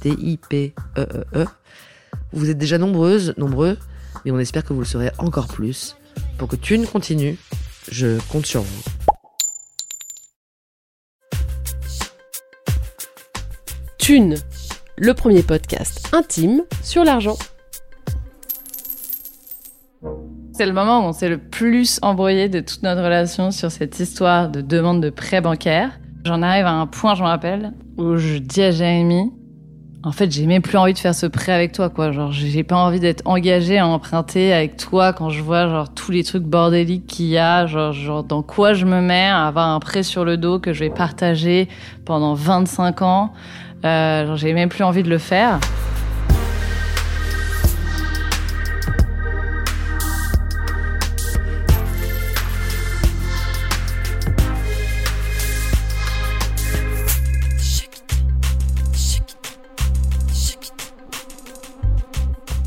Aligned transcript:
T-I-P-E-E-E. 0.00 1.46
Vous 2.32 2.50
êtes 2.50 2.58
déjà 2.58 2.78
nombreuses, 2.78 3.34
nombreux, 3.36 3.78
mais 4.24 4.30
on 4.30 4.38
espère 4.38 4.64
que 4.64 4.72
vous 4.72 4.80
le 4.80 4.86
serez 4.86 5.10
encore 5.18 5.48
plus. 5.48 5.96
Pour 6.38 6.48
que 6.48 6.56
Thune 6.56 6.86
continue, 6.86 7.38
je 7.90 8.18
compte 8.28 8.46
sur 8.46 8.62
vous. 8.62 8.82
Thune, 13.98 14.36
le 14.96 15.14
premier 15.14 15.42
podcast 15.42 16.08
intime 16.12 16.62
sur 16.82 17.04
l'argent. 17.04 17.36
C'est 20.52 20.66
le 20.66 20.72
moment 20.72 21.00
où 21.00 21.08
on 21.08 21.12
s'est 21.12 21.28
le 21.28 21.38
plus 21.38 21.98
embrouillé 22.02 22.48
de 22.48 22.60
toute 22.60 22.82
notre 22.82 23.02
relation 23.02 23.50
sur 23.50 23.70
cette 23.70 23.98
histoire 23.98 24.50
de 24.50 24.60
demande 24.60 25.02
de 25.02 25.10
prêt 25.10 25.40
bancaire. 25.40 25.98
J'en 26.24 26.42
arrive 26.42 26.66
à 26.66 26.72
un 26.72 26.86
point, 26.86 27.14
je 27.14 27.22
me 27.22 27.28
rappelle, 27.28 27.72
où 27.96 28.16
je 28.16 28.36
dis 28.36 28.62
à 28.62 28.70
Jérémy, 28.70 29.32
en 30.02 30.12
fait, 30.12 30.30
j'ai 30.32 30.46
même 30.46 30.62
plus 30.62 30.78
envie 30.78 30.94
de 30.94 30.98
faire 30.98 31.14
ce 31.14 31.26
prêt 31.26 31.52
avec 31.52 31.72
toi, 31.72 31.90
quoi. 31.90 32.10
Genre, 32.10 32.32
j'ai 32.32 32.62
pas 32.62 32.76
envie 32.76 33.00
d'être 33.00 33.22
engagé 33.26 33.78
à 33.78 33.86
emprunter 33.86 34.52
avec 34.52 34.78
toi 34.78 35.12
quand 35.12 35.28
je 35.28 35.42
vois, 35.42 35.68
genre, 35.68 35.92
tous 35.92 36.10
les 36.10 36.24
trucs 36.24 36.42
bordéliques 36.42 37.06
qu'il 37.06 37.26
y 37.26 37.36
a, 37.36 37.66
genre, 37.66 37.92
genre, 37.92 38.24
dans 38.24 38.42
quoi 38.42 38.72
je 38.72 38.86
me 38.86 39.02
mets 39.02 39.26
à 39.26 39.46
avoir 39.46 39.68
un 39.68 39.78
prêt 39.78 40.02
sur 40.02 40.24
le 40.24 40.38
dos 40.38 40.58
que 40.58 40.72
je 40.72 40.80
vais 40.80 40.90
partager 40.90 41.68
pendant 42.06 42.32
25 42.32 43.02
ans. 43.02 43.32
Euh, 43.84 44.26
genre, 44.26 44.36
j'ai 44.36 44.54
même 44.54 44.70
plus 44.70 44.84
envie 44.84 45.02
de 45.02 45.10
le 45.10 45.18
faire. 45.18 45.60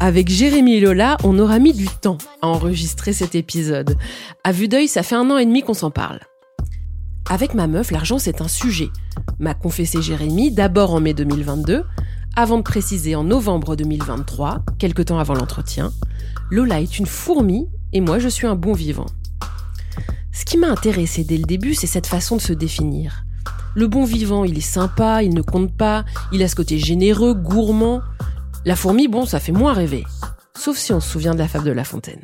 Avec 0.04 0.28
Jérémy 0.28 0.74
et 0.74 0.80
Lola, 0.82 1.16
on 1.24 1.40
aura 1.40 1.60
mis 1.60 1.72
du 1.72 1.88
temps 1.88 2.18
à 2.42 2.50
enregistrer 2.50 3.14
cet 3.14 3.36
épisode. 3.36 3.96
À 4.44 4.52
vue 4.52 4.68
d'œil, 4.68 4.90
ça 4.90 5.02
fait 5.02 5.16
un 5.16 5.32
an 5.32 5.38
et 5.38 5.46
demi 5.46 5.62
qu'on 5.62 5.74
s'en 5.74 5.92
parle. 5.92 6.20
Avec 7.30 7.54
ma 7.54 7.68
meuf, 7.68 7.90
l'argent 7.90 8.20
c'est 8.20 8.42
un 8.42 8.50
sujet, 8.50 8.90
m'a 9.40 9.54
confessé 9.54 10.02
Jérémy 10.02 10.52
d'abord 10.52 10.94
en 10.94 11.00
mai 11.00 11.14
2022, 11.14 11.86
avant 12.36 12.58
de 12.58 12.64
préciser 12.64 13.16
en 13.16 13.24
novembre 13.24 13.78
2023, 13.78 14.66
quelque 14.78 15.02
temps 15.02 15.20
avant 15.20 15.36
l'entretien. 15.36 15.94
Lola 16.52 16.82
est 16.82 17.00
une 17.00 17.06
fourmi 17.06 17.70
et 17.94 18.02
moi 18.02 18.20
je 18.20 18.28
suis 18.28 18.46
un 18.46 18.56
bon 18.56 18.74
vivant. 18.74 19.06
Ce 20.34 20.44
qui 20.44 20.58
m'a 20.58 20.68
intéressé 20.68 21.24
dès 21.24 21.38
le 21.38 21.46
début, 21.46 21.76
c'est 21.76 21.88
cette 21.88 22.08
façon 22.08 22.36
de 22.36 22.42
se 22.42 22.52
définir. 22.52 23.24
Le 23.74 23.88
bon 23.88 24.04
vivant, 24.04 24.44
il 24.44 24.58
est 24.58 24.60
sympa, 24.60 25.24
il 25.24 25.34
ne 25.34 25.42
compte 25.42 25.74
pas, 25.78 26.04
il 26.34 26.44
a 26.44 26.50
ce 26.50 26.58
côté 26.58 26.78
généreux, 26.78 27.34
gourmand. 27.34 28.02
La 28.66 28.78
fourmi, 28.78 29.10
bon, 29.10 29.26
ça 29.26 29.42
fait 29.42 29.52
moins 29.52 29.74
rêver. 29.74 30.06
Sauf 30.58 30.78
si 30.78 30.94
on 30.94 31.02
se 31.02 31.10
souvient 31.10 31.34
de 31.34 31.40
la 31.40 31.50
fable 31.50 31.66
de 31.66 31.72
La 31.72 31.84
Fontaine. 31.84 32.22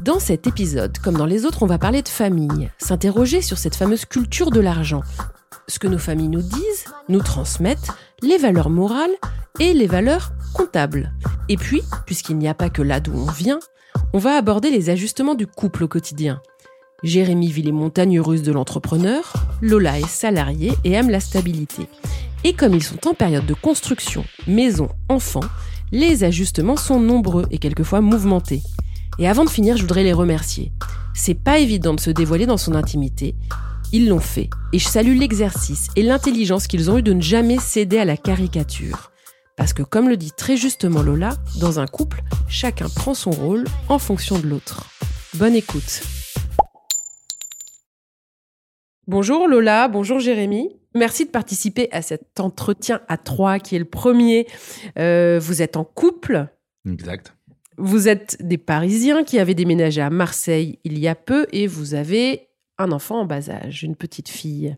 Dans 0.00 0.20
cet 0.20 0.46
épisode, 0.46 0.96
comme 0.98 1.16
dans 1.16 1.26
les 1.26 1.44
autres, 1.44 1.64
on 1.64 1.66
va 1.66 1.76
parler 1.76 2.02
de 2.02 2.08
famille, 2.08 2.70
s'interroger 2.78 3.42
sur 3.42 3.58
cette 3.58 3.74
fameuse 3.74 4.04
culture 4.04 4.52
de 4.52 4.60
l'argent. 4.60 5.02
Ce 5.66 5.80
que 5.80 5.88
nos 5.88 5.98
familles 5.98 6.28
nous 6.28 6.42
disent, 6.42 6.84
nous 7.08 7.20
transmettent, 7.20 7.90
les 8.22 8.38
valeurs 8.38 8.70
morales 8.70 9.10
et 9.58 9.74
les 9.74 9.88
valeurs 9.88 10.30
comptables. 10.54 11.12
Et 11.48 11.56
puis, 11.56 11.82
puisqu'il 12.06 12.38
n'y 12.38 12.48
a 12.48 12.54
pas 12.54 12.70
que 12.70 12.82
là 12.82 13.00
d'où 13.00 13.12
on 13.12 13.30
vient, 13.32 13.58
on 14.12 14.18
va 14.18 14.36
aborder 14.36 14.70
les 14.70 14.88
ajustements 14.88 15.34
du 15.34 15.48
couple 15.48 15.82
au 15.82 15.88
quotidien. 15.88 16.40
Jérémy 17.02 17.50
vit 17.50 17.62
les 17.62 17.72
montagnes 17.72 18.20
russes 18.20 18.42
de 18.42 18.52
l'entrepreneur, 18.52 19.32
Lola 19.62 19.98
est 19.98 20.08
salariée 20.08 20.74
et 20.84 20.92
aime 20.92 21.10
la 21.10 21.20
stabilité. 21.20 21.88
Et 22.42 22.54
comme 22.54 22.74
ils 22.74 22.82
sont 22.82 23.06
en 23.06 23.12
période 23.12 23.44
de 23.44 23.52
construction, 23.52 24.24
maison, 24.46 24.88
enfant, 25.10 25.42
les 25.92 26.24
ajustements 26.24 26.76
sont 26.76 26.98
nombreux 26.98 27.44
et 27.50 27.58
quelquefois 27.58 28.00
mouvementés. 28.00 28.62
Et 29.18 29.28
avant 29.28 29.44
de 29.44 29.50
finir, 29.50 29.76
je 29.76 29.82
voudrais 29.82 30.04
les 30.04 30.14
remercier. 30.14 30.72
C'est 31.12 31.34
pas 31.34 31.58
évident 31.58 31.92
de 31.92 32.00
se 32.00 32.08
dévoiler 32.08 32.46
dans 32.46 32.56
son 32.56 32.74
intimité. 32.74 33.34
Ils 33.92 34.08
l'ont 34.08 34.20
fait, 34.20 34.48
et 34.72 34.78
je 34.78 34.88
salue 34.88 35.18
l'exercice 35.18 35.88
et 35.96 36.02
l'intelligence 36.02 36.66
qu'ils 36.66 36.90
ont 36.90 36.96
eu 36.96 37.02
de 37.02 37.12
ne 37.12 37.20
jamais 37.20 37.58
céder 37.58 37.98
à 37.98 38.06
la 38.06 38.16
caricature. 38.16 39.10
Parce 39.58 39.74
que 39.74 39.82
comme 39.82 40.08
le 40.08 40.16
dit 40.16 40.32
très 40.34 40.56
justement 40.56 41.02
Lola, 41.02 41.36
dans 41.60 41.78
un 41.78 41.86
couple, 41.86 42.22
chacun 42.48 42.88
prend 42.88 43.12
son 43.12 43.32
rôle 43.32 43.64
en 43.90 43.98
fonction 43.98 44.38
de 44.38 44.46
l'autre. 44.46 44.86
Bonne 45.34 45.54
écoute. 45.54 46.02
Bonjour 49.06 49.46
Lola, 49.46 49.88
bonjour 49.88 50.20
Jérémy. 50.20 50.79
Merci 50.94 51.24
de 51.24 51.30
participer 51.30 51.88
à 51.92 52.02
cet 52.02 52.40
entretien 52.40 53.00
à 53.08 53.16
trois 53.16 53.58
qui 53.58 53.76
est 53.76 53.78
le 53.78 53.84
premier. 53.84 54.46
Euh, 54.98 55.38
vous 55.40 55.62
êtes 55.62 55.76
en 55.76 55.84
couple. 55.84 56.48
Exact. 56.88 57.36
Vous 57.76 58.08
êtes 58.08 58.36
des 58.40 58.58
Parisiens 58.58 59.24
qui 59.24 59.38
avaient 59.38 59.54
déménagé 59.54 60.00
à 60.02 60.10
Marseille 60.10 60.78
il 60.84 60.98
y 60.98 61.08
a 61.08 61.14
peu 61.14 61.46
et 61.52 61.66
vous 61.66 61.94
avez 61.94 62.48
un 62.78 62.92
enfant 62.92 63.20
en 63.20 63.24
bas 63.24 63.50
âge, 63.50 63.82
une 63.82 63.96
petite 63.96 64.28
fille. 64.28 64.76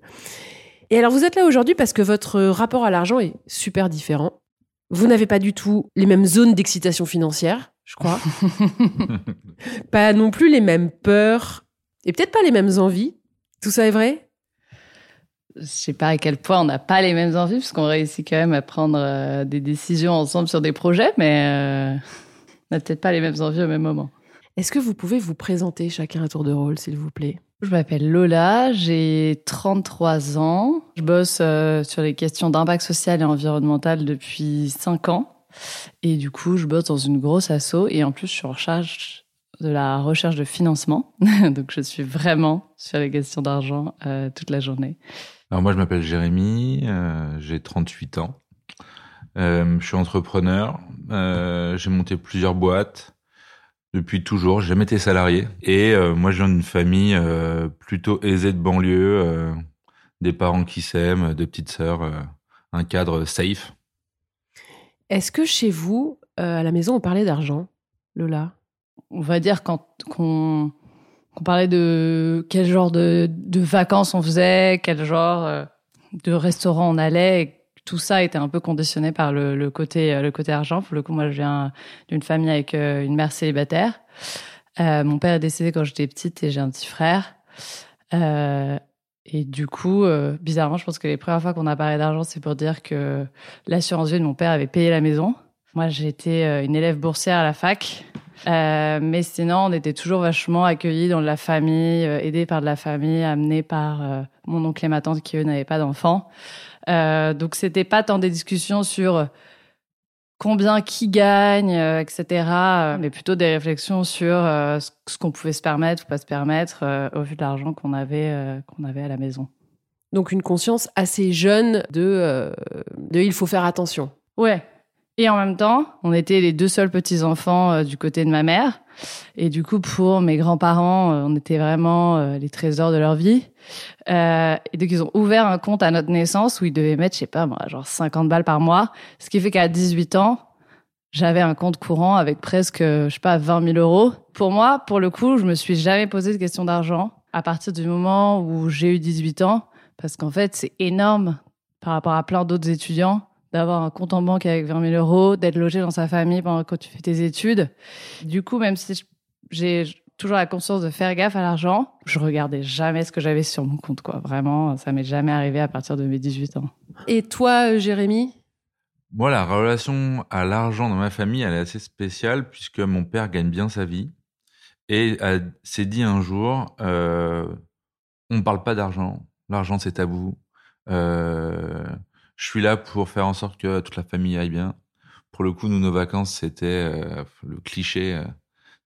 Et 0.90 0.98
alors 0.98 1.10
vous 1.10 1.24
êtes 1.24 1.36
là 1.36 1.46
aujourd'hui 1.46 1.74
parce 1.74 1.92
que 1.92 2.02
votre 2.02 2.40
rapport 2.40 2.84
à 2.84 2.90
l'argent 2.90 3.18
est 3.18 3.34
super 3.46 3.88
différent. 3.88 4.40
Vous 4.90 5.06
n'avez 5.06 5.26
pas 5.26 5.38
du 5.38 5.54
tout 5.54 5.88
les 5.96 6.04
mêmes 6.04 6.26
zones 6.26 6.54
d'excitation 6.54 7.06
financière, 7.06 7.72
je 7.84 7.96
crois. 7.96 8.20
pas 9.90 10.12
non 10.12 10.30
plus 10.30 10.50
les 10.50 10.60
mêmes 10.60 10.90
peurs 10.90 11.64
et 12.04 12.12
peut-être 12.12 12.30
pas 12.30 12.42
les 12.42 12.50
mêmes 12.50 12.78
envies. 12.78 13.16
Tout 13.62 13.70
ça 13.70 13.86
est 13.86 13.90
vrai? 13.90 14.28
Je 15.56 15.64
sais 15.64 15.92
pas 15.92 16.08
à 16.08 16.16
quel 16.16 16.36
point 16.36 16.60
on 16.60 16.64
n'a 16.64 16.78
pas 16.78 17.02
les 17.02 17.14
mêmes 17.14 17.36
envies, 17.36 17.56
parce 17.56 17.72
qu'on 17.72 17.86
réussit 17.86 18.28
quand 18.28 18.36
même 18.36 18.52
à 18.52 18.62
prendre 18.62 18.98
euh, 18.98 19.44
des 19.44 19.60
décisions 19.60 20.12
ensemble 20.12 20.48
sur 20.48 20.60
des 20.60 20.72
projets, 20.72 21.12
mais 21.18 21.44
euh, 21.46 21.94
on 22.70 22.74
n'a 22.74 22.80
peut-être 22.80 23.00
pas 23.00 23.12
les 23.12 23.20
mêmes 23.20 23.40
envies 23.40 23.62
au 23.62 23.68
même 23.68 23.82
moment. 23.82 24.10
Est-ce 24.56 24.70
que 24.70 24.78
vous 24.78 24.94
pouvez 24.94 25.18
vous 25.18 25.34
présenter 25.34 25.88
chacun 25.88 26.22
à 26.22 26.28
tour 26.28 26.44
de 26.44 26.52
rôle, 26.52 26.78
s'il 26.78 26.96
vous 26.96 27.10
plaît? 27.10 27.40
Je 27.62 27.70
m'appelle 27.70 28.10
Lola, 28.10 28.72
j'ai 28.72 29.40
33 29.46 30.36
ans. 30.36 30.82
Je 30.96 31.02
bosse 31.02 31.38
euh, 31.40 31.84
sur 31.84 32.02
les 32.02 32.14
questions 32.14 32.50
d'impact 32.50 32.82
social 32.82 33.20
et 33.20 33.24
environnemental 33.24 34.04
depuis 34.04 34.68
5 34.76 35.08
ans. 35.08 35.32
Et 36.02 36.16
du 36.16 36.30
coup, 36.30 36.56
je 36.56 36.66
bosse 36.66 36.84
dans 36.84 36.96
une 36.96 37.20
grosse 37.20 37.50
asso 37.50 37.86
et 37.88 38.02
en 38.04 38.10
plus, 38.10 38.26
je 38.26 38.32
suis 38.32 38.46
en 38.46 38.54
charge 38.54 39.24
de 39.62 39.68
la 39.68 39.98
recherche 39.98 40.36
de 40.36 40.44
financement. 40.44 41.14
Donc, 41.50 41.70
je 41.70 41.80
suis 41.80 42.02
vraiment 42.02 42.72
sur 42.76 42.98
les 42.98 43.10
questions 43.10 43.42
d'argent 43.42 43.94
euh, 44.04 44.28
toute 44.34 44.50
la 44.50 44.60
journée. 44.60 44.98
Alors 45.50 45.62
moi, 45.62 45.72
je 45.72 45.76
m'appelle 45.78 46.02
Jérémy, 46.02 46.80
euh, 46.84 47.38
j'ai 47.38 47.60
38 47.60 48.18
ans. 48.18 48.40
Euh, 49.38 49.78
je 49.80 49.86
suis 49.86 49.96
entrepreneur. 49.96 50.80
Euh, 51.10 51.76
j'ai 51.76 51.90
monté 51.90 52.16
plusieurs 52.16 52.54
boîtes 52.54 53.14
depuis 53.94 54.24
toujours. 54.24 54.60
J'ai 54.60 54.68
jamais 54.68 54.84
été 54.84 54.98
salarié. 54.98 55.46
Et 55.62 55.92
euh, 55.92 56.14
moi, 56.14 56.32
je 56.32 56.38
viens 56.38 56.48
d'une 56.48 56.62
famille 56.62 57.14
euh, 57.14 57.68
plutôt 57.68 58.20
aisée 58.22 58.52
de 58.52 58.58
banlieue, 58.58 59.20
euh, 59.22 59.54
des 60.20 60.32
parents 60.32 60.64
qui 60.64 60.82
s'aiment, 60.82 61.34
deux 61.34 61.46
petites 61.46 61.70
sœurs, 61.70 62.02
euh, 62.02 62.20
un 62.72 62.84
cadre 62.84 63.24
safe. 63.24 63.72
Est-ce 65.08 65.30
que 65.30 65.44
chez 65.44 65.70
vous, 65.70 66.18
euh, 66.40 66.58
à 66.60 66.62
la 66.62 66.72
maison, 66.72 66.94
on 66.96 67.00
parlait 67.00 67.24
d'argent, 67.24 67.68
Lola? 68.16 68.54
On 69.10 69.20
va 69.20 69.40
dire 69.40 69.62
quand 69.62 69.86
qu'on 70.08 70.72
parlait 71.44 71.68
de 71.68 72.46
quel 72.50 72.66
genre 72.66 72.90
de, 72.90 73.30
vacances 73.54 74.14
on 74.14 74.22
faisait, 74.22 74.80
quel 74.82 75.04
genre 75.04 75.44
euh, 75.44 75.64
de 76.24 76.32
restaurant 76.32 76.90
on 76.94 76.98
allait. 76.98 77.58
Tout 77.84 77.98
ça 77.98 78.22
était 78.22 78.38
un 78.38 78.48
peu 78.48 78.60
conditionné 78.60 79.12
par 79.12 79.32
le, 79.32 79.70
côté 79.70 80.20
le 80.20 80.30
côté 80.30 80.52
argent. 80.52 80.82
Pour 80.82 80.94
le 80.94 81.02
coup, 81.02 81.12
moi, 81.12 81.30
je 81.30 81.34
viens 81.34 81.72
d'une 82.08 82.22
famille 82.22 82.50
avec 82.50 82.74
une 82.74 83.16
mère 83.16 83.32
célibataire. 83.32 83.98
mon 84.78 85.18
père 85.18 85.34
est 85.34 85.40
décédé 85.40 85.72
quand 85.72 85.82
j'étais 85.82 86.06
petite 86.06 86.44
et 86.44 86.52
j'ai 86.52 86.60
un 86.60 86.70
petit 86.70 86.86
frère. 86.86 87.34
Euh, 88.14 88.78
et 89.24 89.44
du 89.44 89.66
coup, 89.66 90.04
euh, 90.04 90.36
bizarrement, 90.40 90.76
je 90.76 90.84
pense 90.84 90.98
que 90.98 91.06
les 91.06 91.16
premières 91.16 91.40
fois 91.40 91.54
qu'on 91.54 91.66
a 91.66 91.76
parlé 91.76 91.98
d'argent, 91.98 92.24
c'est 92.24 92.40
pour 92.40 92.56
dire 92.56 92.82
que 92.82 93.26
l'assurance 93.66 94.10
vie 94.10 94.18
de 94.18 94.24
mon 94.24 94.34
père 94.34 94.50
avait 94.50 94.66
payé 94.66 94.90
la 94.90 95.00
maison. 95.00 95.34
Moi, 95.74 95.88
j'étais 95.88 96.44
euh, 96.44 96.64
une 96.64 96.76
élève 96.76 96.98
boursière 96.98 97.38
à 97.38 97.44
la 97.44 97.52
fac. 97.52 98.04
Euh, 98.48 98.98
mais 99.00 99.22
sinon, 99.22 99.66
on 99.66 99.72
était 99.72 99.92
toujours 99.92 100.20
vachement 100.20 100.64
accueillis 100.64 101.08
dans 101.08 101.20
la 101.20 101.36
famille, 101.36 102.06
euh, 102.06 102.20
aidés 102.20 102.46
par 102.46 102.60
de 102.60 102.66
la 102.66 102.76
famille, 102.76 103.22
amenés 103.22 103.62
par 103.62 104.02
euh, 104.02 104.22
mon 104.46 104.64
oncle 104.64 104.84
et 104.84 104.88
ma 104.88 105.00
tante 105.00 105.22
qui, 105.22 105.36
eux, 105.36 105.44
n'avaient 105.44 105.64
pas 105.64 105.78
d'enfants. 105.78 106.28
donc, 106.88 107.54
c'était 107.54 107.84
pas 107.84 108.02
tant 108.02 108.18
des 108.18 108.30
discussions 108.30 108.82
sur 108.82 109.28
combien 110.38 110.80
qui 110.80 111.06
gagne, 111.06 111.70
etc., 111.70 112.96
mais 112.98 113.10
plutôt 113.10 113.36
des 113.36 113.54
réflexions 113.54 114.02
sur 114.02 114.34
ce 114.34 115.18
qu'on 115.20 115.30
pouvait 115.30 115.52
se 115.52 115.62
permettre 115.62 116.02
ou 116.02 116.08
pas 116.08 116.18
se 116.18 116.26
permettre 116.26 116.82
au 117.14 117.22
vu 117.22 117.36
de 117.36 117.40
l'argent 117.40 117.72
qu'on 117.72 117.92
avait, 117.92 118.60
qu'on 118.66 118.82
avait 118.82 119.02
à 119.04 119.08
la 119.08 119.16
maison. 119.16 119.46
Donc, 120.12 120.32
une 120.32 120.42
conscience 120.42 120.88
assez 120.96 121.32
jeune 121.32 121.84
de, 121.92 122.52
de 122.98 123.20
il 123.20 123.32
faut 123.32 123.46
faire 123.46 123.64
attention. 123.64 124.10
Ouais, 124.36 124.64
et 125.18 125.28
en 125.28 125.36
même 125.36 125.56
temps, 125.56 125.86
on 126.02 126.12
était 126.14 126.40
les 126.40 126.54
deux 126.54 126.68
seuls 126.68 126.90
petits-enfants 126.90 127.72
euh, 127.72 127.84
du 127.84 127.98
côté 127.98 128.24
de 128.24 128.30
ma 128.30 128.42
mère. 128.42 128.80
Et 129.36 129.50
du 129.50 129.62
coup, 129.62 129.78
pour 129.78 130.22
mes 130.22 130.38
grands-parents, 130.38 131.12
euh, 131.12 131.24
on 131.26 131.36
était 131.36 131.58
vraiment 131.58 132.16
euh, 132.16 132.38
les 132.38 132.48
trésors 132.48 132.92
de 132.92 132.96
leur 132.96 133.14
vie. 133.14 133.46
et 134.06 134.76
donc, 134.76 134.90
ils 134.90 135.02
ont 135.02 135.10
ouvert 135.12 135.46
un 135.46 135.58
compte 135.58 135.82
à 135.82 135.90
notre 135.90 136.10
naissance 136.10 136.60
où 136.60 136.64
ils 136.64 136.72
devaient 136.72 136.96
mettre, 136.96 137.14
je 137.14 137.20
sais 137.20 137.26
pas 137.26 137.46
moi, 137.46 137.58
genre 137.66 137.86
50 137.86 138.28
balles 138.28 138.44
par 138.44 138.60
mois. 138.60 138.90
Ce 139.18 139.28
qui 139.28 139.38
fait 139.38 139.50
qu'à 139.50 139.68
18 139.68 140.16
ans, 140.16 140.38
j'avais 141.10 141.42
un 141.42 141.54
compte 141.54 141.76
courant 141.76 142.16
avec 142.16 142.40
presque, 142.40 142.78
je 142.78 143.10
sais 143.10 143.20
pas, 143.20 143.36
20 143.36 143.74
000 143.74 143.76
euros. 143.76 144.12
Pour 144.32 144.50
moi, 144.50 144.82
pour 144.86 144.98
le 144.98 145.10
coup, 145.10 145.36
je 145.36 145.44
me 145.44 145.54
suis 145.54 145.76
jamais 145.76 146.06
posé 146.06 146.32
de 146.32 146.38
question 146.38 146.64
d'argent 146.64 147.10
à 147.34 147.42
partir 147.42 147.74
du 147.74 147.86
moment 147.86 148.40
où 148.40 148.70
j'ai 148.70 148.94
eu 148.94 148.98
18 148.98 149.42
ans. 149.42 149.66
Parce 149.98 150.16
qu'en 150.16 150.30
fait, 150.30 150.56
c'est 150.56 150.72
énorme 150.78 151.38
par 151.80 151.92
rapport 151.92 152.14
à 152.14 152.22
plein 152.24 152.44
d'autres 152.46 152.70
étudiants 152.70 153.20
d'avoir 153.52 153.82
un 153.82 153.90
compte 153.90 154.12
en 154.12 154.22
banque 154.22 154.46
avec 154.46 154.66
20 154.66 154.90
000 154.90 154.94
euros, 154.94 155.36
d'être 155.36 155.56
logé 155.56 155.80
dans 155.80 155.90
sa 155.90 156.08
famille 156.08 156.42
pendant 156.42 156.64
que 156.64 156.74
tu 156.74 156.88
fais 156.88 157.00
tes 157.00 157.24
études. 157.24 157.70
Du 158.24 158.42
coup, 158.42 158.58
même 158.58 158.76
si 158.76 159.04
j'ai 159.50 159.84
toujours 160.16 160.36
la 160.36 160.46
conscience 160.46 160.82
de 160.82 160.90
faire 160.90 161.14
gaffe 161.14 161.36
à 161.36 161.42
l'argent, 161.42 161.92
je 162.06 162.18
regardais 162.18 162.62
jamais 162.62 163.04
ce 163.04 163.12
que 163.12 163.20
j'avais 163.20 163.42
sur 163.42 163.64
mon 163.64 163.76
compte, 163.76 164.00
quoi. 164.00 164.20
Vraiment, 164.24 164.76
ça 164.76 164.92
m'est 164.92 165.04
jamais 165.04 165.32
arrivé 165.32 165.60
à 165.60 165.68
partir 165.68 165.96
de 165.96 166.04
mes 166.04 166.18
18 166.18 166.56
ans. 166.58 166.70
Et 167.08 167.22
toi, 167.22 167.72
euh, 167.72 167.78
Jérémy? 167.78 168.34
Moi, 169.12 169.30
la 169.30 169.44
relation 169.44 170.24
à 170.30 170.44
l'argent 170.44 170.88
dans 170.88 170.96
ma 170.96 171.10
famille, 171.10 171.42
elle 171.42 171.52
est 171.52 171.58
assez 171.58 171.78
spéciale 171.78 172.48
puisque 172.48 172.80
mon 172.80 173.04
père 173.04 173.28
gagne 173.30 173.50
bien 173.50 173.68
sa 173.68 173.84
vie 173.84 174.10
et 174.88 175.18
s'est 175.62 175.84
dit 175.84 176.02
un 176.02 176.22
jour, 176.22 176.74
euh, 176.80 177.46
on 178.30 178.36
ne 178.36 178.40
parle 178.40 178.62
pas 178.62 178.74
d'argent, 178.74 179.26
l'argent 179.48 179.78
c'est 179.78 179.92
tabou. 179.92 180.38
Euh, 180.88 181.84
je 182.42 182.48
suis 182.48 182.60
là 182.60 182.76
pour 182.76 183.08
faire 183.08 183.28
en 183.28 183.34
sorte 183.34 183.56
que 183.56 183.78
toute 183.78 183.94
la 183.94 184.02
famille 184.02 184.36
aille 184.36 184.50
bien. 184.50 184.74
Pour 185.30 185.44
le 185.44 185.52
coup, 185.52 185.68
nous, 185.68 185.78
nos 185.78 185.92
vacances, 185.92 186.40
c'était 186.40 186.66
euh, 186.66 187.22
le 187.44 187.60
cliché 187.60 188.16
euh, 188.16 188.24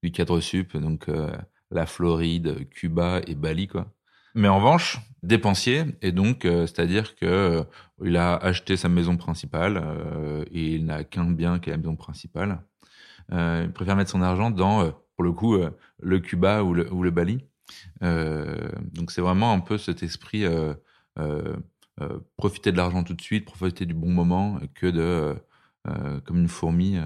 du 0.03 0.13
cadre 0.13 0.41
sup, 0.41 0.77
donc 0.77 1.09
euh, 1.09 1.35
la 1.71 1.87
Floride, 1.87 2.69
Cuba 2.69 3.23
et 3.27 3.35
Bali, 3.35 3.67
quoi. 3.67 3.87
Mais 4.35 4.49
en 4.49 4.59
revanche, 4.59 4.99
dépensier, 5.23 5.87
et 6.03 6.13
donc, 6.13 6.43
c'est-à-dire 6.43 7.17
que 7.17 7.65
il 8.05 8.19
a 8.19 8.37
acheté 8.37 8.77
sa 8.77 8.91
maison 8.91 9.17
principale 9.17 9.83
et 10.53 10.75
il 10.75 10.85
n'a 10.85 11.05
qu'un 11.05 11.31
bien 11.31 11.59
qui 11.59 11.71
est 11.71 11.73
la 11.73 11.79
maison 11.79 11.97
principale. 11.97 12.61
il 13.33 13.73
préfère 13.75 13.97
mettre 13.97 14.11
son 14.11 14.21
argent 14.21 14.51
dans, 14.51 14.93
pour 15.15 15.25
le 15.25 15.33
coup, 15.33 15.57
le 16.01 16.21
Cuba 16.21 16.63
ou 16.63 16.75
le, 16.75 16.93
ou 16.93 17.03
le 17.03 17.11
Bali. 17.11 17.47
donc 18.03 19.11
c'est 19.11 19.23
vraiment 19.23 19.55
un 19.55 19.61
peu 19.61 19.79
cet 19.79 20.03
esprit 20.03 20.45
euh, 22.03 22.19
profiter 22.37 22.73
de 22.73 22.77
l'argent 22.77 23.03
tout 23.05 23.15
de 23.15 23.23
suite, 23.23 23.47
profiter 23.47 23.87
du 23.87 23.95
bon 23.95 24.11
moment, 24.11 24.59
que 24.75 24.87
de, 24.87 25.01
euh, 25.01 25.35
euh, 25.89 26.21
comme 26.21 26.39
une 26.39 26.49
fourmi, 26.49 26.99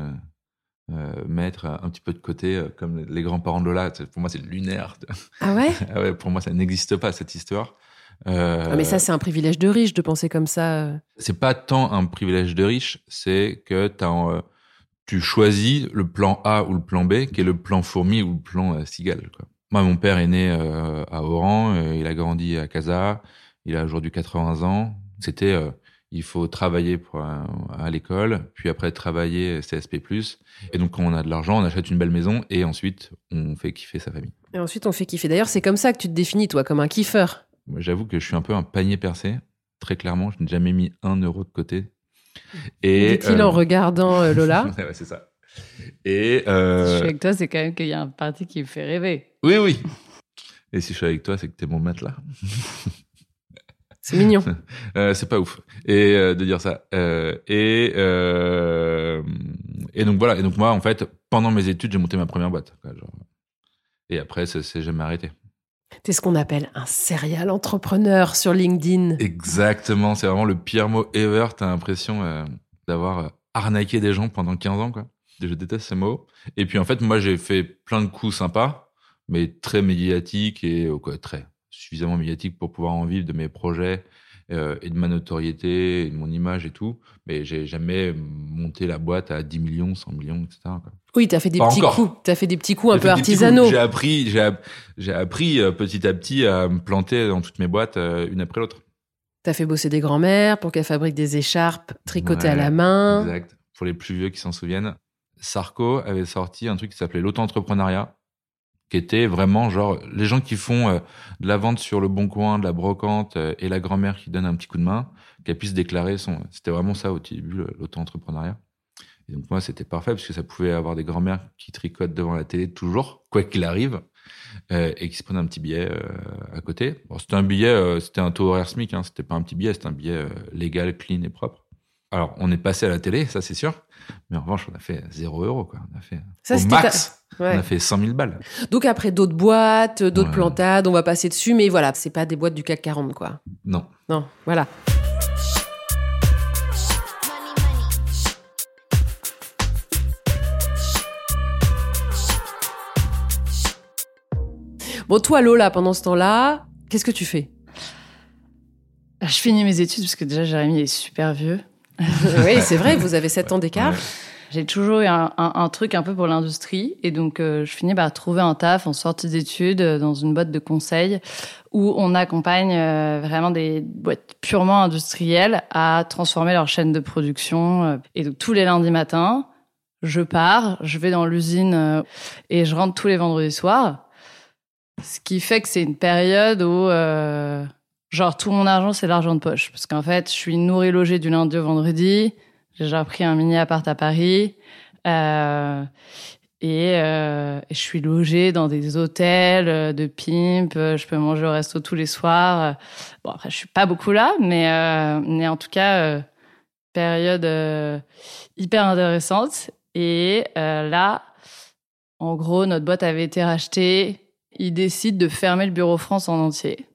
mettre 1.29 1.67
un 1.67 1.89
petit 1.89 2.01
peu 2.01 2.13
de 2.13 2.19
côté, 2.19 2.61
comme 2.77 3.05
les 3.09 3.23
grands-parents 3.23 3.61
de 3.61 3.67
Lola. 3.67 3.93
Pour 3.93 4.21
moi, 4.21 4.29
c'est 4.29 4.43
lunaire. 4.43 4.97
Ah 5.41 5.55
ouais, 5.55 5.71
ah 5.95 6.01
ouais 6.01 6.15
Pour 6.15 6.33
moi, 6.33 6.41
ça 6.41 6.51
n'existe 6.51 6.97
pas, 6.97 7.13
cette 7.13 7.37
histoire. 7.37 7.77
Ah, 8.27 8.75
mais 8.77 8.83
ça, 8.83 8.99
c'est 8.99 9.13
un 9.13 9.19
privilège 9.19 9.59
de 9.59 9.69
riche 9.69 9.95
de 9.95 10.03
penser 10.03 10.29
comme 10.29 10.49
ça. 10.49 10.91
C'est 11.17 11.39
pas 11.39 11.55
tant 11.55 11.93
un 11.93 12.07
privilège 12.07 12.57
de 12.57 12.65
riche, 12.65 12.99
c'est 13.07 13.63
que 13.65 13.89
as, 14.01 14.43
tu 15.07 15.21
choisis 15.21 15.87
le 15.93 16.09
plan 16.09 16.41
A 16.45 16.65
ou 16.65 16.75
le 16.75 16.83
plan 16.83 17.05
B, 17.05 17.27
qui 17.27 17.41
est 17.41 17.45
le 17.45 17.57
plan 17.57 17.83
fourmi 17.83 18.23
ou 18.23 18.33
le 18.35 18.41
plan 18.41 18.85
cigale. 18.85 19.31
Quoi. 19.37 19.47
Moi, 19.71 19.83
mon 19.85 19.97
père 19.97 20.19
est 20.19 20.27
né 20.27 20.51
à 20.51 21.23
Oran, 21.23 21.77
il 21.93 22.07
a 22.09 22.15
grandi 22.15 22.59
à 22.59 22.67
Casa, 22.67 23.23
il 23.65 23.77
a 23.77 23.85
aujourd'hui 23.85 24.11
80 24.11 24.63
ans. 24.63 24.97
C'était, 25.21 25.53
euh, 25.53 25.71
il 26.11 26.23
faut 26.23 26.47
travailler 26.49 26.99
pour, 26.99 27.21
à 27.21 27.91
l'école, 27.91 28.51
puis 28.55 28.69
après 28.69 28.91
travailler 28.91 29.61
CSP+. 29.61 30.03
Et 30.73 30.79
donc, 30.79 30.93
quand 30.93 31.05
on 31.05 31.15
a 31.15 31.23
de 31.23 31.29
l'argent, 31.29 31.61
on 31.61 31.65
achète 31.65 31.91
une 31.91 31.99
belle 31.99 32.11
maison 32.11 32.43
et 32.51 32.65
ensuite, 32.65 33.13
on 33.31 33.55
fait 33.55 33.73
kiffer 33.73 33.99
sa 33.99 34.11
famille. 34.11 34.33
Et 34.53 34.59
ensuite, 34.59 34.87
on 34.87 34.93
fait 34.93 35.07
kiffer. 35.07 35.29
D'ailleurs, 35.29 35.49
c'est 35.49 35.61
comme 35.61 35.77
ça 35.77 35.93
que 35.93 35.99
tu 35.99 36.09
te 36.09 36.13
définis, 36.13 36.49
toi, 36.49 36.65
comme 36.65 36.81
un 36.81 36.89
kiffeur. 36.89 37.45
J'avoue 37.77 38.07
que 38.07 38.19
je 38.19 38.27
suis 38.27 38.35
un 38.35 38.43
peu 38.43 38.55
un 38.55 38.65
panier 38.65 38.97
percé. 38.97 39.37
Très 39.79 39.97
clairement, 39.97 40.31
je 40.33 40.43
n'ai 40.43 40.49
jamais 40.49 40.73
mis 40.73 40.93
un 41.03 41.17
euro 41.17 41.45
de 41.45 41.51
côté. 41.51 41.93
Et 42.83 43.19
Dit-il 43.19 43.41
en 43.41 43.47
euh, 43.47 43.49
regardant 43.49 44.21
euh, 44.21 44.35
Lola. 44.35 44.65
ouais, 44.79 44.93
c'est 44.93 45.05
ça. 45.05 45.31
Et 46.05 46.43
je 46.47 46.97
suis 46.97 47.05
avec 47.05 47.21
toi, 47.21 47.33
c'est 47.33 47.49
quand 47.49 47.59
même 47.59 47.75
qu'il 47.75 47.87
y 47.87 47.93
a 47.93 48.01
un 48.01 48.09
parti 48.09 48.47
qui 48.47 48.61
me 48.61 48.67
fait 48.67 48.85
rêver. 48.85 49.27
Oui, 49.43 49.57
oui. 49.59 49.81
Et 50.73 50.81
si 50.81 50.93
je 50.93 50.99
suis 50.99 51.07
avec 51.07 51.23
toi, 51.23 51.37
c'est 51.37 51.49
que 51.49 51.57
tu 51.57 51.65
es 51.65 51.67
mon 51.67 51.81
maître 51.81 52.05
là. 52.05 52.17
C'est 54.03 54.17
mignon. 54.17 54.43
euh, 54.97 55.15
c'est 55.15 55.29
pas 55.29 55.39
ouf. 55.39 55.61
Et 55.85 56.15
euh, 56.15 56.35
de 56.35 56.45
dire 56.45 56.61
ça. 56.61 56.85
Euh, 56.95 57.37
et 57.47 57.87
et 59.95 60.05
donc 60.05 60.19
voilà. 60.19 60.37
Et 60.37 60.43
donc 60.43 60.57
moi, 60.57 60.71
en 60.71 60.81
fait, 60.81 61.05
pendant 61.29 61.51
mes 61.51 61.69
études, 61.69 61.93
j'ai 61.93 61.99
monté 61.99 62.17
ma 62.17 62.27
première 62.27 62.51
boîte. 62.51 62.75
Quoi, 62.83 62.95
genre. 62.95 63.11
Et 64.09 64.19
après, 64.19 64.47
ça 64.47 64.63
s'est 64.63 64.83
jamais 64.83 65.05
arrêté. 65.05 65.31
T'es 66.03 66.13
ce 66.13 66.21
qu'on 66.21 66.37
appelle 66.37 66.71
un 66.75 66.87
serial 66.87 67.51
entrepreneur 67.51 68.37
sur 68.37 68.55
LinkedIn. 68.55 69.17
Exactement. 69.19 70.15
C'est 70.15 70.27
vraiment 70.27 70.45
le 70.45 70.57
pire 70.57 70.89
mot 70.89 71.11
ever. 71.15 71.49
T'as 71.57 71.67
l'impression 71.67 72.47
d'avoir 72.89 73.33
arnaqué 73.55 74.01
des 74.01 74.13
gens 74.13 74.29
pendant 74.29 74.57
15 74.57 74.81
ans, 74.81 74.93
quoi. 74.93 75.07
Je 75.41 75.55
déteste 75.55 75.89
ce 75.89 75.95
mot. 75.95 76.27
Et 76.57 76.67
puis 76.67 76.79
en 76.79 76.85
fait, 76.85 77.01
moi, 77.01 77.19
j'ai 77.19 77.37
fait 77.37 77.65
plein 77.65 78.03
de 78.03 78.07
coups 78.07 78.37
sympas, 78.37 78.93
mais 79.29 79.49
très 79.61 79.83
médiatiques 79.83 80.63
et 80.65 80.89
quoi, 81.03 81.19
très 81.19 81.47
suffisamment 81.91 82.17
médiatique 82.17 82.57
pour 82.57 82.71
pouvoir 82.71 82.93
en 82.93 83.05
vivre 83.05 83.27
de 83.27 83.33
mes 83.33 83.49
projets 83.49 84.05
euh, 84.53 84.77
et 84.81 84.91
de 84.91 84.97
ma 84.97 85.09
notoriété, 85.09 86.07
et 86.07 86.11
de 86.11 86.17
mon 86.17 86.31
image 86.31 86.67
et 86.67 86.71
tout. 86.71 86.99
Mais 87.27 87.45
j'ai 87.45 87.67
jamais 87.67 88.15
monté 88.15 88.87
la 88.87 88.99
boîte 88.99 89.33
à 89.33 89.43
10 89.43 89.59
millions, 89.59 89.95
100 89.95 90.13
millions, 90.13 90.45
etc. 90.45 90.61
Quoi. 90.65 90.93
Oui, 91.17 91.27
tu 91.27 91.35
as 91.35 91.41
fait 91.41 91.51
des 91.51 91.59
petits 91.59 91.81
coups. 91.81 92.13
Tu 92.25 92.31
as 92.31 92.35
fait 92.37 92.47
des 92.47 92.57
petits 92.57 92.77
coups 92.77 92.95
un 92.95 92.99
peu 92.99 93.11
artisanaux. 93.11 93.69
J'ai 93.69 93.79
appris, 93.79 94.33
j'ai 94.99 95.13
appris 95.13 95.61
euh, 95.61 95.73
petit 95.73 96.07
à 96.07 96.15
petit 96.15 96.47
à 96.47 96.69
me 96.69 96.79
planter 96.79 97.27
dans 97.27 97.41
toutes 97.41 97.59
mes 97.59 97.67
boîtes, 97.67 97.97
euh, 97.97 98.29
une 98.31 98.41
après 98.41 98.61
l'autre. 98.61 98.83
Tu 99.43 99.51
as 99.51 99.55
fait 99.55 99.67
bosser 99.67 99.89
des 99.89 100.01
grands-mères 100.01 100.59
pour 100.61 100.71
qu'elles 100.71 100.85
fabriquent 100.85 101.15
des 101.15 101.37
écharpes 101.37 101.93
tricotées 102.07 102.49
à 102.49 102.55
la 102.55 102.71
main. 102.71 103.23
Exact. 103.23 103.57
Pour 103.77 103.87
les 103.87 103.95
plus 103.95 104.15
vieux 104.15 104.29
qui 104.29 104.39
s'en 104.39 104.53
souviennent, 104.53 104.95
Sarko 105.41 105.99
avait 106.05 106.27
sorti 106.27 106.69
un 106.69 106.77
truc 106.77 106.91
qui 106.91 106.97
s'appelait 106.97 107.21
l'auto-entrepreneuriat 107.21 108.15
qui 108.91 108.97
était 108.97 109.27
vraiment 109.27 109.71
genre 109.71 109.99
les 110.13 110.27
gens 110.27 110.41
qui 110.41 110.57
font 110.57 110.89
euh, 110.89 110.99
de 111.39 111.47
la 111.47 111.57
vente 111.57 111.79
sur 111.79 112.01
le 112.01 112.09
bon 112.09 112.29
coin, 112.29 112.59
de 112.59 112.65
la 112.65 112.73
brocante 112.73 113.37
euh, 113.37 113.55
et 113.59 113.69
la 113.69 113.81
grand-mère 113.81 114.17
qui 114.17 114.31
donne 114.31 114.45
un 114.45 114.55
petit 114.57 114.67
coup 114.67 114.79
de 114.79 114.83
main, 114.83 115.09
qu'elle 115.45 115.57
puisse 115.57 115.75
déclarer 115.75 116.19
son. 116.19 116.41
C'était 116.51 116.73
vraiment 116.73 116.95
ça 116.95 117.13
au 117.13 117.21
début 117.21 117.65
l'auto-entrepreneuriat. 117.79 118.59
Et 119.29 119.33
donc 119.33 119.49
moi 119.49 119.61
c'était 119.61 119.85
parfait 119.85 120.11
parce 120.11 120.27
que 120.27 120.33
ça 120.33 120.43
pouvait 120.43 120.73
avoir 120.73 120.97
des 120.97 121.05
grand-mères 121.05 121.41
qui 121.57 121.71
tricotent 121.71 122.15
devant 122.15 122.35
la 122.35 122.45
télé 122.45 122.73
toujours, 122.73 123.25
quoi 123.31 123.45
qu'il 123.45 123.63
arrive, 123.63 124.01
euh, 124.73 124.93
et 124.97 125.09
qui 125.09 125.17
se 125.17 125.23
prennent 125.23 125.37
un 125.37 125.47
petit 125.47 125.61
billet 125.61 125.89
à 126.53 126.61
côté. 126.61 127.01
Bon, 127.09 127.19
c'était 127.19 127.37
un 127.37 127.45
billet, 127.45 128.01
c'était 128.01 128.21
un 128.21 128.33
taux 128.33 128.49
horaire 128.49 128.69
SMIC, 128.69 128.93
hein, 128.93 129.05
c'était 129.05 129.23
pas 129.23 129.37
un 129.37 129.43
petit 129.43 129.55
billet, 129.55 129.73
c'était 129.73 129.87
un 129.87 129.93
billet 129.93 130.27
légal, 130.53 130.97
clean 130.99 131.23
et 131.23 131.29
propre. 131.29 131.65
Alors, 132.11 132.35
on 132.39 132.51
est 132.51 132.59
passé 132.59 132.87
à 132.87 132.89
la 132.89 132.99
télé, 132.99 133.27
ça 133.27 133.41
c'est 133.41 133.55
sûr. 133.55 133.73
Mais 134.29 134.37
en 134.37 134.41
revanche, 134.41 134.67
on 134.71 134.75
a 134.75 134.81
fait 134.81 135.05
0 135.11 135.45
euros, 135.45 135.65
quoi. 135.65 135.79
On 135.95 135.99
a 135.99 136.01
fait 136.01 136.21
ça, 136.43 136.57
au 136.57 136.67
max, 136.67 137.20
on 137.39 137.45
a 137.45 137.63
fait 137.63 137.79
100 137.79 137.99
000 137.99 138.13
balles. 138.13 138.39
Donc 138.71 138.85
après, 138.85 139.11
d'autres 139.13 139.37
boîtes, 139.37 140.03
d'autres 140.03 140.31
plantades, 140.31 140.87
on 140.87 140.93
va 140.93 141.03
passer 141.03 141.29
dessus. 141.29 141.55
Mais 141.55 141.69
voilà, 141.69 141.93
c'est 141.95 142.11
pas 142.11 142.27
des 142.27 142.37
boîtes 142.37 142.55
du 142.55 142.63
CAC 142.63 142.83
40, 142.83 143.15
quoi. 143.15 143.41
Non. 143.65 143.85
Non, 144.09 144.25
voilà. 144.45 144.67
Bon, 155.09 155.19
toi, 155.19 155.41
Lola, 155.41 155.71
pendant 155.71 155.93
ce 155.93 156.03
temps-là, 156.03 156.67
qu'est-ce 156.89 157.05
que 157.05 157.11
tu 157.11 157.25
fais? 157.25 157.51
Je 159.23 159.35
finis 159.35 159.65
mes 159.65 159.81
études 159.81 160.05
parce 160.05 160.15
que 160.15 160.25
déjà 160.25 160.45
Jérémy 160.45 160.83
est 160.83 160.87
super 160.87 161.35
vieux. 161.35 161.61
Oui, 161.99 162.61
c'est 162.63 162.77
vrai, 162.77 162.97
vous 162.97 163.15
avez 163.15 163.29
7 163.29 163.51
ans 163.53 163.59
d'écart. 163.59 163.95
J'ai 164.51 164.67
toujours 164.67 165.01
eu 165.01 165.07
un, 165.07 165.69
truc 165.69 165.95
un 165.95 166.03
peu 166.03 166.13
pour 166.13 166.27
l'industrie 166.27 166.97
et 167.05 167.13
donc 167.13 167.39
euh, 167.39 167.65
je 167.65 167.73
finis 167.73 167.95
par 167.95 168.13
trouver 168.13 168.41
un 168.41 168.57
taf 168.57 168.89
en 168.89 168.93
sortie 168.93 169.29
d'études 169.29 169.81
euh, 169.81 169.99
dans 170.01 170.15
une 170.15 170.35
boîte 170.35 170.51
de 170.51 170.59
conseil 170.59 171.21
où 171.71 171.95
on 171.97 172.17
accompagne 172.17 172.73
euh, 172.75 173.21
vraiment 173.23 173.53
des 173.53 173.81
boîtes 173.81 174.35
purement 174.41 174.83
industrielles 174.83 175.63
à 175.71 176.05
transformer 176.09 176.53
leur 176.53 176.67
chaîne 176.67 176.91
de 176.91 176.99
production. 176.99 178.01
Et 178.17 178.25
donc 178.25 178.39
tous 178.39 178.53
les 178.53 178.65
lundis 178.65 178.91
matins, 178.91 179.47
je 180.03 180.21
pars, 180.21 180.79
je 180.81 180.99
vais 180.99 181.13
dans 181.13 181.27
l'usine 181.27 182.03
et 182.49 182.65
je 182.65 182.75
rentre 182.75 183.01
tous 183.01 183.07
les 183.07 183.19
vendredis 183.19 183.53
soirs. 183.53 184.09
Ce 185.01 185.21
qui 185.21 185.39
fait 185.39 185.61
que 185.61 185.69
c'est 185.69 185.83
une 185.83 185.97
période 185.97 186.61
où 186.63 186.89
genre 188.11 188.37
tout 188.37 188.51
mon 188.51 188.67
argent 188.67 188.93
c'est 188.93 189.07
l'argent 189.07 189.37
de 189.37 189.41
poche 189.41 189.71
parce 189.71 189.87
qu'en 189.87 190.03
fait 190.03 190.29
je 190.29 190.35
suis 190.35 190.57
nourrie 190.57 190.91
logée 190.91 191.21
du 191.21 191.31
lundi 191.31 191.57
au 191.57 191.63
vendredi. 191.63 192.35
J'ai 192.81 192.87
déjà 192.87 193.05
pris 193.05 193.25
un 193.25 193.35
mini 193.35 193.59
appart 193.59 193.87
à 193.87 193.95
Paris. 193.95 194.55
Euh, 195.07 195.85
et, 196.63 196.95
euh, 196.95 197.61
je 197.71 197.77
suis 197.77 198.01
logée 198.01 198.53
dans 198.53 198.69
des 198.69 198.97
hôtels 198.97 199.69
euh, 199.69 199.93
de 199.93 200.07
pimp. 200.07 200.73
Je 200.73 201.07
peux 201.07 201.19
manger 201.19 201.45
au 201.45 201.51
resto 201.51 201.81
tous 201.81 201.95
les 201.95 202.07
soirs. 202.07 202.77
Bon, 203.23 203.33
après, 203.33 203.51
je 203.51 203.57
suis 203.57 203.69
pas 203.69 203.85
beaucoup 203.85 204.13
là, 204.13 204.33
mais, 204.41 204.65
mais 205.21 205.47
en 205.47 205.59
tout 205.59 205.69
cas, 205.71 206.23
période 206.95 208.03
hyper 208.57 208.87
intéressante. 208.87 209.71
Et 209.95 210.45
là, 210.57 211.23
en 212.19 212.35
gros, 212.35 212.65
notre 212.65 212.87
boîte 212.87 213.03
avait 213.03 213.25
été 213.25 213.45
rachetée. 213.45 214.21
Ils 214.59 214.73
décident 214.73 215.19
de 215.19 215.29
fermer 215.29 215.67
le 215.67 215.73
bureau 215.73 215.99
France 215.99 216.31
en 216.31 216.47
entier. 216.47 216.87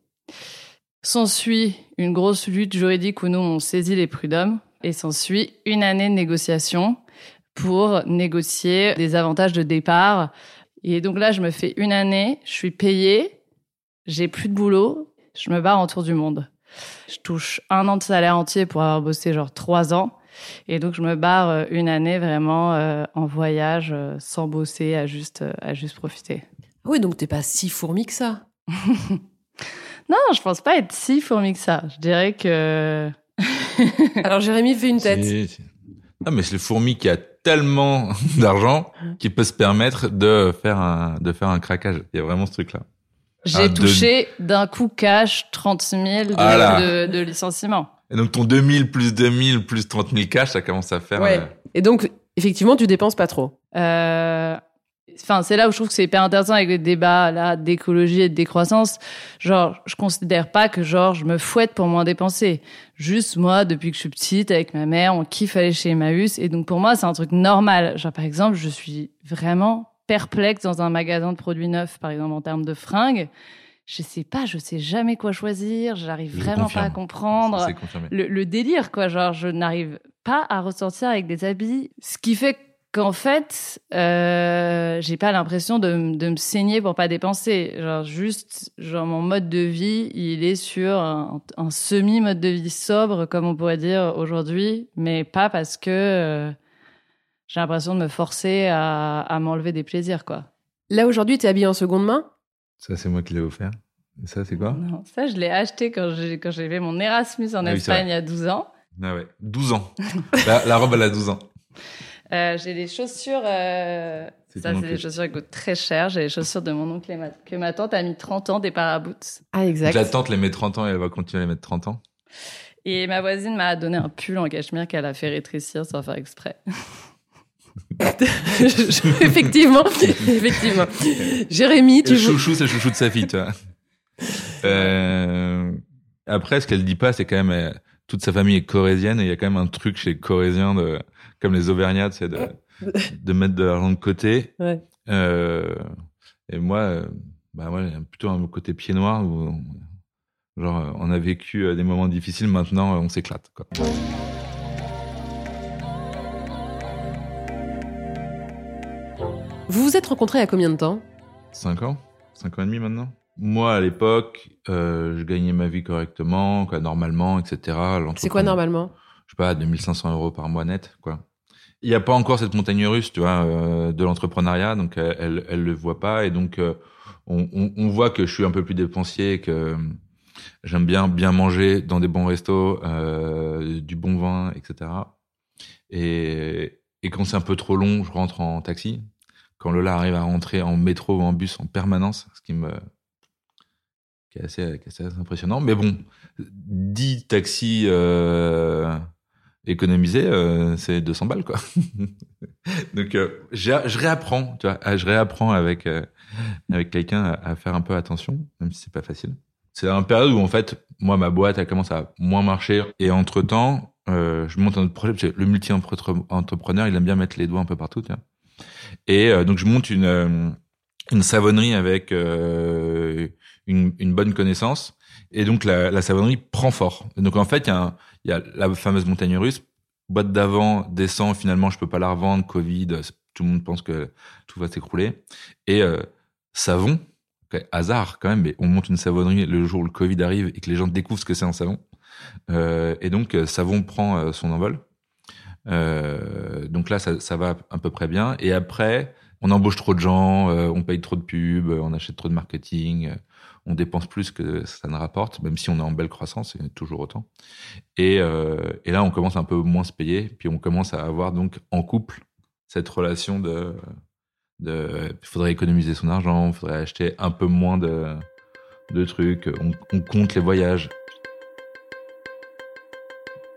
S'ensuit 1.04 1.76
une 2.00 2.12
grosse 2.12 2.48
lutte 2.48 2.74
juridique 2.74 3.22
où 3.22 3.28
nous, 3.28 3.38
on 3.38 3.60
saisit 3.60 3.96
les 3.96 4.08
prud'hommes. 4.08 4.60
Et 4.86 4.94
s'ensuit 4.94 5.56
une 5.66 5.82
année 5.82 6.10
de 6.10 6.14
négociation 6.14 6.96
pour 7.56 8.04
négocier 8.06 8.94
des 8.94 9.16
avantages 9.16 9.52
de 9.52 9.64
départ. 9.64 10.32
Et 10.84 11.02
donc 11.02 11.18
là, 11.18 11.32
je 11.32 11.42
me 11.42 11.50
fais 11.50 11.74
une 11.78 11.92
année, 11.92 12.40
je 12.46 12.52
suis 12.52 12.70
payée, 12.70 13.42
j'ai 14.06 14.28
plus 14.28 14.48
de 14.48 14.54
boulot, 14.54 15.12
je 15.36 15.50
me 15.50 15.60
barre 15.60 15.80
en 15.80 15.88
tour 15.88 16.04
du 16.04 16.14
monde. 16.14 16.48
Je 17.10 17.16
touche 17.18 17.62
un 17.72 17.88
an 17.88 17.98
de 17.98 18.04
salaire 18.04 18.38
entier 18.38 18.68
pour 18.68 18.84
avoir 18.84 19.02
bossé 19.02 19.34
genre 19.34 19.52
trois 19.52 19.92
ans. 19.92 20.12
Et 20.68 20.78
donc, 20.78 20.94
je 20.94 21.02
me 21.02 21.16
barre 21.16 21.50
euh, 21.50 21.66
une 21.72 21.90
année 21.90 22.20
vraiment 22.20 22.76
euh, 22.76 23.06
en 23.16 23.26
voyage, 23.26 23.90
euh, 23.92 24.18
sans 24.20 24.48
bosser, 24.48 24.94
à 24.94 25.08
juste, 25.08 25.42
euh, 25.42 25.54
à 25.64 25.74
juste 25.74 25.96
profiter. 25.96 26.44
Ah 26.84 26.90
Oui, 26.90 27.00
donc 27.00 27.18
t'es 27.18 27.26
pas 27.26 27.42
si 27.42 27.70
fourmi 27.70 28.06
que 28.06 28.14
ça. 28.14 28.42
Non, 30.08 30.18
je 30.36 30.42
pense 30.42 30.62
pas 30.62 30.78
être 30.78 30.92
si 30.92 31.20
fourmi 31.20 31.54
que 31.54 31.58
ça. 31.60 31.84
Je 31.96 32.00
dirais 32.00 32.34
que... 32.34 33.10
Alors 34.24 34.40
Jérémy 34.40 34.76
fait 34.76 34.90
une 34.90 35.02
tête. 35.02 35.24
C'est- 35.24 35.48
c'est- 35.48 35.64
Ah, 36.26 36.32
mais 36.32 36.42
c'est 36.44 36.54
le 36.54 36.60
fourmi 36.60 36.98
qui 36.98 37.10
a 37.10 37.18
tellement 37.18 38.10
d'argent 38.38 38.92
qu'il 39.20 39.36
peut 39.36 39.44
se 39.44 39.54
permettre 39.54 40.10
de 40.10 40.54
faire 40.62 40.78
un, 40.80 41.16
de 41.22 41.32
faire 41.34 41.50
un 41.50 41.60
craquage. 41.60 42.02
Il 42.14 42.18
y 42.18 42.20
a 42.20 42.24
vraiment 42.26 42.46
ce 42.46 42.54
truc-là. 42.54 42.82
J'ai 43.46 43.58
Ah, 43.64 43.68
de- 43.68 43.74
touché 43.74 44.28
d'un 44.40 44.66
coup 44.66 44.88
cash 44.88 45.46
30 45.52 45.82
000 45.84 46.04
de, 46.04 46.34
Ah 46.38 46.58
là. 46.58 46.82
de, 46.82 47.12
de 47.12 47.20
licenciement. 47.20 47.90
Et 48.10 48.16
donc, 48.16 48.32
ton 48.32 48.44
2000 48.44 48.90
plus 48.92 49.14
2000 49.14 49.66
plus 49.66 49.88
30 49.88 50.12
000 50.16 50.28
cash, 50.28 50.52
ça 50.52 50.62
commence 50.62 50.92
à 50.92 51.00
faire. 51.00 51.22
Ouais. 51.22 51.38
euh, 51.40 51.46
Et 51.76 51.82
donc, 51.82 52.10
effectivement, 52.38 52.76
tu 52.76 52.88
dépenses 52.88 53.16
pas 53.16 53.28
trop. 53.28 53.60
Euh, 53.76 54.58
Enfin, 55.22 55.42
c'est 55.42 55.58
là 55.58 55.68
où 55.68 55.72
je 55.72 55.78
trouve 55.78 55.88
que 55.88 55.94
c'est 55.94 56.04
hyper 56.04 56.22
intéressant 56.22 56.54
avec 56.54 56.70
les 56.70 56.78
débats 56.78 57.32
là 57.32 57.56
d'écologie 57.56 58.22
et 58.22 58.30
de 58.30 58.36
décroissance. 58.36 59.00
Genre, 59.40 59.78
je 59.86 59.96
considère 59.96 60.52
pas 60.52 60.70
que 60.70 60.84
genre 60.84 61.14
je 61.14 61.26
me 61.26 61.38
fouette 61.38 61.74
pour 61.74 61.88
moins 61.88 62.04
dépenser. 62.04 62.62
Juste 62.96 63.38
moi, 63.38 63.66
depuis 63.66 63.92
que 63.92 63.96
je 63.96 64.02
suis 64.02 64.10
petite, 64.10 64.52
avec 64.52 64.74
ma 64.74 64.86
mère, 64.86 65.16
on 65.16 65.26
kiffe 65.26 65.56
aller 65.56 65.74
chez 65.74 65.90
Emmaüs 65.90 66.40
et 66.40 66.50
donc 66.50 66.66
pour 66.66 66.80
moi 66.80 66.96
c'est 66.96 67.06
un 67.06 67.14
truc 67.14 67.32
normal. 67.32 67.98
Genre 67.98 68.12
par 68.12 68.26
exemple, 68.26 68.56
je 68.56 68.70
suis 68.70 69.12
vraiment 69.24 69.90
perplexe 70.08 70.62
dans 70.64 70.82
un 70.82 70.90
magasin 70.90 71.32
de 71.32 71.38
produits 71.38 71.68
neufs, 71.68 71.98
par 72.00 72.12
exemple 72.12 72.34
en 72.34 72.42
termes 72.42 72.66
de 72.66 72.74
fringues. 72.74 73.30
Je 73.86 74.02
sais 74.02 74.24
pas, 74.24 74.46
je 74.46 74.58
sais 74.58 74.80
jamais 74.80 75.16
quoi 75.16 75.32
choisir. 75.32 75.96
J'arrive 75.96 76.36
vraiment 76.36 76.64
confirme. 76.64 76.84
pas 76.84 76.88
à 76.88 76.90
comprendre 76.90 77.68
le, 78.10 78.28
le 78.28 78.46
délire, 78.46 78.92
quoi. 78.92 79.10
Genre, 79.10 79.34
je 79.34 79.48
n'arrive 79.48 80.00
pas 80.24 80.44
à 80.50 80.62
ressortir 80.62 81.10
avec 81.10 81.28
des 81.28 81.46
habits. 81.46 81.92
Ce 82.02 82.18
qui 82.18 82.36
fait 82.36 82.58
qu'en 82.96 83.12
fait, 83.12 83.82
euh, 83.94 85.02
j'ai 85.02 85.18
pas 85.18 85.34
l'impression 85.34 85.80
de, 85.80 85.96
me 86.30 86.38
saigner 86.38 86.82
pour 86.82 86.96
pas 86.96 87.10
dépenser. 87.10 87.74
Genre, 87.78 88.06
juste, 88.06 88.72
genre, 88.78 89.06
mon 89.06 89.22
mode 89.22 89.50
de 89.50 89.60
vie, 89.60 90.10
il 90.14 90.46
est 90.46 90.56
sur 90.56 90.92
un, 90.92 91.42
un 91.58 91.70
semi-mode 91.72 92.40
de 92.40 92.48
vie 92.48 92.70
sobre, 92.70 93.26
comme 93.26 93.44
on 93.44 93.54
pourrait 93.54 93.76
dire 93.76 94.14
aujourd'hui, 94.16 94.88
mais 94.96 95.26
pas 95.26 95.50
parce 95.50 95.76
que 95.76 95.90
euh, 95.90 96.52
j'ai 97.48 97.60
l'impression 97.60 97.96
de 97.96 98.00
me 98.00 98.08
forcer 98.08 98.68
à, 98.68 99.20
à 99.20 99.40
m'enlever 99.42 99.74
des 99.74 99.84
plaisirs, 99.84 100.24
quoi. 100.24 100.46
Là, 100.90 101.06
aujourd'hui, 101.06 101.38
t'es 101.38 101.50
habillé 101.50 101.68
en 101.68 101.74
seconde 101.74 102.06
main? 102.06 102.24
Ça, 102.78 102.96
c'est 102.96 103.10
moi 103.10 103.24
qui 103.24 103.34
l'ai 103.34 103.42
offert. 103.42 103.72
Et 104.24 104.28
ça, 104.28 104.46
c'est 104.46 104.56
quoi? 104.56 104.72
Non, 104.72 105.04
ça, 105.04 105.28
je 105.28 105.36
l'ai 105.36 105.50
acheté 105.50 105.92
quand 105.92 106.12
j'ai 106.12 106.40
quand 106.40 106.52
j'ai 106.52 106.70
fait 106.70 106.80
mon 106.80 106.98
Erasmus 107.02 107.56
en 107.56 107.66
Ah 107.66 107.74
Espagne 107.74 108.08
il 108.08 108.12
y 108.12 108.14
a 108.14 108.22
12 108.22 108.48
ans. 108.48 108.72
Ah 109.04 109.16
ouais, 109.16 109.28
12 109.42 109.74
ans. 109.74 109.94
la, 110.48 110.66
la 110.66 110.78
robe, 110.78 110.94
elle 110.94 111.02
a 111.02 111.10
12 111.10 111.28
ans. 111.28 111.40
Euh, 112.34 112.58
j'ai 112.58 112.74
des 112.74 112.88
chaussures. 112.88 113.42
euh, 113.46 114.28
Ça, 114.56 114.74
c'est 114.74 114.88
des 114.88 114.98
chaussures 114.98 115.24
qui 115.26 115.32
coûtent 115.32 115.52
très 115.52 115.76
cher. 115.76 116.10
J'ai 116.10 116.22
les 116.22 116.30
chaussures 116.30 116.62
de 116.62 116.72
mon 116.72 116.96
oncle 116.96 117.12
et 117.12 117.18
ma... 117.18 117.30
que 117.30 117.56
ma 117.56 117.72
tante 117.74 117.94
a 117.94 118.02
mis 118.04 118.16
30 118.16 118.50
ans, 118.50 118.60
des 118.60 118.72
paraboots. 118.72 119.42
Ah, 119.54 119.60
Donc, 119.60 119.70
exact. 119.70 119.94
la 119.94 120.06
tante 120.06 120.30
les 120.30 120.38
met 120.38 120.50
30 120.50 120.78
ans 120.80 120.88
et 120.88 120.92
elle 120.92 120.98
va 120.98 121.10
continuer 121.10 121.44
à 121.44 121.46
les 121.46 121.50
mettre 121.50 121.62
30 121.62 121.88
ans? 121.88 122.02
Et 122.84 123.08
ma 123.08 123.22
voisine 123.22 123.56
m'a 123.56 123.76
donné 123.76 123.98
un 123.98 124.10
pull 124.10 124.38
en 124.38 124.48
cachemire 124.48 124.88
qu'elle 124.88 125.06
a 125.06 125.14
fait 125.14 125.30
rétrécir 125.30 125.86
sans 125.86 126.02
faire 126.04 126.16
exprès. 126.16 126.58
effectivement, 129.22 129.84
effectivement. 129.86 130.86
Jérémy, 131.50 132.04
tu 132.04 132.18
chouchou, 132.18 132.56
c'est 132.56 132.64
le 132.64 132.70
chouchou 132.70 132.90
de 132.90 132.96
sa 132.96 133.10
fille, 133.10 133.28
tu 133.28 133.38
vois. 133.38 133.52
Euh, 134.64 135.72
après, 136.26 136.60
ce 136.60 136.66
qu'elle 136.66 136.84
dit 136.86 136.96
pas, 136.96 137.14
c'est 137.14 137.26
quand 137.26 137.36
même 137.36 137.52
euh, 137.52 137.72
toute 138.08 138.24
sa 138.24 138.32
famille 138.32 138.56
est 138.56 138.66
corésienne 138.66 139.20
et 139.20 139.24
il 139.24 139.28
y 139.28 139.32
a 139.32 139.36
quand 139.36 139.50
même 139.50 139.62
un 139.62 139.68
truc 139.68 139.98
chez 139.98 140.12
les 140.12 140.20
Corésiens 140.20 140.76
de, 140.76 141.00
comme 141.42 141.54
les 141.54 141.70
Auvergnats, 141.70 142.12
c'est 142.12 142.30
de, 142.30 142.38
de 143.24 143.34
mettre 143.34 143.56
de 143.56 143.64
l'argent 143.64 143.90
de 143.90 143.96
côté. 143.96 144.54
Ouais. 144.60 144.82
Euh, 145.10 145.76
et 146.52 146.60
moi, 146.60 146.80
euh, 146.80 147.06
bah 147.54 147.70
moi, 147.70 147.88
j'ai 147.88 148.00
plutôt 148.00 148.30
un 148.30 148.46
côté 148.48 148.74
pied 148.74 148.94
noir 148.94 149.26
où, 149.26 149.54
genre, 150.58 150.96
on 151.00 151.10
a 151.12 151.20
vécu 151.20 151.66
euh, 151.66 151.76
des 151.76 151.84
moments 151.84 152.08
difficiles. 152.08 152.48
Maintenant, 152.48 153.00
on 153.00 153.10
s'éclate. 153.10 153.50
Quoi. 153.56 153.66
Vous 159.68 159.84
vous 159.84 159.98
êtes 159.98 160.06
rencontrés 160.06 160.38
il 160.38 160.42
y 160.42 160.44
a 160.44 160.48
combien 160.48 160.70
de 160.70 160.76
temps? 160.76 161.02
5 161.52 161.82
ans 161.82 161.98
5 162.34 162.60
ans 162.60 162.62
et 162.64 162.66
demi 162.66 162.80
maintenant 162.80 163.10
Moi, 163.38 163.76
à 163.76 163.82
l'époque, 163.82 164.50
euh, 164.70 165.18
je 165.18 165.24
gagnais 165.24 165.52
ma 165.52 165.68
vie 165.68 165.84
correctement, 165.84 166.66
quoi, 166.66 166.80
normalement, 166.80 167.40
etc. 167.40 167.78
C'est 168.16 168.30
quoi 168.30 168.44
normalement? 168.44 168.92
Je 169.28 169.34
sais 169.34 169.38
pas, 169.38 169.56
2500 169.56 170.14
euros 170.14 170.32
par 170.32 170.48
mois 170.50 170.66
net, 170.66 170.96
quoi. 171.02 171.28
Il 171.82 171.90
n'y 171.90 171.96
a 171.96 172.00
pas 172.00 172.14
encore 172.14 172.40
cette 172.40 172.54
montagne 172.54 172.88
russe, 172.88 173.12
tu 173.12 173.20
vois, 173.20 173.44
euh, 173.44 173.92
de 173.92 174.04
l'entrepreneuriat, 174.04 174.76
donc 174.76 174.98
euh, 174.98 175.14
elle, 175.20 175.46
elle 175.50 175.64
le 175.64 175.74
voit 175.74 176.00
pas, 176.00 176.26
et 176.26 176.32
donc 176.32 176.58
euh, 176.58 176.74
on, 177.28 177.50
on, 177.54 177.74
on 177.76 177.90
voit 177.90 178.10
que 178.10 178.26
je 178.26 178.34
suis 178.34 178.46
un 178.46 178.52
peu 178.52 178.64
plus 178.64 178.74
dépensier, 178.76 179.42
que 179.42 179.76
j'aime 180.64 180.86
bien 180.86 181.08
bien 181.08 181.32
manger 181.32 181.82
dans 181.82 182.00
des 182.00 182.08
bons 182.08 182.26
restos, 182.26 182.82
euh, 182.84 183.82
du 183.82 183.96
bon 183.96 184.18
vin, 184.18 184.52
etc. 184.56 184.90
Et, 185.90 186.80
et 187.04 187.10
quand 187.10 187.26
c'est 187.26 187.38
un 187.38 187.42
peu 187.42 187.56
trop 187.56 187.76
long, 187.76 188.04
je 188.04 188.12
rentre 188.12 188.42
en 188.42 188.62
taxi. 188.62 189.04
Quand 189.58 189.72
Lola 189.72 189.96
arrive 189.96 190.16
à 190.16 190.22
rentrer 190.24 190.62
en 190.62 190.78
métro 190.78 191.18
ou 191.18 191.22
en 191.22 191.34
bus 191.34 191.60
en 191.60 191.66
permanence, 191.66 192.28
ce 192.34 192.42
qui 192.42 192.54
me 192.54 192.72
qui 194.36 194.42
est 194.42 194.88
assez, 194.88 195.04
impressionnant. 195.20 195.62
Mais 195.62 195.76
bon, 195.76 195.98
10 196.40 197.28
taxis 197.28 197.86
euh, 197.88 198.98
économisés, 199.68 200.26
euh, 200.26 200.78
c'est 200.78 201.02
200 201.02 201.26
balles, 201.26 201.44
quoi. 201.44 201.58
Donc, 202.94 203.16
euh, 203.16 203.42
je 203.52 203.98
réapprends, 203.98 204.58
tu 204.60 204.68
vois, 204.68 204.80
ah, 204.84 204.98
je 204.98 205.06
réapprends 205.06 205.52
avec, 205.52 205.88
euh, 205.88 206.02
avec 206.72 206.90
quelqu'un 206.92 207.24
à, 207.24 207.56
faire 207.56 207.76
un 207.76 207.82
peu 207.82 207.96
attention, 207.96 208.40
même 208.60 208.72
si 208.72 208.82
c'est 208.82 208.94
pas 208.94 209.02
facile. 209.02 209.36
C'est 209.74 209.90
un 209.90 210.04
période 210.04 210.32
où, 210.32 210.40
en 210.40 210.48
fait, 210.48 210.86
moi, 211.00 211.18
ma 211.18 211.30
boîte, 211.30 211.58
elle 211.58 211.68
commence 211.68 211.92
à 211.92 212.14
moins 212.20 212.42
marcher. 212.42 212.84
Et 213.00 213.12
entre-temps, 213.12 213.94
je 214.08 214.60
monte 214.60 214.78
un 214.78 214.84
autre 214.84 214.94
projet, 214.94 215.14
parce 215.14 215.34
que 215.34 215.40
le 215.40 215.46
multi-entrepreneur, 215.46 216.88
il 216.88 216.96
aime 216.96 217.04
bien 217.04 217.16
mettre 217.16 217.38
les 217.38 217.48
doigts 217.48 217.60
un 217.60 217.66
peu 217.66 217.76
partout, 217.76 218.02
tu 218.02 218.08
vois. 218.08 218.20
Et 219.08 219.44
donc, 219.44 219.58
je 219.58 219.66
monte 219.66 219.90
une, 219.90 220.56
une 221.12 221.24
savonnerie 221.24 221.74
avec 221.74 222.12
euh, 222.12 223.28
une, 223.68 223.94
une 224.00 224.14
bonne 224.14 224.34
connaissance. 224.34 224.98
Et 225.32 225.46
donc, 225.46 225.64
la, 225.64 225.92
la 225.92 226.02
savonnerie 226.02 226.38
prend 226.38 226.72
fort. 226.72 227.08
Et 227.18 227.22
donc, 227.22 227.36
en 227.36 227.46
fait, 227.46 227.68
il 227.68 227.74
y, 228.26 228.30
y 228.30 228.32
a 228.32 228.42
la 228.56 228.74
fameuse 228.74 229.06
montagne 229.06 229.38
russe. 229.38 229.64
Boîte 230.08 230.32
d'avant 230.32 230.88
descend, 230.90 231.36
finalement, 231.36 231.70
je 231.70 231.80
peux 231.80 231.88
pas 231.88 232.00
la 232.00 232.10
revendre. 232.10 232.46
Covid, 232.46 232.88
tout 233.34 233.44
le 233.44 233.50
monde 233.50 233.64
pense 233.64 233.82
que 233.82 234.12
tout 234.48 234.60
va 234.60 234.68
s'écrouler. 234.68 235.24
Et 235.68 235.82
euh, 235.82 236.02
savon, 236.54 237.00
hasard 237.72 238.20
quand 238.20 238.30
même, 238.30 238.42
mais 238.42 238.56
on 238.60 238.68
monte 238.68 238.90
une 238.90 238.98
savonnerie 238.98 239.46
le 239.46 239.66
jour 239.66 239.82
où 239.82 239.84
le 239.84 239.90
Covid 239.92 240.22
arrive 240.22 240.48
et 240.48 240.60
que 240.60 240.70
les 240.70 240.76
gens 240.76 240.88
découvrent 240.88 241.20
ce 241.20 241.26
que 241.26 241.34
c'est 241.34 241.46
un 241.46 241.54
savon. 241.54 241.80
Euh, 242.52 242.96
et 243.02 243.10
donc, 243.10 243.34
euh, 243.34 243.46
savon 243.46 243.82
prend 243.82 244.18
euh, 244.18 244.32
son 244.32 244.52
envol. 244.52 244.80
Euh, 245.68 246.68
donc 246.68 246.90
là, 246.90 247.00
ça, 247.00 247.20
ça 247.20 247.38
va 247.38 247.58
à 247.70 247.78
peu 247.78 247.90
près 247.90 248.08
bien. 248.08 248.36
Et 248.40 248.54
après, 248.54 249.16
on 249.46 249.52
embauche 249.52 249.76
trop 249.76 249.94
de 249.94 250.00
gens, 250.00 250.50
euh, 250.50 250.70
on 250.70 250.82
paye 250.82 251.00
trop 251.00 251.16
de 251.16 251.22
pubs, 251.22 251.70
on 251.70 251.94
achète 251.94 252.16
trop 252.16 252.30
de 252.30 252.34
marketing, 252.34 253.10
euh, 253.10 253.16
on 253.68 253.76
dépense 253.76 254.08
plus 254.08 254.32
que 254.32 254.66
ça 254.66 254.88
ne 254.88 254.96
rapporte, 254.96 255.40
même 255.40 255.56
si 255.56 255.70
on 255.70 255.78
est 255.78 255.84
en 255.84 255.92
belle 255.92 256.10
croissance, 256.10 256.58
c'est 256.58 256.74
toujours 256.74 257.02
autant. 257.02 257.28
Et, 257.96 258.20
euh, 258.20 258.58
et 258.86 258.92
là, 258.92 259.04
on 259.04 259.12
commence 259.12 259.36
un 259.36 259.44
peu 259.44 259.56
moins 259.58 259.84
se 259.84 259.94
payer, 259.94 260.24
puis 260.24 260.50
on 260.50 260.58
commence 260.58 260.96
à 260.96 261.04
avoir 261.04 261.32
donc 261.32 261.60
en 261.70 261.84
couple 261.84 262.22
cette 262.68 262.90
relation 262.90 263.40
de, 263.40 263.76
de, 264.62 265.16
faudrait 265.22 265.52
économiser 265.52 265.94
son 265.94 266.10
argent, 266.10 266.52
faudrait 266.52 266.78
acheter 266.78 267.14
un 267.20 267.30
peu 267.30 267.46
moins 267.46 267.78
de, 267.78 268.18
trucs, 269.06 269.48
on 269.92 270.02
compte 270.02 270.34
les 270.34 270.42
voyages. 270.42 270.90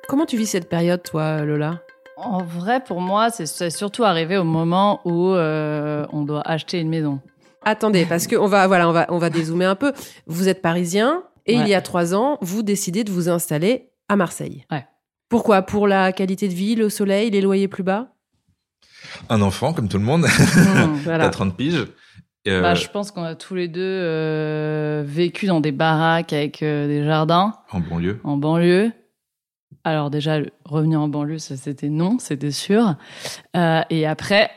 Comment 0.07 0.27
tu 0.27 0.37
vis 0.37 0.49
cette 0.49 0.69
période, 0.69 1.03
toi, 1.03 1.47
Lola? 1.47 1.81
En 2.21 2.43
vrai, 2.43 2.83
pour 2.83 3.01
moi, 3.01 3.31
c'est- 3.31 3.71
surtout 3.71 4.05
arrivé 4.05 4.37
au 4.37 4.45
moment 4.45 5.01
où 5.05 5.29
euh, 5.31 6.05
on 6.13 6.23
doit 6.23 6.43
acheter 6.47 6.81
une 6.81 6.89
maison. 6.89 7.21
Attendez, 7.65 8.07
parce 8.07 8.27
que 8.27 8.37
on 8.37 8.47
va, 8.47 8.67
voilà, 8.67 8.89
on 8.89 8.93
va, 8.93 9.07
on 9.11 9.19
va 9.19 9.31
dézoomer 9.31 9.67
un 9.67 9.75
peu. 9.77 9.93
Vous 10.27 10.49
êtes 10.49 10.61
parisien 10.63 11.23
et 11.47 11.57
Ouais. 11.57 11.63
il 11.63 11.69
y 11.69 11.75
a 11.75 11.81
trois 11.81 12.15
ans, 12.15 12.39
vous 12.41 12.63
décidez 12.63 13.05
de 13.05 13.11
vous 13.13 13.29
installer 13.29 13.91
à 14.09 14.17
Marseille. 14.17 14.65
Ouais. 14.71 14.85
Pourquoi? 15.29 15.63
Pour 15.63 15.87
la 15.87 16.13
qualité 16.13 16.49
de 16.49 16.55
vie, 16.55 16.75
le 16.75 16.89
soleil, 16.89 17.31
les 17.31 17.41
loyers 17.41 17.69
plus 17.69 17.83
bas? 17.83 18.09
Un 19.29 19.41
enfant, 19.43 19.73
comme 19.73 19.89
tout 19.89 19.99
le 19.99 20.05
monde, 20.05 20.23
Hmm. 20.27 20.95
Voilà. 21.05 21.25
t'as 21.25 21.31
30 21.31 21.57
piges. 21.57 21.87
Et, 22.45 22.51
euh, 22.51 22.63
Bah, 22.63 22.75
je 22.75 22.89
pense 22.89 23.11
qu'on 23.11 23.25
a 23.25 23.35
tous 23.35 23.55
les 23.55 23.69
deux 23.69 23.81
euh, 23.83 25.03
vécu 25.07 25.47
dans 25.47 25.61
des 25.61 25.73
baraques 25.73 26.33
avec 26.33 26.63
euh, 26.63 26.87
des 26.87 27.05
jardins 27.05 27.55
en 27.73 27.81
banlieue. 27.81 28.21
en 28.25 28.37
banlieue. 28.37 28.93
Alors 29.85 30.11
déjà, 30.11 30.39
revenir 30.65 31.01
en 31.01 31.09
banlieue, 31.09 31.39
ça 31.39 31.57
c'était 31.57 31.89
non, 31.89 32.19
c'était 32.19 32.51
sûr. 32.51 32.95
Euh, 33.57 33.81
et 33.91 34.07
après, 34.07 34.51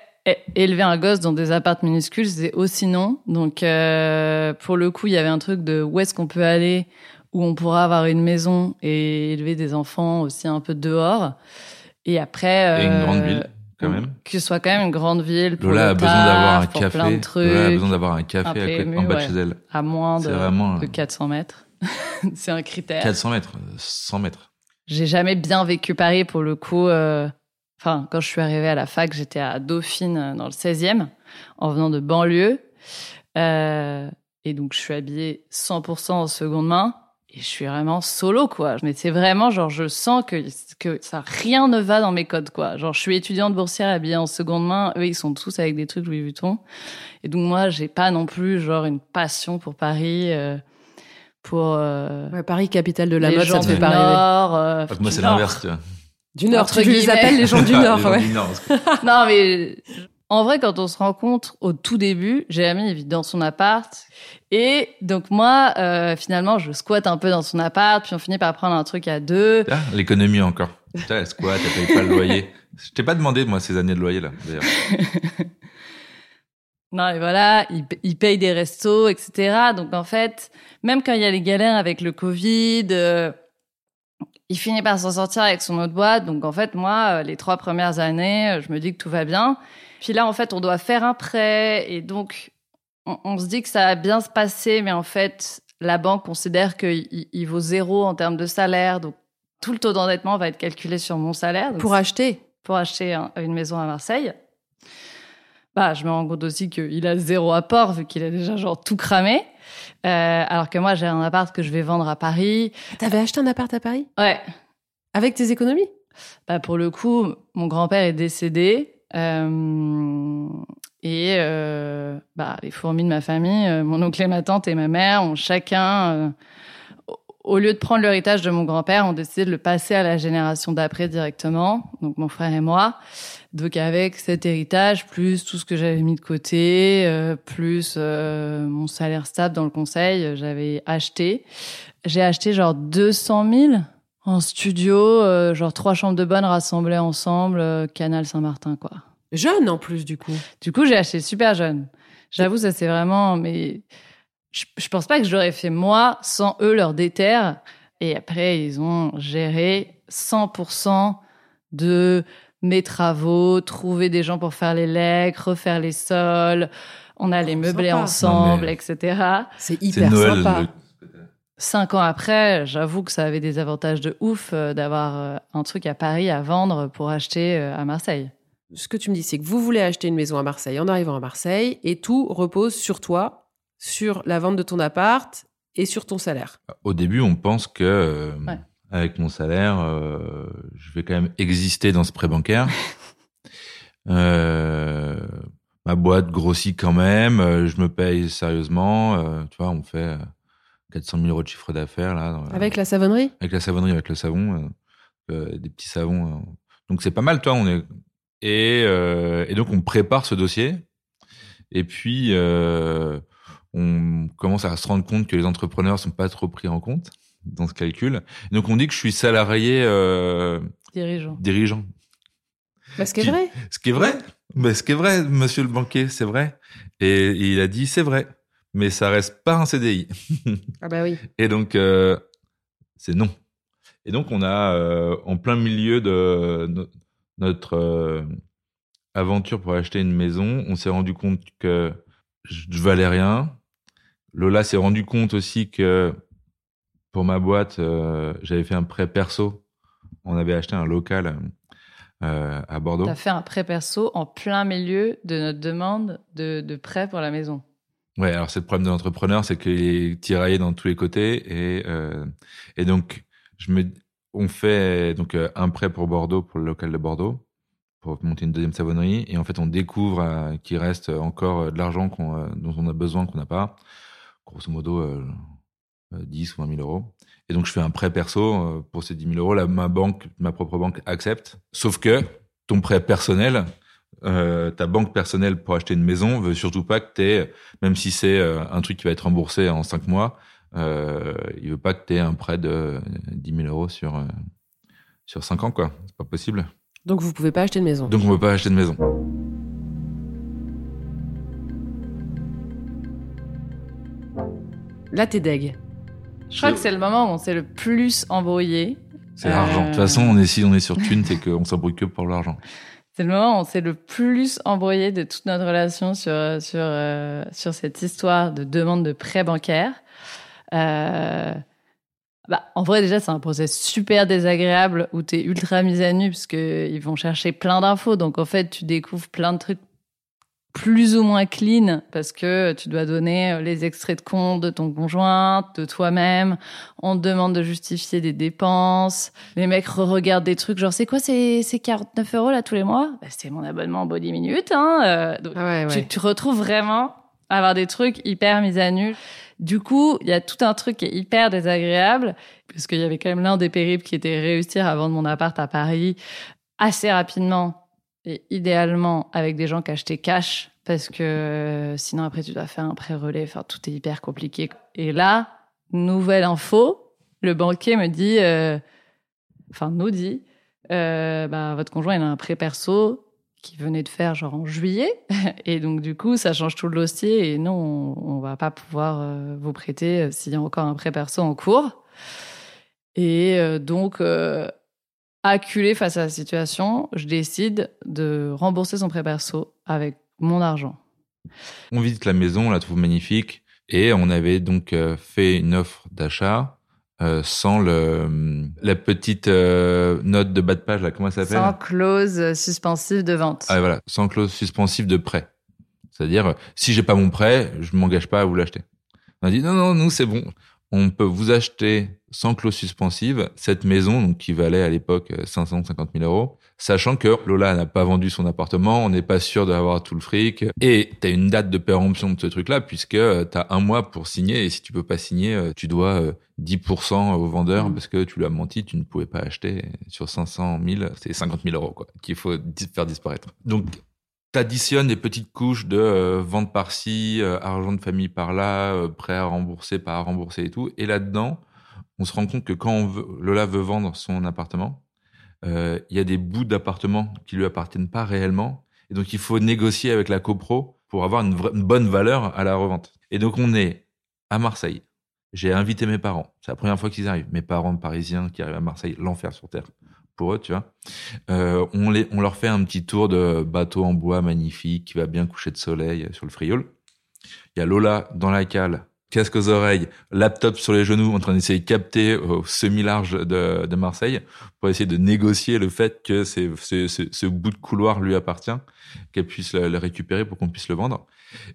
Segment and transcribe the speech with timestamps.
[0.56, 3.20] élever un gosse dans des appartes minuscules, c'est aussi non.
[3.28, 6.44] Donc euh, pour le coup, il y avait un truc de où est-ce qu'on peut
[6.44, 6.88] aller,
[7.34, 11.34] où on pourra avoir une maison et élever des enfants aussi un peu dehors.
[12.06, 13.48] Et après, Et une euh, grande ville,
[13.80, 14.08] quand même.
[14.24, 16.98] Que ce soit quand même une grande ville pour Lola a besoin d'avoir un café.
[16.98, 19.16] plein de trucs, Lola a besoin d'avoir un café un à côté, PMU, en bas
[19.16, 19.56] de chez elle.
[19.72, 21.68] à moins de, vraiment, de euh, 400 mètres.
[22.36, 23.04] c'est un critère.
[23.04, 24.51] 400 mètres, euh, 100 mètres.
[24.88, 26.88] J'ai jamais bien vécu Paris pour le coup.
[26.88, 27.30] euh,
[27.80, 31.08] Enfin, quand je suis arrivée à la fac, j'étais à Dauphine, euh, dans le 16e,
[31.58, 32.60] en venant de banlieue.
[33.40, 34.08] Euh,
[34.46, 36.94] et donc, je suis habillée 100% en seconde main.
[37.34, 38.76] Et je suis vraiment solo, quoi.
[38.84, 40.44] Mais c'est vraiment, genre, je sens que,
[40.78, 42.78] que ça, rien ne va dans mes codes, quoi.
[42.78, 44.94] Genre, je suis étudiante boursière habillée en seconde main.
[44.98, 46.60] Eux, ils sont tous avec des trucs Louis Vuitton.
[47.24, 50.32] Et donc, moi, j'ai pas non plus, genre, une passion pour Paris,
[51.44, 54.02] pour, euh, Ouais, Paris, capitale de la les mode, gens ça te fait pas rêver.
[54.14, 54.56] Nord.
[54.56, 55.32] euh, Donc moi, c'est Nord.
[55.34, 55.68] l'inverse.
[56.36, 57.12] Du Nord, Entre tu les guillemets.
[57.14, 58.20] appelles les gens du Nord, Les gens ouais.
[58.22, 58.50] du Nord,
[59.04, 59.76] non, mais
[60.30, 63.92] en vrai, quand on se rencontre au tout début, Jérémy il vit dans son appart.
[64.50, 68.02] Et donc, moi, euh, finalement, je squatte un peu dans son appart.
[68.06, 69.66] Puis on finit par prendre un truc à deux.
[69.70, 70.70] Ah, L'économie encore.
[70.96, 72.50] Putain, elle squat, elle paye pas le loyer.
[72.78, 74.64] Je t'ai pas demandé, moi, ces années de loyer, là, d'ailleurs.
[76.94, 79.72] Non, et voilà, il, il paye des restos, etc.
[79.76, 80.52] Donc, en fait,
[80.84, 83.32] même quand il y a les galères avec le Covid, euh,
[84.50, 86.26] il finit par s'en sortir avec son autre boîte.
[86.26, 89.10] Donc, en fait, moi, euh, les trois premières années, euh, je me dis que tout
[89.10, 89.56] va bien.
[90.02, 91.86] Puis là, en fait, on doit faire un prêt.
[91.90, 92.52] Et donc,
[93.06, 94.82] on, on se dit que ça va bien se passer.
[94.82, 99.00] Mais en fait, la banque considère qu'il il- il vaut zéro en termes de salaire.
[99.00, 99.16] Donc,
[99.62, 101.72] tout le taux d'endettement va être calculé sur mon salaire.
[101.72, 102.42] Donc, Pour acheter?
[102.64, 104.34] pour acheter un- une maison à Marseille.
[105.76, 108.82] Bah, je me rends compte aussi qu'il a zéro apport vu qu'il a déjà genre
[108.84, 109.42] tout cramé.
[110.06, 112.74] Euh, alors que moi, j'ai un appart que je vais vendre à Paris.
[112.98, 114.08] T'avais acheté un appart à Paris?
[114.18, 114.40] Ouais.
[115.14, 115.88] Avec tes économies?
[116.48, 118.96] Bah, pour le coup, mon grand-père est décédé.
[119.16, 120.48] euh,
[121.04, 124.88] et euh, bah, les fourmis de ma famille, mon oncle et ma tante et ma
[124.88, 126.34] mère ont chacun,
[127.08, 130.04] au- au lieu de prendre l'héritage de mon grand-père, ont décidé de le passer à
[130.04, 132.96] la génération d'après directement, donc mon frère et moi.
[133.54, 138.66] Donc avec cet héritage, plus tout ce que j'avais mis de côté, euh, plus euh,
[138.66, 141.44] mon salaire stable dans le conseil, euh, j'avais acheté.
[142.06, 143.74] J'ai acheté genre 200 000
[144.24, 148.92] en studio, euh, genre trois chambres de bonne rassemblées ensemble, Canal Saint-Martin, quoi.
[149.34, 150.34] Jeune en plus, du coup.
[150.62, 151.88] Du coup, j'ai acheté super jeune.
[152.32, 153.82] J'avoue, ça c'est vraiment, mais
[154.52, 157.60] je, je pense pas que je l'aurais fait moi sans eux leur déterre.
[158.00, 161.16] Et après, ils ont géré 100%
[161.74, 162.24] de
[162.62, 166.70] mes travaux, trouver des gens pour faire les legs, refaire les sols.
[167.18, 168.02] On allait Oh, meubler sympa.
[168.04, 169.22] ensemble, Non, etc.
[169.58, 170.44] C'est hyper Noël.
[170.44, 170.62] sympa.
[170.62, 170.68] le-
[171.58, 175.62] Cinq ans après, j'avoue que ça avait des avantages de ouf euh, d'avoir euh, un
[175.62, 178.32] truc à Paris à vendre pour acheter euh, à Marseille.
[178.74, 180.88] Ce que tu me dis, c'est que vous voulez acheter une maison à Marseille en
[180.88, 185.46] arrivant à Marseille et tout repose sur toi, sur la vente de ton appart
[185.76, 186.62] et sur ton salaire.
[186.84, 188.60] Au début, on pense que euh, Ouais.
[188.92, 192.68] Avec mon salaire, euh, je vais quand même exister dans ce prêt bancaire.
[194.10, 195.20] Euh,
[195.86, 199.14] ma boîte grossit quand même, euh, je me paye sérieusement.
[199.16, 200.18] euh, tu vois, on fait euh,
[200.92, 202.44] 400 000 euros de chiffre d'affaires là.
[202.52, 203.32] Avec la savonnerie?
[203.40, 204.72] Avec la savonnerie, avec le savon,
[205.30, 206.44] des petits savons.
[206.90, 207.54] Donc c'est pas mal, toi.
[207.54, 207.84] On est
[208.42, 210.78] et, et donc on prépare ce dossier.
[211.72, 212.34] Et puis
[213.74, 217.12] on commence à se rendre compte que les entrepreneurs sont pas trop pris en compte
[217.46, 218.22] dans ce calcul.
[218.52, 220.60] Donc on dit que je suis salarié euh,
[220.94, 221.38] Dirigeant.
[221.40, 221.84] dirigeant.
[222.98, 223.50] Bah, ce qui est vrai.
[223.70, 224.14] Ce qui est vrai.
[224.56, 226.60] Mais ce qui est vrai, monsieur le banquier, c'est vrai.
[227.00, 228.28] Et il a dit c'est vrai.
[228.74, 230.08] mais ça reste pas un CDI.
[230.82, 231.18] Ah bah oui.
[231.38, 232.18] Et donc, euh,
[232.98, 233.30] c'est non.
[234.06, 236.88] Et donc, on a, euh, en plein milieu de no-
[237.38, 238.26] notre
[239.14, 241.94] aventure pour acheter une maison, on s'est rendu compte que
[242.44, 243.58] je je valais rien.
[244.34, 246.14] Lola s'est rendu compte aussi que
[247.12, 249.66] pour ma boîte, euh, j'avais fait un prêt perso.
[250.24, 251.40] On avait acheté un local
[252.24, 253.06] euh, à Bordeaux.
[253.06, 257.20] T'as fait un prêt perso en plein milieu de notre demande de, de prêt pour
[257.20, 257.64] la maison.
[258.18, 261.78] Ouais, alors c'est le problème de l'entrepreneur, c'est qu'il est tiraillé dans tous les côtés
[261.78, 262.26] et euh,
[262.76, 263.24] et donc
[263.58, 263.86] je me
[264.34, 267.46] on fait donc un prêt pour Bordeaux pour le local de Bordeaux
[268.02, 272.08] pour monter une deuxième savonnerie et en fait on découvre qu'il reste encore de l'argent
[272.56, 273.76] dont on a besoin qu'on n'a pas
[274.46, 275.24] grosso modo
[276.12, 277.14] 10 ou 20 000 euros
[277.50, 279.88] et donc je fais un prêt perso euh, pour ces 10 000 euros là ma
[279.88, 282.22] banque ma propre banque accepte sauf que
[282.68, 283.66] ton prêt personnel
[284.24, 288.12] euh, ta banque personnelle pour acheter une maison veut surtout pas que tu même si
[288.12, 290.38] c'est euh, un truc qui va être remboursé en cinq mois,
[290.76, 294.26] euh, il veut pas que tu aies un prêt de 10 000 euros sur, euh,
[295.26, 295.92] sur 5 ans, quoi.
[296.06, 296.68] C'est pas possible.
[297.06, 298.08] Donc vous pouvez pas acheter de maison.
[298.08, 298.96] Donc on peut pas acheter de maison.
[305.12, 305.78] Là, t'es deg.
[306.52, 308.98] Je crois que c'est le moment où on s'est le plus embrouillé.
[309.36, 309.82] C'est Euh, l'argent.
[309.84, 312.28] De toute façon, on est, si on est sur Thune, c'est qu'on s'embrouille que pour
[312.28, 312.58] l'argent.
[313.14, 316.80] C'est le moment où on s'est le plus embrouillé de toute notre relation sur, sur,
[316.80, 319.94] euh, sur cette histoire de demande de prêt bancaire.
[320.74, 321.54] Euh,
[322.48, 326.12] bah, en vrai, déjà, c'est un process super désagréable où tu es ultra mise à
[326.14, 328.16] nu parce qu'ils vont chercher plein d'infos.
[328.16, 329.80] Donc, en fait, tu découvres plein de trucs
[330.74, 334.70] plus ou moins clean parce que tu dois donner euh, les extraits de compte de
[334.70, 336.58] ton conjoint, de toi-même.
[337.02, 339.32] On te demande de justifier des dépenses.
[339.56, 342.84] Les mecs regardent des trucs genre c'est quoi ces, ces 49 euros là tous les
[342.84, 343.12] mois?
[343.22, 344.72] Bah, C'est mon abonnement Body Minute.
[344.72, 346.02] Hein euh, donc, Ah ouais, ouais.
[346.04, 347.16] tu, tu retrouves vraiment
[347.50, 349.16] avoir des trucs hyper mis à nu.
[349.60, 352.36] Du coup, il y a tout un truc qui est hyper désagréable
[352.74, 355.26] parce qu'il y avait quand même l'un des périples qui était réussir à vendre mon
[355.26, 356.16] appart à Paris
[356.80, 357.81] assez rapidement
[358.26, 362.68] et idéalement avec des gens qui achetaient cash parce que euh, sinon après tu dois
[362.68, 364.70] faire un prêt relais, enfin tout est hyper compliqué.
[364.96, 365.50] Et là,
[365.92, 368.80] nouvelle info, le banquier me dit, euh,
[369.72, 370.44] enfin nous dit,
[370.92, 373.28] euh, bah, votre conjoint il a un prêt perso
[373.62, 375.24] qui venait de faire genre en juillet
[375.66, 378.72] et donc du coup ça change tout le dossier et non on, on va pas
[378.72, 379.24] pouvoir
[379.60, 382.04] vous prêter s'il y a encore un prêt perso en cours.
[383.16, 384.20] Et donc
[385.44, 390.98] acculé face à la situation, je décide de rembourser son prêt perso avec mon argent.
[391.92, 395.76] On visite la maison, on la trouve magnifique et on avait donc euh, fait une
[395.76, 396.78] offre d'achat
[397.22, 401.64] euh, sans le, la petite euh, note de bas de page, là, comment ça s'appelle?
[401.64, 403.66] Sans clause suspensive de vente.
[403.70, 405.48] Ah, voilà, sans clause suspensive de prêt.
[406.10, 408.82] C'est-à-dire, si j'ai pas mon prêt, je m'engage pas à vous l'acheter.
[409.42, 410.44] On a dit non, non, nous c'est bon.
[410.94, 415.46] On peut vous acheter sans clause suspensive cette maison, donc qui valait à l'époque euh,
[415.46, 419.66] 550 000 euros, sachant que Lola n'a pas vendu son appartement, on n'est pas sûr
[419.66, 423.10] d'avoir tout le fric, et tu as une date de péremption de ce truc-là, puisque
[423.12, 423.18] tu
[423.58, 426.32] as un mois pour signer, et si tu peux pas signer, euh, tu dois euh,
[426.62, 427.94] 10% au vendeur, Mm.
[427.94, 431.34] parce que tu lui as menti, tu ne pouvais pas acheter sur 500 000, c'est
[431.34, 432.56] 50 000 euros quoi, qu'il faut
[432.94, 433.50] faire disparaître.
[433.66, 433.86] Donc
[434.52, 439.36] t'additionnes des petites couches de euh, vente par-ci, euh, argent de famille par-là, euh, prêt
[439.36, 440.92] à rembourser, pas à rembourser et tout.
[440.98, 441.60] Et là-dedans,
[442.20, 443.10] on se rend compte que quand
[443.40, 445.04] Lola veut vendre son appartement,
[445.66, 448.86] euh, il y a des bouts d'appartement qui lui appartiennent pas réellement.
[449.10, 452.64] Et donc, il faut négocier avec la copro pour avoir une, une bonne valeur à
[452.64, 453.14] la revente.
[453.32, 454.08] Et donc, on est
[454.50, 455.04] à Marseille.
[455.54, 456.54] J'ai invité mes parents.
[456.62, 457.48] C'est la première fois qu'ils arrivent.
[457.52, 459.84] Mes parents parisiens qui arrivent à Marseille, l'enfer sur terre
[460.50, 460.94] eux, tu vois.
[461.50, 465.18] Euh, on, les, on leur fait un petit tour de bateau en bois magnifique qui
[465.18, 466.86] va bien coucher de soleil sur le Frioul.
[467.76, 471.40] Il y a Lola dans la cale, casque aux oreilles, laptop sur les genoux, en
[471.40, 474.42] train d'essayer de capter au semi-large de, Marseille
[474.80, 478.78] pour essayer de négocier le fait que ce bout de couloir lui appartient,
[479.32, 481.26] qu'elle puisse le, le récupérer pour qu'on puisse le vendre.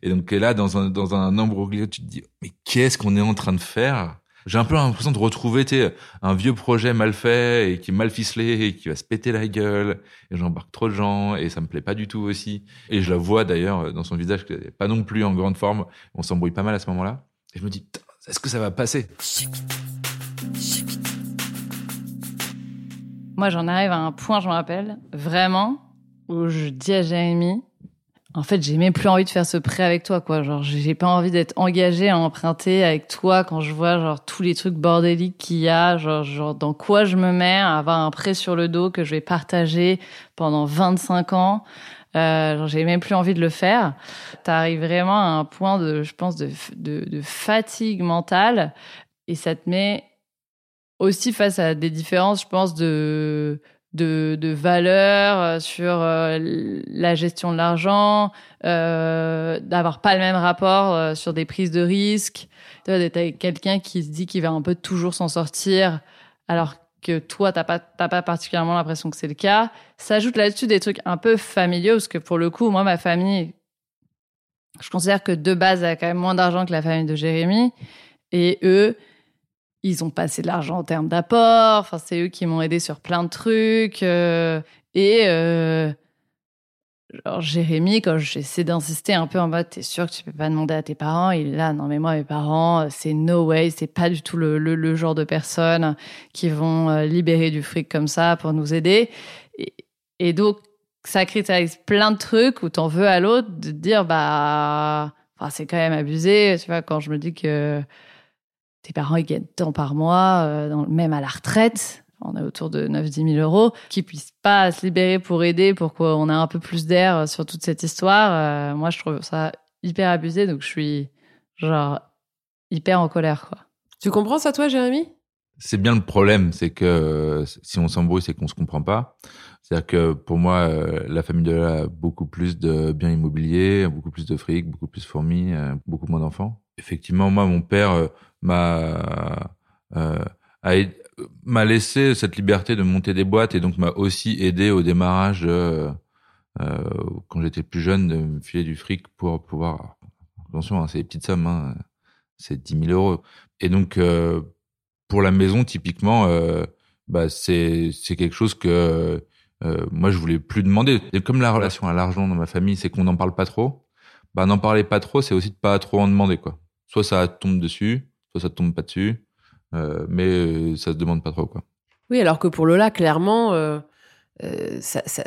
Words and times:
Et 0.02 0.10
donc 0.10 0.30
là, 0.30 0.54
dans 0.54 0.78
un, 0.78 0.90
dans 0.90 1.14
un 1.14 1.38
imbroglio, 1.38 1.86
tu 1.86 2.00
te 2.02 2.06
dis, 2.06 2.22
mais 2.42 2.52
qu'est-ce 2.64 2.98
qu'on 2.98 3.16
est 3.16 3.20
en 3.20 3.34
train 3.34 3.52
de 3.52 3.60
faire? 3.60 4.18
J'ai 4.46 4.58
un 4.58 4.64
peu 4.64 4.76
l'impression 4.76 5.12
de 5.12 5.18
retrouver 5.18 5.64
un 6.22 6.34
vieux 6.34 6.54
projet 6.54 6.94
mal 6.94 7.12
fait 7.12 7.72
et 7.72 7.80
qui 7.80 7.90
est 7.90 7.94
mal 7.94 8.10
ficelé 8.10 8.66
et 8.66 8.76
qui 8.76 8.88
va 8.88 8.96
se 8.96 9.04
péter 9.04 9.32
la 9.32 9.48
gueule 9.48 10.00
et 10.30 10.36
j'embarque 10.36 10.70
trop 10.70 10.88
de 10.88 10.94
gens 10.94 11.34
et 11.34 11.48
ça 11.48 11.60
me 11.60 11.66
plaît 11.66 11.80
pas 11.80 11.94
du 11.94 12.06
tout 12.06 12.20
aussi. 12.20 12.64
Et 12.88 13.02
je 13.02 13.10
la 13.10 13.18
vois 13.18 13.44
d'ailleurs 13.44 13.92
dans 13.92 14.04
son 14.04 14.16
visage 14.16 14.46
pas 14.78 14.88
non 14.88 15.02
plus 15.02 15.24
en 15.24 15.34
grande 15.34 15.56
forme. 15.56 15.84
On 16.14 16.22
s'embrouille 16.22 16.52
pas 16.52 16.62
mal 16.62 16.74
à 16.74 16.78
ce 16.78 16.88
moment-là. 16.90 17.26
Et 17.54 17.58
je 17.58 17.64
me 17.64 17.70
dis 17.70 17.86
est-ce 18.28 18.40
que 18.40 18.48
ça 18.48 18.58
va 18.58 18.70
passer? 18.70 19.08
Moi, 23.36 23.50
j'en 23.50 23.68
arrive 23.68 23.90
à 23.90 23.98
un 23.98 24.12
point, 24.12 24.40
je 24.40 24.48
me 24.48 24.52
rappelle, 24.52 24.98
vraiment, 25.12 25.92
où 26.28 26.48
je 26.48 26.68
dis 26.68 26.94
à 26.94 27.02
Jérémy, 27.02 27.62
en 28.36 28.42
fait, 28.42 28.62
j'ai 28.62 28.76
même 28.76 28.92
plus 28.92 29.08
envie 29.08 29.24
de 29.24 29.30
faire 29.30 29.46
ce 29.46 29.56
prêt 29.56 29.82
avec 29.82 30.02
toi, 30.02 30.20
quoi. 30.20 30.42
Genre, 30.42 30.62
j'ai 30.62 30.94
pas 30.94 31.06
envie 31.06 31.30
d'être 31.30 31.54
engagée 31.56 32.10
à 32.10 32.18
emprunter 32.18 32.84
avec 32.84 33.08
toi 33.08 33.44
quand 33.44 33.62
je 33.62 33.72
vois, 33.72 33.98
genre, 33.98 34.22
tous 34.22 34.42
les 34.42 34.54
trucs 34.54 34.74
bordéliques 34.74 35.38
qu'il 35.38 35.56
y 35.56 35.70
a, 35.70 35.96
genre, 35.96 36.22
genre, 36.22 36.54
dans 36.54 36.74
quoi 36.74 37.04
je 37.04 37.16
me 37.16 37.32
mets 37.32 37.56
à 37.56 37.78
avoir 37.78 37.98
un 38.00 38.10
prêt 38.10 38.34
sur 38.34 38.54
le 38.54 38.68
dos 38.68 38.90
que 38.90 39.04
je 39.04 39.12
vais 39.12 39.22
partager 39.22 39.98
pendant 40.36 40.66
25 40.66 41.32
ans. 41.32 41.64
Euh, 42.14 42.66
j'ai 42.66 42.84
même 42.84 43.00
plus 43.00 43.14
envie 43.14 43.32
de 43.32 43.40
le 43.40 43.48
faire. 43.48 43.94
T'arrives 44.44 44.80
vraiment 44.84 45.18
à 45.18 45.38
un 45.38 45.46
point 45.46 45.78
de, 45.78 46.02
je 46.02 46.14
pense, 46.14 46.36
de, 46.36 46.50
de, 46.76 47.08
de 47.08 47.22
fatigue 47.22 48.02
mentale 48.02 48.74
et 49.28 49.34
ça 49.34 49.54
te 49.54 49.68
met 49.68 50.04
aussi 50.98 51.32
face 51.32 51.58
à 51.58 51.74
des 51.74 51.90
différences, 51.90 52.42
je 52.42 52.48
pense, 52.48 52.74
de 52.74 53.62
de, 53.96 54.36
de 54.40 54.52
valeurs 54.52 55.40
euh, 55.40 55.60
sur 55.60 56.00
euh, 56.00 56.38
la 56.86 57.14
gestion 57.14 57.50
de 57.50 57.56
l'argent, 57.56 58.30
euh, 58.64 59.58
d'avoir 59.60 60.00
pas 60.00 60.14
le 60.14 60.20
même 60.20 60.36
rapport 60.36 61.16
sur 61.16 61.32
des 61.32 61.44
prises 61.44 61.70
de 61.70 61.80
risques, 61.80 62.48
d'être 62.86 63.38
quelqu'un 63.38 63.80
qui 63.80 64.04
se 64.04 64.10
dit 64.10 64.26
qu'il 64.26 64.42
va 64.42 64.50
un 64.50 64.62
peu 64.62 64.74
toujours 64.74 65.14
s'en 65.14 65.28
sortir, 65.28 66.00
alors 66.46 66.74
que 67.02 67.18
toi 67.18 67.52
t'as 67.52 67.64
pas 67.64 67.78
pas 67.78 68.22
particulièrement 68.22 68.74
l'impression 68.74 69.10
que 69.10 69.16
c'est 69.16 69.28
le 69.28 69.34
cas. 69.34 69.70
S'ajoute 69.96 70.36
là-dessus 70.36 70.66
des 70.66 70.80
trucs 70.80 71.00
un 71.04 71.16
peu 71.16 71.36
familiaux 71.36 71.94
parce 71.94 72.08
que 72.08 72.18
pour 72.18 72.38
le 72.38 72.50
coup, 72.50 72.70
moi 72.70 72.84
ma 72.84 72.98
famille, 72.98 73.52
je 74.80 74.90
considère 74.90 75.22
que 75.22 75.32
de 75.32 75.54
base 75.54 75.82
elle 75.82 75.90
a 75.90 75.96
quand 75.96 76.06
même 76.06 76.18
moins 76.18 76.34
d'argent 76.34 76.66
que 76.66 76.72
la 76.72 76.82
famille 76.82 77.06
de 77.06 77.14
Jérémy 77.16 77.72
et 78.32 78.58
eux 78.62 78.96
ils 79.86 80.04
ont 80.04 80.10
passé 80.10 80.42
de 80.42 80.46
l'argent 80.46 80.78
en 80.78 80.84
termes 80.84 81.08
d'apport. 81.08 81.80
Enfin, 81.80 81.98
c'est 81.98 82.20
eux 82.20 82.28
qui 82.28 82.46
m'ont 82.46 82.60
aidé 82.62 82.80
sur 82.80 83.00
plein 83.00 83.22
de 83.24 83.28
trucs. 83.28 84.02
euh, 84.02 84.60
et 84.94 85.22
euh, 85.26 85.92
genre 87.24 87.40
Jérémy, 87.40 88.02
quand 88.02 88.18
j'essaie 88.18 88.64
d'insister 88.64 89.14
un 89.14 89.26
peu 89.26 89.38
en 89.38 89.48
mode, 89.48 89.70
t'es 89.70 89.82
sûr 89.82 90.06
que 90.06 90.12
tu 90.12 90.24
peux 90.24 90.32
pas 90.32 90.48
demander 90.48 90.74
à 90.74 90.82
tes 90.82 90.94
parents 90.94 91.30
Il 91.30 91.48
est 91.48 91.56
là, 91.56 91.72
non 91.72 91.84
mais 91.86 91.98
moi 91.98 92.14
mes 92.14 92.24
parents, 92.24 92.82
euh, 92.82 92.86
c'est 92.90 93.14
no 93.14 93.44
way, 93.44 93.70
c'est 93.70 93.86
pas 93.86 94.10
du 94.10 94.22
tout 94.22 94.36
le, 94.36 94.58
le, 94.58 94.74
le 94.74 94.96
genre 94.96 95.14
de 95.14 95.24
personnes 95.24 95.96
qui 96.32 96.48
vont 96.48 97.02
libérer 97.02 97.50
du 97.50 97.62
fric 97.62 97.88
comme 97.88 98.08
ça 98.08 98.36
pour 98.36 98.52
nous 98.52 98.74
aider. 98.74 99.10
Et, 100.18 100.32
donc 100.32 100.58
ça 101.04 101.24
cristallise 101.26 101.76
plein 101.86 102.10
de 102.10 102.18
trucs 102.18 102.62
où 102.62 102.68
t'en 102.68 102.88
veux 102.88 103.06
à 103.06 103.20
l'autre 103.20 103.48
de 103.50 103.70
dire 103.70 104.04
bah, 104.04 105.12
c'est 105.50 105.66
quand 105.66 105.76
même 105.76 105.92
abusé. 105.92 106.56
Tu 106.60 106.66
vois 106.66 106.82
quand 106.82 107.00
je 107.00 107.10
me 107.10 107.18
dis 107.18 107.34
que 107.34 107.82
tes 108.86 108.92
parents 108.92 109.16
ils 109.16 109.24
gagnent 109.26 109.46
tant 109.56 109.72
par 109.72 109.94
mois, 109.96 110.44
euh, 110.44 110.68
dans- 110.70 110.86
même 110.86 111.12
à 111.12 111.20
la 111.20 111.26
retraite, 111.26 112.04
on 112.20 112.36
est 112.36 112.42
autour 112.42 112.70
de 112.70 112.86
9-10 112.86 113.24
000 113.34 113.36
euros, 113.36 113.72
qu'ils 113.88 114.04
puissent 114.04 114.32
pas 114.42 114.70
se 114.70 114.86
libérer 114.86 115.18
pour 115.18 115.42
aider, 115.42 115.74
pour 115.74 115.92
qu'on 115.92 116.28
ait 116.30 116.32
un 116.32 116.46
peu 116.46 116.60
plus 116.60 116.86
d'air 116.86 117.16
euh, 117.16 117.26
sur 117.26 117.44
toute 117.44 117.62
cette 117.62 117.82
histoire. 117.82 118.30
euh, 118.32 118.76
moi, 118.76 118.90
je 118.90 118.98
trouve 119.00 119.20
ça 119.22 119.50
hyper 119.82 120.08
abusé, 120.10 120.46
donc 120.46 120.62
je 120.62 120.66
suis 120.68 121.08
genre 121.56 122.00
hyper 122.70 123.00
en 123.00 123.08
colère, 123.08 123.46
quoi. 123.48 123.58
Tu 124.00 124.10
comprends 124.10 124.38
ça, 124.38 124.52
toi, 124.52 124.68
Jérémy? 124.68 125.08
C'est 125.58 125.78
bien 125.80 125.94
le 125.94 126.02
problème, 126.02 126.52
c'est 126.52 126.70
que 126.70 127.44
si 127.62 127.78
on 127.78 127.88
s'embrouille, 127.88 128.20
c'est 128.22 128.34
qu'on 128.34 128.46
se 128.46 128.54
comprend 128.54 128.82
pas. 128.82 129.16
C'est-à-dire 129.62 129.86
que 129.86 130.12
pour 130.12 130.36
moi, 130.38 130.68
la 131.08 131.22
famille 131.22 131.44
de 131.44 131.52
là 131.52 131.76
a 131.82 131.86
beaucoup 131.86 132.26
plus 132.26 132.58
de 132.58 132.92
biens 132.92 133.10
immobiliers, 133.10 133.88
beaucoup 133.88 134.10
plus 134.10 134.26
de 134.26 134.36
fric, 134.36 134.70
beaucoup 134.70 134.86
plus 134.86 135.00
de 135.02 135.06
fourmis, 135.06 135.54
beaucoup 135.86 136.06
moins 136.08 136.20
d'enfants. 136.20 136.62
Effectivement, 136.78 137.30
moi, 137.30 137.46
mon 137.46 137.62
père 137.62 137.90
euh, 137.92 138.08
m'a 138.42 139.50
euh, 139.96 140.18
aid- 140.64 140.94
m'a 141.44 141.64
laissé 141.64 142.14
cette 142.14 142.36
liberté 142.36 142.76
de 142.76 142.82
monter 142.82 143.14
des 143.14 143.24
boîtes 143.24 143.54
et 143.54 143.60
donc 143.60 143.78
m'a 143.78 143.90
aussi 143.92 144.36
aidé 144.42 144.70
au 144.70 144.82
démarrage 144.82 145.44
euh, 145.46 145.90
quand 147.28 147.42
j'étais 147.42 147.62
plus 147.62 147.80
jeune 147.80 148.08
de 148.08 148.16
me 148.16 148.40
filer 148.40 148.64
du 148.64 148.76
fric 148.76 149.06
pour 149.16 149.44
pouvoir 149.44 149.96
attention 150.48 150.80
hein, 150.82 150.88
c'est 150.88 150.98
des 150.98 151.04
petites 151.04 151.26
sommes 151.26 151.46
hein, 151.46 151.74
c'est 152.38 152.62
10 152.62 152.76
000 152.76 152.92
euros. 152.92 153.22
Et 153.60 153.68
donc 153.68 153.98
euh, 153.98 154.42
pour 155.08 155.22
la 155.22 155.30
maison 155.32 155.64
typiquement 155.64 156.26
euh, 156.28 156.64
bah 157.08 157.28
c'est 157.30 157.90
c'est 157.92 158.16
quelque 158.16 158.34
chose 158.34 158.54
que 158.54 159.24
euh, 159.64 159.86
moi 159.92 160.10
je 160.10 160.18
voulais 160.18 160.40
plus 160.40 160.62
demander. 160.64 161.00
Et 161.12 161.20
comme 161.22 161.40
la 161.42 161.52
relation 161.52 161.88
à 161.88 161.92
l'argent 161.94 162.28
dans 162.28 162.34
ma 162.36 162.46
famille 162.46 162.76
c'est 162.76 162.90
qu'on 162.90 163.04
n'en 163.04 163.16
parle 163.16 163.34
pas 163.34 163.46
trop 163.46 163.86
bah 164.34 164.46
n'en 164.46 164.58
parler 164.58 164.84
pas 164.84 165.00
trop 165.00 165.22
c'est 165.22 165.34
aussi 165.34 165.50
de 165.50 165.56
pas 165.56 165.78
trop 165.80 166.00
en 166.00 166.08
demander 166.08 166.38
quoi 166.38 166.60
soit 166.86 167.04
ça 167.04 167.26
tombe 167.28 167.60
dessus 167.60 168.08
soit 168.32 168.40
ça 168.42 168.50
tombe 168.50 168.74
pas 168.74 168.82
dessus 168.82 169.24
euh, 169.74 170.06
mais 170.08 170.24
euh, 170.26 170.76
ça 170.76 170.92
se 170.92 170.96
demande 170.96 171.22
pas 171.22 171.32
trop 171.32 171.46
quoi 171.46 171.62
Oui, 172.10 172.20
alors 172.20 172.38
que 172.38 172.48
pour 172.48 172.66
Lola, 172.66 172.90
clairement, 172.90 173.52
euh, 173.52 173.80
ça- 174.80 175.02
ça- 175.06 175.24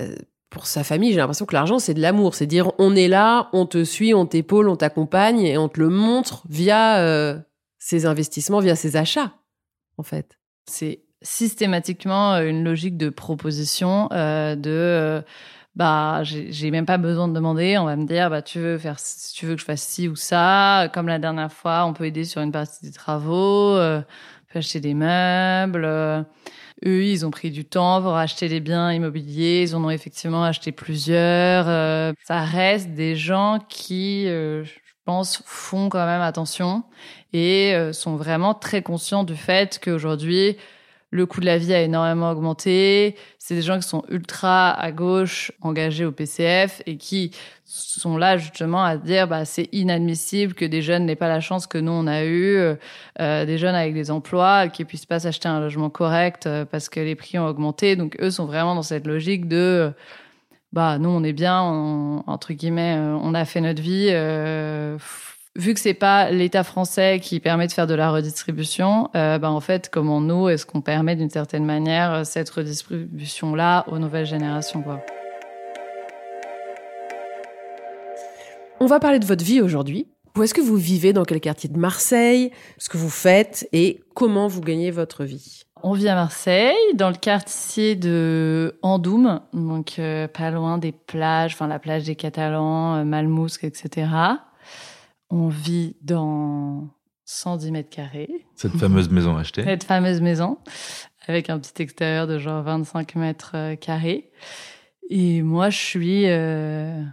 pour 0.50 0.66
sa 0.66 0.84
famille, 0.84 1.12
j'ai 1.12 1.18
l'impression 1.18 1.46
que 1.46 1.54
l'argent, 1.54 1.78
c'est 1.78 1.94
de 1.94 2.02
l'amour. 2.02 2.34
C'est 2.36 2.48
dire, 2.48 2.72
on 2.80 2.96
est 2.96 3.08
là, 3.10 3.50
on 3.54 3.66
te 3.66 3.84
suit, 3.84 4.14
on 4.14 4.26
t'épaule, 4.26 4.68
on 4.70 4.76
t'accompagne 4.78 5.42
et 5.42 5.58
on 5.58 5.68
te 5.70 5.80
le 5.80 5.90
montre 5.90 6.44
via 6.50 7.00
euh, 7.00 7.38
ses 7.80 8.06
investissements, 8.06 8.60
via 8.60 8.76
ses 8.76 8.96
achats, 8.96 9.34
en 9.98 10.04
fait. 10.04 10.40
C'est 10.66 11.04
systématiquement 11.22 12.36
une 12.38 12.64
logique 12.64 12.96
de 12.98 13.10
proposition, 13.10 14.08
euh, 14.14 14.56
de 14.56 14.70
euh, 14.72 15.22
bah 15.76 16.24
j'ai 16.24 16.72
même 16.72 16.86
pas 16.86 16.98
besoin 16.98 17.28
de 17.28 17.34
demander, 17.34 17.78
on 17.78 17.86
va 17.86 17.96
me 17.96 18.06
dire 18.06 18.30
bah 18.30 18.42
tu 18.42 18.60
veux 18.60 18.78
faire 18.78 19.00
si 19.00 19.34
tu 19.34 19.46
veux 19.46 19.56
que 19.56 19.62
je 19.62 19.66
fasse 19.66 19.82
ci 19.84 20.08
ou 20.08 20.16
ça, 20.16 20.90
comme 20.94 21.08
la 21.08 21.20
dernière 21.20 21.52
fois, 21.54 21.86
on 21.86 21.94
peut 21.94 22.06
aider 22.06 22.26
sur 22.26 22.42
une 22.42 22.52
partie 22.52 22.86
des 22.86 22.92
travaux, 22.92 23.76
euh, 23.78 24.00
on 24.02 24.54
peut 24.54 24.60
acheter 24.60 24.80
des 24.82 24.94
meubles. 24.94 25.86
euh, 25.86 26.22
eux, 26.86 27.04
ils 27.06 27.26
ont 27.26 27.32
pris 27.32 27.52
du 27.52 27.66
temps 27.66 28.02
pour 28.02 28.16
acheter 28.16 28.50
des 28.50 28.60
biens 28.62 28.92
immobiliers, 28.94 29.64
ils 29.64 29.76
en 29.76 29.84
ont 29.86 29.90
effectivement 29.90 30.44
acheté 30.44 30.72
plusieurs. 30.72 31.68
euh, 31.70 32.14
ça 32.26 32.42
reste 32.42 32.90
des 32.94 33.16
gens 33.16 33.60
qui, 33.70 34.28
euh, 34.28 34.64
je 34.64 34.72
pense, 35.06 35.42
font 35.46 35.90
quand 35.90 36.06
même 36.06 36.22
attention 36.22 36.84
et 37.34 37.74
euh, 37.76 37.94
sont 37.94 38.16
vraiment 38.16 38.54
très 38.54 38.82
conscients 38.82 39.24
du 39.24 39.36
fait 39.36 39.80
qu'aujourd'hui, 39.84 40.58
le 41.12 41.26
coût 41.26 41.40
de 41.42 41.46
la 41.48 41.58
vie 41.58 41.74
a 41.74 41.82
énormément 41.82 42.30
augmenté. 42.32 43.16
C'est 43.40 43.56
des 43.56 43.62
gens 43.64 43.80
qui 43.80 43.88
sont 43.88 44.04
ultra 44.10 44.70
à 44.72 44.92
gauche, 44.92 45.52
engagés 45.62 46.06
au 46.06 46.12
PCF 46.12 46.82
et 46.86 46.98
qui 46.98 47.32
sont 47.66 48.18
là 48.18 48.38
justement 48.38 48.84
à 48.84 48.98
dire 48.98 49.28
bah 49.28 49.46
c'est 49.46 49.70
inadmissible 49.72 50.54
que 50.54 50.66
des 50.66 50.82
jeunes 50.82 51.06
n'aient 51.06 51.16
pas 51.16 51.28
la 51.28 51.40
chance 51.40 51.68
que 51.68 51.78
nous 51.78 51.92
on 51.92 52.08
a 52.08 52.24
eu, 52.26 52.58
euh, 53.20 53.46
des 53.46 53.58
jeunes 53.58 53.76
avec 53.76 53.94
des 53.94 54.12
emplois 54.12 54.68
qui 54.70 54.86
puissent 54.86 55.06
pas 55.06 55.20
s'acheter 55.20 55.48
un 55.48 55.60
logement 55.60 55.90
correct 55.90 56.46
euh, 56.48 56.66
parce 56.66 56.90
que 56.90 57.00
les 57.00 57.16
prix 57.16 57.38
ont 57.40 57.46
augmenté. 57.48 57.96
Donc 57.96 58.16
eux 58.22 58.32
sont 58.32 58.46
vraiment 58.46 58.76
dans 58.76 58.84
cette 58.84 59.06
logique 59.08 59.48
de 59.48 59.56
euh, 59.58 59.92
bah 60.74 60.98
nous 61.00 61.10
on 61.10 61.24
est 61.24 61.34
bien, 61.34 61.62
on- 61.64 62.24
entre 62.28 62.54
guillemets, 62.54 62.96
euh, 62.98 63.18
on 63.22 63.34
a 63.34 63.46
fait 63.46 63.62
notre 63.62 63.82
vie. 63.82 64.10
euh, 64.12 64.98
f- 64.98 65.36
vu 65.56 65.74
que 65.74 65.80
c'est 65.80 65.94
pas 65.94 66.32
l'État 66.32 66.64
français 66.64 67.20
qui 67.22 67.40
permet 67.40 67.68
de 67.68 67.72
faire 67.72 67.88
de 67.88 67.94
la 67.94 68.12
redistribution, 68.12 69.10
euh, 69.16 69.40
bah 69.40 69.52
en 69.52 69.60
fait 69.60 69.90
comment 69.90 70.22
nous 70.22 70.50
est-ce 70.50 70.66
qu'on 70.66 70.82
permet 70.82 71.16
d'une 71.16 71.30
certaine 71.30 71.66
manière 71.66 72.14
euh, 72.14 72.24
cette 72.24 72.50
redistribution 72.50 73.56
là 73.56 73.86
aux 73.88 74.00
nouvelles 74.00 74.26
générations 74.26 74.82
quoi? 74.82 75.02
On 78.80 78.86
va 78.86 79.00
parler 79.00 79.20
de 79.20 79.26
votre 79.26 79.44
vie 79.44 79.62
aujourd'hui. 79.62 80.08
Où 80.38 80.44
est-ce 80.44 80.54
que 80.54 80.62
vous 80.62 80.78
vivez? 80.78 81.12
Dans 81.12 81.26
quel 81.26 81.42
quartier 81.42 81.70
de 81.70 81.78
Marseille? 81.78 82.52
Ce 82.78 82.88
que 82.88 82.98
vous 82.98 83.10
faites 83.10 83.68
et 83.74 84.00
comment 84.14 84.48
vous 84.48 84.62
gagnez 84.62 84.90
votre 84.90 85.26
vie? 85.26 85.64
On 85.82 85.94
vit 85.94 86.08
à 86.08 86.16
Marseille, 86.16 86.76
dans 86.94 87.10
le 87.10 87.16
quartier 87.16 87.96
de 87.96 88.78
Andoum, 88.82 89.42
donc 89.54 89.98
euh, 90.00 90.28
pas 90.28 90.52
loin 90.52 90.78
des 90.78 90.92
plages, 90.92 91.54
enfin 91.54 91.68
la 91.68 91.80
plage 91.80 92.04
des 92.04 92.16
Catalans, 92.16 92.96
euh, 92.96 93.04
Malmousque, 93.04 93.64
etc. 93.64 94.08
On 95.30 95.48
vit 95.48 95.96
dans 96.02 96.90
110 97.26 97.72
mètres 97.72 97.90
carrés, 97.90 98.46
cette 98.56 98.76
fameuse 98.78 99.10
maison 99.10 99.38
achetée 99.38 99.64
cette 99.64 99.84
fameuse 99.84 100.22
maison, 100.22 100.58
avec 101.28 101.50
un 101.50 101.60
petit 101.60 101.84
extérieur 101.84 102.26
de 102.26 102.40
genre 102.40 102.64
25 102.64 103.16
mètres 103.16 103.52
euh, 103.54 103.76
carrés. 103.76 104.32
Et 105.10 105.42
moi, 105.44 105.70
je 105.70 105.78
suis 105.78 106.24
euh, 106.28 107.04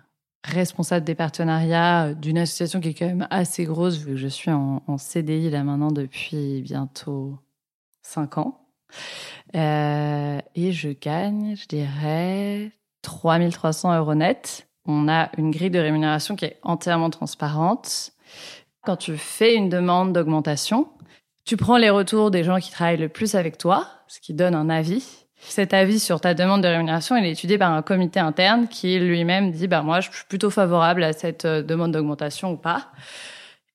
responsable 0.45 1.05
des 1.05 1.15
partenariats 1.15 2.15
d'une 2.15 2.39
association 2.39 2.81
qui 2.81 2.89
est 2.89 2.95
quand 2.95 3.07
même 3.07 3.27
assez 3.31 3.65
grosse, 3.65 3.99
vu 3.99 4.13
que 4.13 4.17
je 4.17 4.29
suis 4.29 4.51
en, 4.51 4.83
en 4.87 4.97
CDI 4.97 5.51
là 5.51 5.65
maintenant 5.65 5.93
depuis 5.93 6.63
bientôt 6.63 7.39
5 8.03 8.39
ans. 8.39 8.67
Euh, 9.55 10.39
et 10.55 10.73
je 10.73 10.89
gagne, 10.91 11.57
je 11.57 11.67
dirais, 11.67 12.73
3300 13.03 13.97
euros 13.99 14.15
net. 14.15 14.69
On 14.87 15.09
a 15.09 15.31
une 15.37 15.51
grille 15.51 15.71
de 15.71 15.79
rémunération 15.79 16.37
qui 16.37 16.45
est 16.45 16.59
entièrement 16.63 17.11
transparente. 17.11 18.13
Quand 18.85 18.97
tu 18.97 19.17
fais 19.17 19.55
une 19.55 19.69
demande 19.69 20.13
d'augmentation, 20.13 20.89
tu 21.45 21.57
prends 21.57 21.77
les 21.77 21.91
retours 21.91 22.31
des 22.31 22.45
gens 22.45 22.59
qui 22.59 22.71
travaillent 22.71 22.97
le 22.97 23.09
plus 23.09 23.35
avec 23.35 23.59
toi, 23.59 23.87
ce 24.07 24.21
qui 24.21 24.35
donne 24.35 24.55
un 24.55 24.69
avis. 24.69 25.27
Cet 25.39 25.75
avis 25.75 26.01
sur 26.01 26.21
ta 26.21 26.35
demande 26.35 26.63
de 26.63 26.69
rémunération, 26.69 27.17
il 27.17 27.25
est 27.25 27.33
étudié 27.33 27.59
par 27.59 27.73
un 27.73 27.83
comité 27.83 28.21
interne 28.21 28.69
qui 28.69 28.99
lui-même 28.99 29.51
dit, 29.51 29.69
bah, 29.69 29.83
moi, 29.83 30.01
je 30.01 30.11
suis 30.11 30.25
plutôt 30.29 30.51
favorable 30.51 31.05
à 31.05 31.13
cette 31.13 31.45
euh, 31.45 31.63
demande 31.63 31.93
d'augmentation 31.93 32.53
ou 32.53 32.57
pas. 32.57 32.89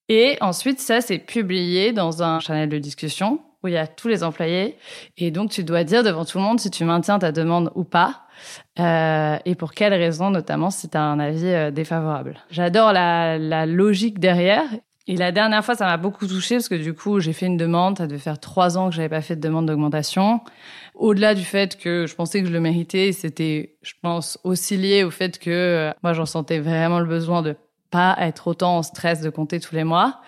Et 0.09 0.37
ensuite, 0.41 0.79
ça, 0.79 1.01
c'est 1.01 1.19
publié 1.19 1.93
dans 1.93 2.23
un 2.23 2.39
channel 2.39 2.67
de 2.67 2.77
discussion 2.77 3.39
où 3.63 3.67
il 3.67 3.75
y 3.75 3.77
a 3.77 3.87
tous 3.87 4.07
les 4.07 4.23
employés. 4.23 4.77
Et 5.17 5.31
donc, 5.31 5.51
tu 5.51 5.63
dois 5.63 5.83
dire 5.83 6.03
devant 6.03 6.25
tout 6.25 6.39
le 6.39 6.43
monde 6.43 6.59
si 6.59 6.71
tu 6.71 6.83
maintiens 6.83 7.19
ta 7.19 7.31
demande 7.31 7.71
ou 7.75 7.83
pas. 7.83 8.23
Euh, 8.79 9.37
et 9.45 9.55
pour 9.55 9.73
quelles 9.73 9.93
raisons, 9.93 10.29
notamment 10.29 10.69
si 10.69 10.89
tu 10.89 10.97
un 10.97 11.19
avis 11.19 11.47
euh, 11.47 11.71
défavorable. 11.71 12.37
J'adore 12.49 12.93
la, 12.93 13.65
logique 13.65 14.19
derrière. 14.19 14.63
Et 15.07 15.17
la 15.17 15.31
dernière 15.31 15.65
fois, 15.65 15.75
ça 15.75 15.85
m'a 15.85 15.97
beaucoup 15.97 16.27
touchée 16.27 16.55
parce 16.55 16.69
que 16.69 16.75
du 16.75 16.93
coup, 16.93 17.19
j'ai 17.19 17.33
fait 17.33 17.47
une 17.47 17.57
demande. 17.57 17.97
Ça 17.97 18.07
devait 18.07 18.19
faire 18.19 18.39
trois 18.39 18.77
ans 18.77 18.89
que 18.89 18.95
j'avais 18.95 19.09
pas 19.09 19.21
fait 19.21 19.35
de 19.35 19.41
demande 19.41 19.65
d'augmentation. 19.65 20.41
Au-delà 20.95 21.33
du 21.33 21.43
fait 21.43 21.77
que 21.77 22.05
je 22.07 22.15
pensais 22.15 22.41
que 22.41 22.47
je 22.47 22.53
le 22.53 22.59
méritais, 22.59 23.11
c'était, 23.11 23.77
je 23.81 23.93
pense, 24.01 24.39
aussi 24.43 24.77
lié 24.77 25.03
au 25.03 25.11
fait 25.11 25.39
que 25.39 25.49
euh, 25.49 25.91
moi, 26.03 26.13
j'en 26.13 26.25
sentais 26.25 26.59
vraiment 26.59 26.99
le 26.99 27.07
besoin 27.07 27.41
de 27.41 27.55
pas 27.89 28.15
être 28.19 28.47
autant 28.47 28.77
en 28.77 28.83
stress 28.83 29.21
de 29.21 29.29
compter 29.29 29.59
tous 29.59 29.75
les 29.75 29.83
mois. 29.83 30.21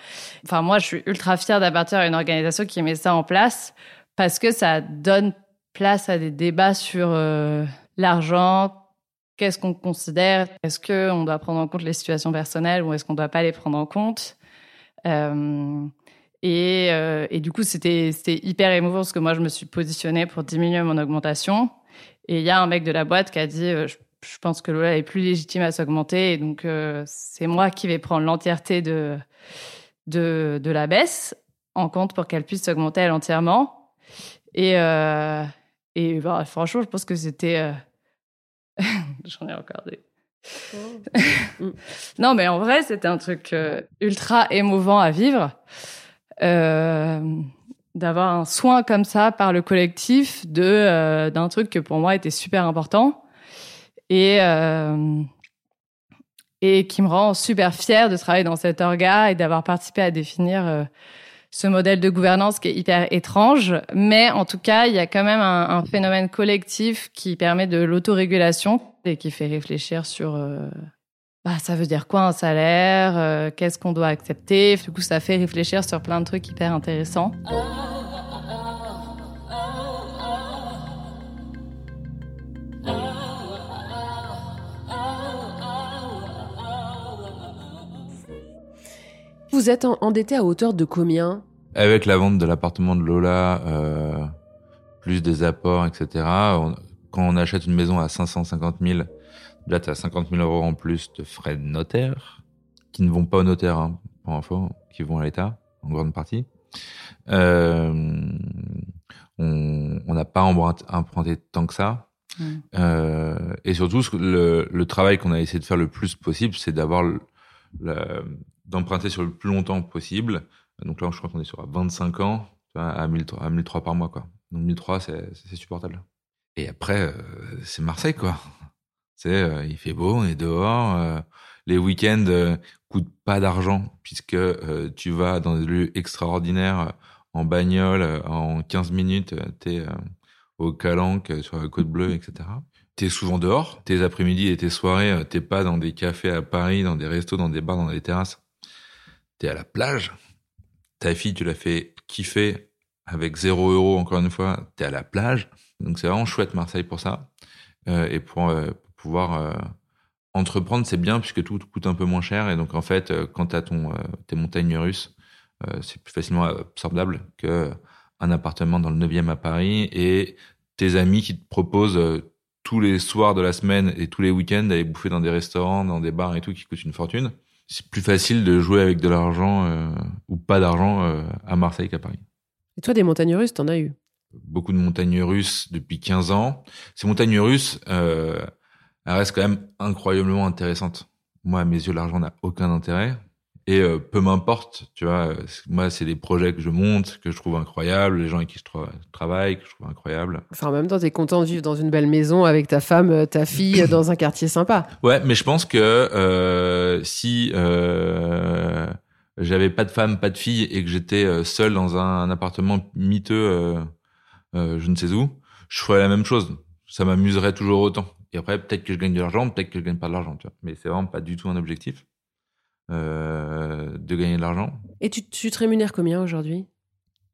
Enfin, 0.43 0.61
moi, 0.61 0.79
je 0.79 0.85
suis 0.85 1.03
ultra 1.05 1.37
fière 1.37 1.59
d'appartenir 1.59 2.01
à 2.01 2.07
une 2.07 2.15
organisation 2.15 2.65
qui 2.65 2.81
met 2.81 2.95
ça 2.95 3.15
en 3.15 3.23
place 3.23 3.73
parce 4.15 4.37
que 4.37 4.51
ça 4.51 4.81
donne 4.81 5.33
place 5.73 6.09
à 6.09 6.17
des 6.17 6.31
débats 6.31 6.73
sur 6.73 7.09
l'argent, 7.97 8.73
qu'est-ce 9.37 9.57
qu'on 9.57 9.73
considère, 9.73 10.47
est-ce 10.63 10.79
qu'on 10.79 11.23
doit 11.23 11.39
prendre 11.39 11.59
en 11.59 11.67
compte 11.67 11.83
les 11.83 11.93
situations 11.93 12.31
personnelles 12.31 12.83
ou 12.83 12.93
est-ce 12.93 13.05
qu'on 13.05 13.13
ne 13.13 13.17
doit 13.17 13.29
pas 13.29 13.43
les 13.43 13.51
prendre 13.51 13.77
en 13.77 13.85
compte. 13.85 14.37
Euh, 15.05 15.85
et, 16.41 16.89
euh, 16.91 17.27
et, 17.29 17.39
du 17.39 17.51
coup, 17.51 17.63
c'était 17.63 18.11
hyper 18.25 18.71
émouvant 18.71 18.97
parce 18.97 19.13
que 19.13 19.19
moi, 19.19 19.33
je 19.33 19.41
me 19.41 19.49
suis 19.49 19.65
positionnée 19.65 20.25
pour 20.25 20.43
diminuer 20.43 20.81
mon 20.81 20.97
augmentation. 20.97 21.69
Et 22.27 22.39
il 22.39 22.43
y 22.43 22.49
a 22.49 22.61
un 22.61 22.67
mec 22.67 22.83
de 22.83 22.91
la 22.91 23.05
boîte 23.05 23.31
qui 23.31 23.39
a 23.39 23.47
dit, 23.47 23.69
je, 23.69 23.95
je 24.25 24.37
pense 24.39 24.61
que 24.61 24.71
Lola 24.71 24.97
est 24.97 25.03
plus 25.03 25.21
légitime 25.21 25.61
à 25.61 25.71
s'augmenter. 25.71 26.37
Donc, 26.37 26.65
c'est 27.05 27.47
moi 27.47 27.69
qui 27.69 27.87
vais 27.87 27.99
prendre 27.99 28.25
l'entièreté 28.25 28.81
de, 28.81 29.19
la 30.07 30.87
baisse 30.87 31.35
en 31.75 31.89
compte 31.89 32.13
pour 32.13 32.27
qu'elle 32.27 32.43
puisse 32.43 32.63
s'augmenter 32.63 33.01
elle 33.01 33.11
entièrement. 33.11 33.83
Euh, 34.57 35.45
et 35.95 36.19
bah, 36.19 36.43
franchement, 36.45 36.81
je 36.81 36.87
pense 36.87 37.05
que 37.05 37.15
c'était. 37.15 37.57
Euh, 37.57 38.83
j'en 39.25 39.47
ai 39.47 39.53
encore 39.53 39.83
des. 39.85 39.99
Oh. 40.75 41.01
non, 42.19 42.33
mais 42.33 42.47
en 42.47 42.59
vrai, 42.59 42.81
c'était 42.81 43.07
un 43.07 43.17
truc 43.17 43.53
euh, 43.53 43.81
ultra 44.01 44.47
émouvant 44.51 44.99
à 44.99 45.11
vivre. 45.11 45.51
D'avoir 47.95 48.33
un 48.33 48.45
soin 48.45 48.81
comme 48.81 49.05
ça 49.05 49.31
par 49.31 49.53
le 49.53 49.61
collectif 49.61 50.47
de 50.47 51.29
d'un 51.29 51.47
truc 51.47 51.69
que 51.69 51.77
pour 51.77 51.99
moi 51.99 52.15
était 52.15 52.31
super 52.31 52.65
important 52.65 53.23
et 54.09 54.39
et 56.61 56.87
qui 56.87 57.01
me 57.03 57.07
rend 57.07 57.35
super 57.35 57.73
fière 57.75 58.09
de 58.09 58.17
travailler 58.17 58.43
dans 58.43 58.55
cet 58.55 58.81
orga 58.81 59.29
et 59.29 59.35
d'avoir 59.35 59.63
participé 59.63 60.01
à 60.01 60.09
définir 60.09 60.87
ce 61.53 61.67
modèle 61.67 61.99
de 61.99 62.09
gouvernance 62.09 62.59
qui 62.59 62.69
est 62.69 62.73
hyper 62.73 63.07
étrange. 63.11 63.75
Mais 63.93 64.31
en 64.31 64.43
tout 64.43 64.57
cas, 64.57 64.87
il 64.87 64.93
y 64.93 64.99
a 64.99 65.05
quand 65.05 65.23
même 65.23 65.39
un, 65.39 65.83
phénomène 65.85 66.27
collectif 66.27 67.11
qui 67.13 67.35
permet 67.35 67.67
de 67.67 67.77
l'autorégulation 67.77 68.81
et 69.05 69.17
qui 69.17 69.29
fait 69.29 69.45
réfléchir 69.45 70.07
sur 70.07 70.35
euh, 70.35 70.67
bah, 71.45 71.59
ça 71.59 71.75
veut 71.75 71.85
dire 71.85 72.07
quoi 72.07 72.21
un 72.25 72.31
salaire, 72.31 73.13
euh, 73.17 73.51
qu'est-ce 73.55 73.77
qu'on 73.77 73.93
doit 73.93 74.07
accepter? 74.07 74.77
Du 74.77 74.91
coup, 74.91 75.01
ça 75.01 75.19
fait 75.19 75.37
réfléchir 75.37 75.83
sur 75.83 76.01
plein 76.01 76.21
de 76.21 76.25
trucs 76.25 76.47
hyper 76.47 76.73
intéressants. 76.73 77.31
Vous 89.53 89.69
êtes 89.69 89.85
endetté 89.85 90.35
à 90.35 90.43
hauteur 90.43 90.73
de 90.73 90.83
combien? 90.83 91.43
Avec 91.75 92.07
la 92.07 92.17
vente 92.17 92.39
de 92.39 92.45
l'appartement 92.47 92.95
de 92.95 93.03
Lola, 93.03 93.61
euh, 93.67 94.25
plus 94.99 95.21
des 95.21 95.43
apports, 95.43 95.85
etc. 95.85 96.25
quand 97.11 97.21
on 97.21 97.37
achète 97.37 97.67
une 97.67 97.75
maison 97.75 97.99
à 97.99 98.09
550 98.09 98.77
000, 98.81 99.01
là, 99.67 99.79
tu 99.79 99.91
as 99.91 99.93
50 99.93 100.31
000 100.31 100.41
euros 100.41 100.63
en 100.63 100.73
plus 100.73 101.13
de 101.13 101.23
frais 101.23 101.55
de 101.55 101.61
notaire, 101.61 102.41
qui 102.91 103.03
ne 103.03 103.11
vont 103.11 103.27
pas 103.27 103.37
au 103.37 103.43
notaire, 103.43 103.77
hein, 103.77 103.99
pour 104.23 104.33
info, 104.33 104.69
qui 104.91 105.03
vont 105.03 105.19
à 105.19 105.23
l'État, 105.23 105.59
en 105.83 105.89
grande 105.89 106.13
partie. 106.13 106.47
Euh, 107.29 107.93
on 109.37 110.13
n'a 110.15 110.25
pas 110.25 110.41
emprunté, 110.41 111.37
tant 111.37 111.67
que 111.67 111.75
ça. 111.75 112.07
Mmh. 112.39 112.43
Euh, 112.73 113.53
et 113.65 113.75
surtout, 113.75 114.01
le, 114.13 114.67
le 114.71 114.85
travail 114.87 115.19
qu'on 115.19 115.31
a 115.31 115.39
essayé 115.39 115.59
de 115.59 115.65
faire 115.65 115.77
le 115.77 115.89
plus 115.89 116.15
possible, 116.15 116.55
c'est 116.55 116.71
d'avoir 116.71 117.03
le, 117.03 117.19
d'emprunter 118.73 119.09
sur 119.09 119.23
le 119.23 119.31
plus 119.31 119.49
longtemps 119.49 119.81
possible. 119.81 120.47
Donc 120.83 121.01
là, 121.01 121.09
je 121.11 121.17
crois 121.17 121.29
qu'on 121.29 121.39
est 121.39 121.45
sur 121.45 121.65
25 121.67 122.19
ans, 122.19 122.49
à 122.75 123.07
1003, 123.07 123.43
à 123.43 123.49
1003 123.49 123.83
par 123.83 123.95
mois, 123.95 124.09
quoi. 124.09 124.27
Donc 124.51 124.63
1003, 124.63 124.99
c'est 124.99 125.55
supportable. 125.55 126.03
Et 126.55 126.67
après, 126.67 127.01
euh, 127.01 127.13
c'est 127.63 127.81
Marseille, 127.81 128.13
quoi. 128.13 128.37
C'est, 129.23 129.41
euh, 129.41 129.65
il 129.65 129.77
fait 129.77 129.93
beau, 129.93 130.15
on 130.15 130.25
est 130.25 130.35
dehors. 130.35 130.97
Euh, 130.97 131.19
les 131.65 131.77
week-ends 131.77 132.25
euh, 132.27 132.57
coûtent 132.89 133.13
pas 133.23 133.39
d'argent 133.39 133.97
puisque 134.03 134.35
tu 134.95 135.11
vas 135.11 135.39
dans 135.39 135.57
des 135.57 135.65
lieux 135.65 135.97
extraordinaires 135.97 136.93
en 137.31 137.45
bagnole 137.45 138.21
en 138.25 138.61
15 138.63 138.91
minutes. 138.91 139.33
T'es 139.59 139.85
au 140.57 140.73
Calanque 140.73 141.31
sur 141.41 141.57
la 141.57 141.69
Côte 141.69 141.87
Bleue, 141.87 142.13
etc. 142.13 142.49
T'es 142.97 143.09
souvent 143.09 143.39
dehors. 143.39 143.81
Tes 143.85 144.03
après-midi 144.03 144.49
et 144.49 144.57
tes 144.57 144.69
soirées, 144.69 145.23
t'es 145.29 145.41
pas 145.41 145.63
dans 145.63 145.77
des 145.77 145.93
cafés 145.93 146.29
à 146.29 146.41
Paris, 146.41 146.83
dans 146.83 146.97
des 146.97 147.07
restos, 147.07 147.37
dans 147.37 147.49
des 147.49 147.61
bars, 147.61 147.77
dans 147.77 147.89
des 147.89 148.01
terrasses 148.01 148.42
t'es 149.43 149.49
à 149.49 149.53
la 149.53 149.65
plage, 149.65 150.13
ta 150.99 151.13
fille, 151.13 151.33
tu 151.33 151.43
l'as 151.43 151.53
fait 151.53 151.95
kiffer 152.07 152.69
avec 153.05 153.35
zéro 153.35 153.71
euro, 153.71 153.97
encore 153.97 154.19
une 154.19 154.29
fois, 154.29 154.71
t'es 154.77 154.85
à 154.85 154.89
la 154.89 155.03
plage. 155.03 155.49
Donc 155.81 155.99
c'est 155.99 156.07
vraiment 156.07 156.25
chouette 156.25 156.53
Marseille 156.53 156.83
pour 156.83 157.01
ça. 157.01 157.29
Euh, 157.89 158.07
et 158.09 158.21
pour, 158.21 158.47
euh, 158.47 158.71
pouvoir 158.95 159.33
euh, 159.33 159.51
entreprendre, 160.33 160.87
c'est 160.87 160.95
bien 160.95 161.19
puisque 161.19 161.43
tout 161.43 161.59
coûte 161.59 161.87
un 161.87 161.93
peu 161.93 162.05
moins 162.05 162.21
cher. 162.21 162.49
Et 162.49 162.55
donc 162.55 162.73
en 162.73 162.81
fait, 162.81 163.11
quand 163.33 163.47
t'as 163.47 163.61
ton, 163.63 163.91
euh, 163.91 163.97
tes 164.27 164.37
montagnes 164.37 164.77
russes, 164.77 165.13
c'est 165.81 166.01
plus 166.01 166.13
facilement 166.13 166.43
absorbable 166.43 167.25
que 167.37 167.71
un 168.19 168.31
appartement 168.31 168.79
dans 168.79 168.89
le 168.89 168.97
9e 168.97 169.29
à 169.29 169.35
Paris 169.35 169.89
et 169.93 170.37
tes 170.77 170.95
amis 170.95 171.21
qui 171.21 171.37
te 171.37 171.47
proposent 171.47 172.21
tous 172.63 172.79
les 172.81 172.99
soirs 172.99 173.33
de 173.33 173.41
la 173.41 173.53
semaine 173.53 173.93
et 173.97 174.07
tous 174.07 174.21
les 174.21 174.31
week-ends 174.31 174.63
d'aller 174.63 174.83
bouffer 174.83 175.09
dans 175.09 175.21
des 175.21 175.29
restaurants, 175.29 175.85
dans 175.85 176.01
des 176.01 176.11
bars 176.11 176.35
et 176.35 176.41
tout 176.41 176.53
qui 176.53 176.63
coûtent 176.63 176.83
une 176.83 176.93
fortune 176.93 177.31
c'est 177.67 177.89
plus 177.89 178.01
facile 178.01 178.43
de 178.43 178.59
jouer 178.59 178.81
avec 178.81 178.99
de 178.99 179.09
l'argent 179.09 179.65
euh, 179.65 179.89
ou 180.27 180.37
pas 180.37 180.59
d'argent 180.59 181.03
euh, 181.03 181.23
à 181.45 181.55
Marseille 181.55 181.89
qu'à 181.89 181.99
Paris. 181.99 182.19
Et 182.77 182.81
toi, 182.81 182.93
des 182.93 183.03
montagnes 183.03 183.35
russes, 183.35 183.53
t'en 183.53 183.67
as 183.67 183.77
eu? 183.77 183.93
Beaucoup 184.33 184.73
de 184.73 184.77
montagnes 184.77 185.21
russes 185.21 185.71
depuis 185.71 185.99
15 185.99 186.31
ans. 186.31 186.63
Ces 186.95 187.07
montagnes 187.07 187.39
russes, 187.39 187.79
euh, 187.87 188.45
elles 189.05 189.13
restent 189.13 189.35
quand 189.35 189.47
même 189.47 189.67
incroyablement 189.79 190.45
intéressantes. 190.45 191.09
Moi, 191.43 191.61
à 191.61 191.65
mes 191.65 191.77
yeux, 191.77 191.93
l'argent 191.93 192.19
n'a 192.19 192.33
aucun 192.41 192.71
intérêt. 192.71 193.17
Et 193.65 193.79
euh, 193.79 193.97
peu 193.97 194.19
m'importe, 194.19 194.91
tu 194.93 195.05
vois, 195.05 195.33
moi, 195.69 195.89
c'est 195.89 196.03
des 196.03 196.17
projets 196.17 196.53
que 196.53 196.59
je 196.59 196.69
monte, 196.69 197.19
que 197.23 197.31
je 197.31 197.37
trouve 197.37 197.55
incroyables, 197.55 198.17
les 198.17 198.27
gens 198.27 198.37
avec 198.37 198.49
qui 198.49 198.59
je 198.59 198.63
travaille, 199.13 199.57
que 199.57 199.65
je 199.65 199.69
trouve 199.69 199.87
incroyables. 199.87 200.41
Enfin, 200.51 200.67
en 200.67 200.71
même 200.73 200.87
temps, 200.87 200.99
t'es 200.99 201.11
content 201.11 201.39
de 201.39 201.45
vivre 201.45 201.61
dans 201.61 201.75
une 201.75 201.89
belle 201.89 202.07
maison 202.07 202.43
avec 202.43 202.67
ta 202.67 202.81
femme, 202.81 203.11
euh, 203.11 203.25
ta 203.25 203.45
fille, 203.45 203.87
dans 203.87 204.11
un 204.11 204.17
quartier 204.17 204.49
sympa. 204.49 204.87
Ouais, 205.01 205.21
mais 205.23 205.33
je 205.33 205.45
pense 205.45 205.63
que 205.63 205.77
euh, 205.77 207.01
si 207.05 207.51
euh, 207.55 208.87
j'avais 209.37 209.69
pas 209.69 209.85
de 209.85 209.91
femme, 209.91 210.19
pas 210.19 210.29
de 210.29 210.37
fille, 210.37 210.63
et 210.63 210.83
que 210.83 210.89
j'étais 210.89 211.45
seul 211.45 211.73
dans 211.73 211.95
un, 211.95 212.29
appartement 212.29 212.91
miteux, 212.95 213.77
je 214.53 214.89
ne 214.89 214.95
sais 214.95 215.13
où, 215.13 215.29
je 215.69 215.81
ferais 215.81 215.99
la 215.99 216.09
même 216.09 216.25
chose. 216.25 216.57
Ça 216.85 217.05
m'amuserait 217.05 217.53
toujours 217.53 217.79
autant. 217.79 218.05
Et 218.33 218.37
après, 218.37 218.59
peut-être 218.59 218.83
que 218.83 218.93
je 218.93 218.99
gagne 218.99 219.13
de 219.13 219.21
l'argent, 219.21 219.49
peut-être 219.49 219.69
que 219.69 219.79
je 219.79 219.85
gagne 219.85 219.97
pas 219.97 220.07
de 220.07 220.13
l'argent, 220.13 220.35
tu 220.35 220.47
vois. 220.47 220.55
Mais 220.63 220.75
c'est 220.75 220.89
vraiment 220.89 221.05
pas 221.05 221.21
du 221.21 221.37
tout 221.37 221.49
un 221.49 221.55
objectif. 221.55 222.05
Euh, 222.93 223.97
de 223.97 224.15
gagner 224.15 224.35
de 224.35 224.41
l'argent. 224.41 224.79
Et 225.01 225.09
tu, 225.09 225.27
tu, 225.27 225.49
te 225.49 225.57
rémunères 225.57 225.93
combien 225.93 226.21
aujourd'hui? 226.21 226.67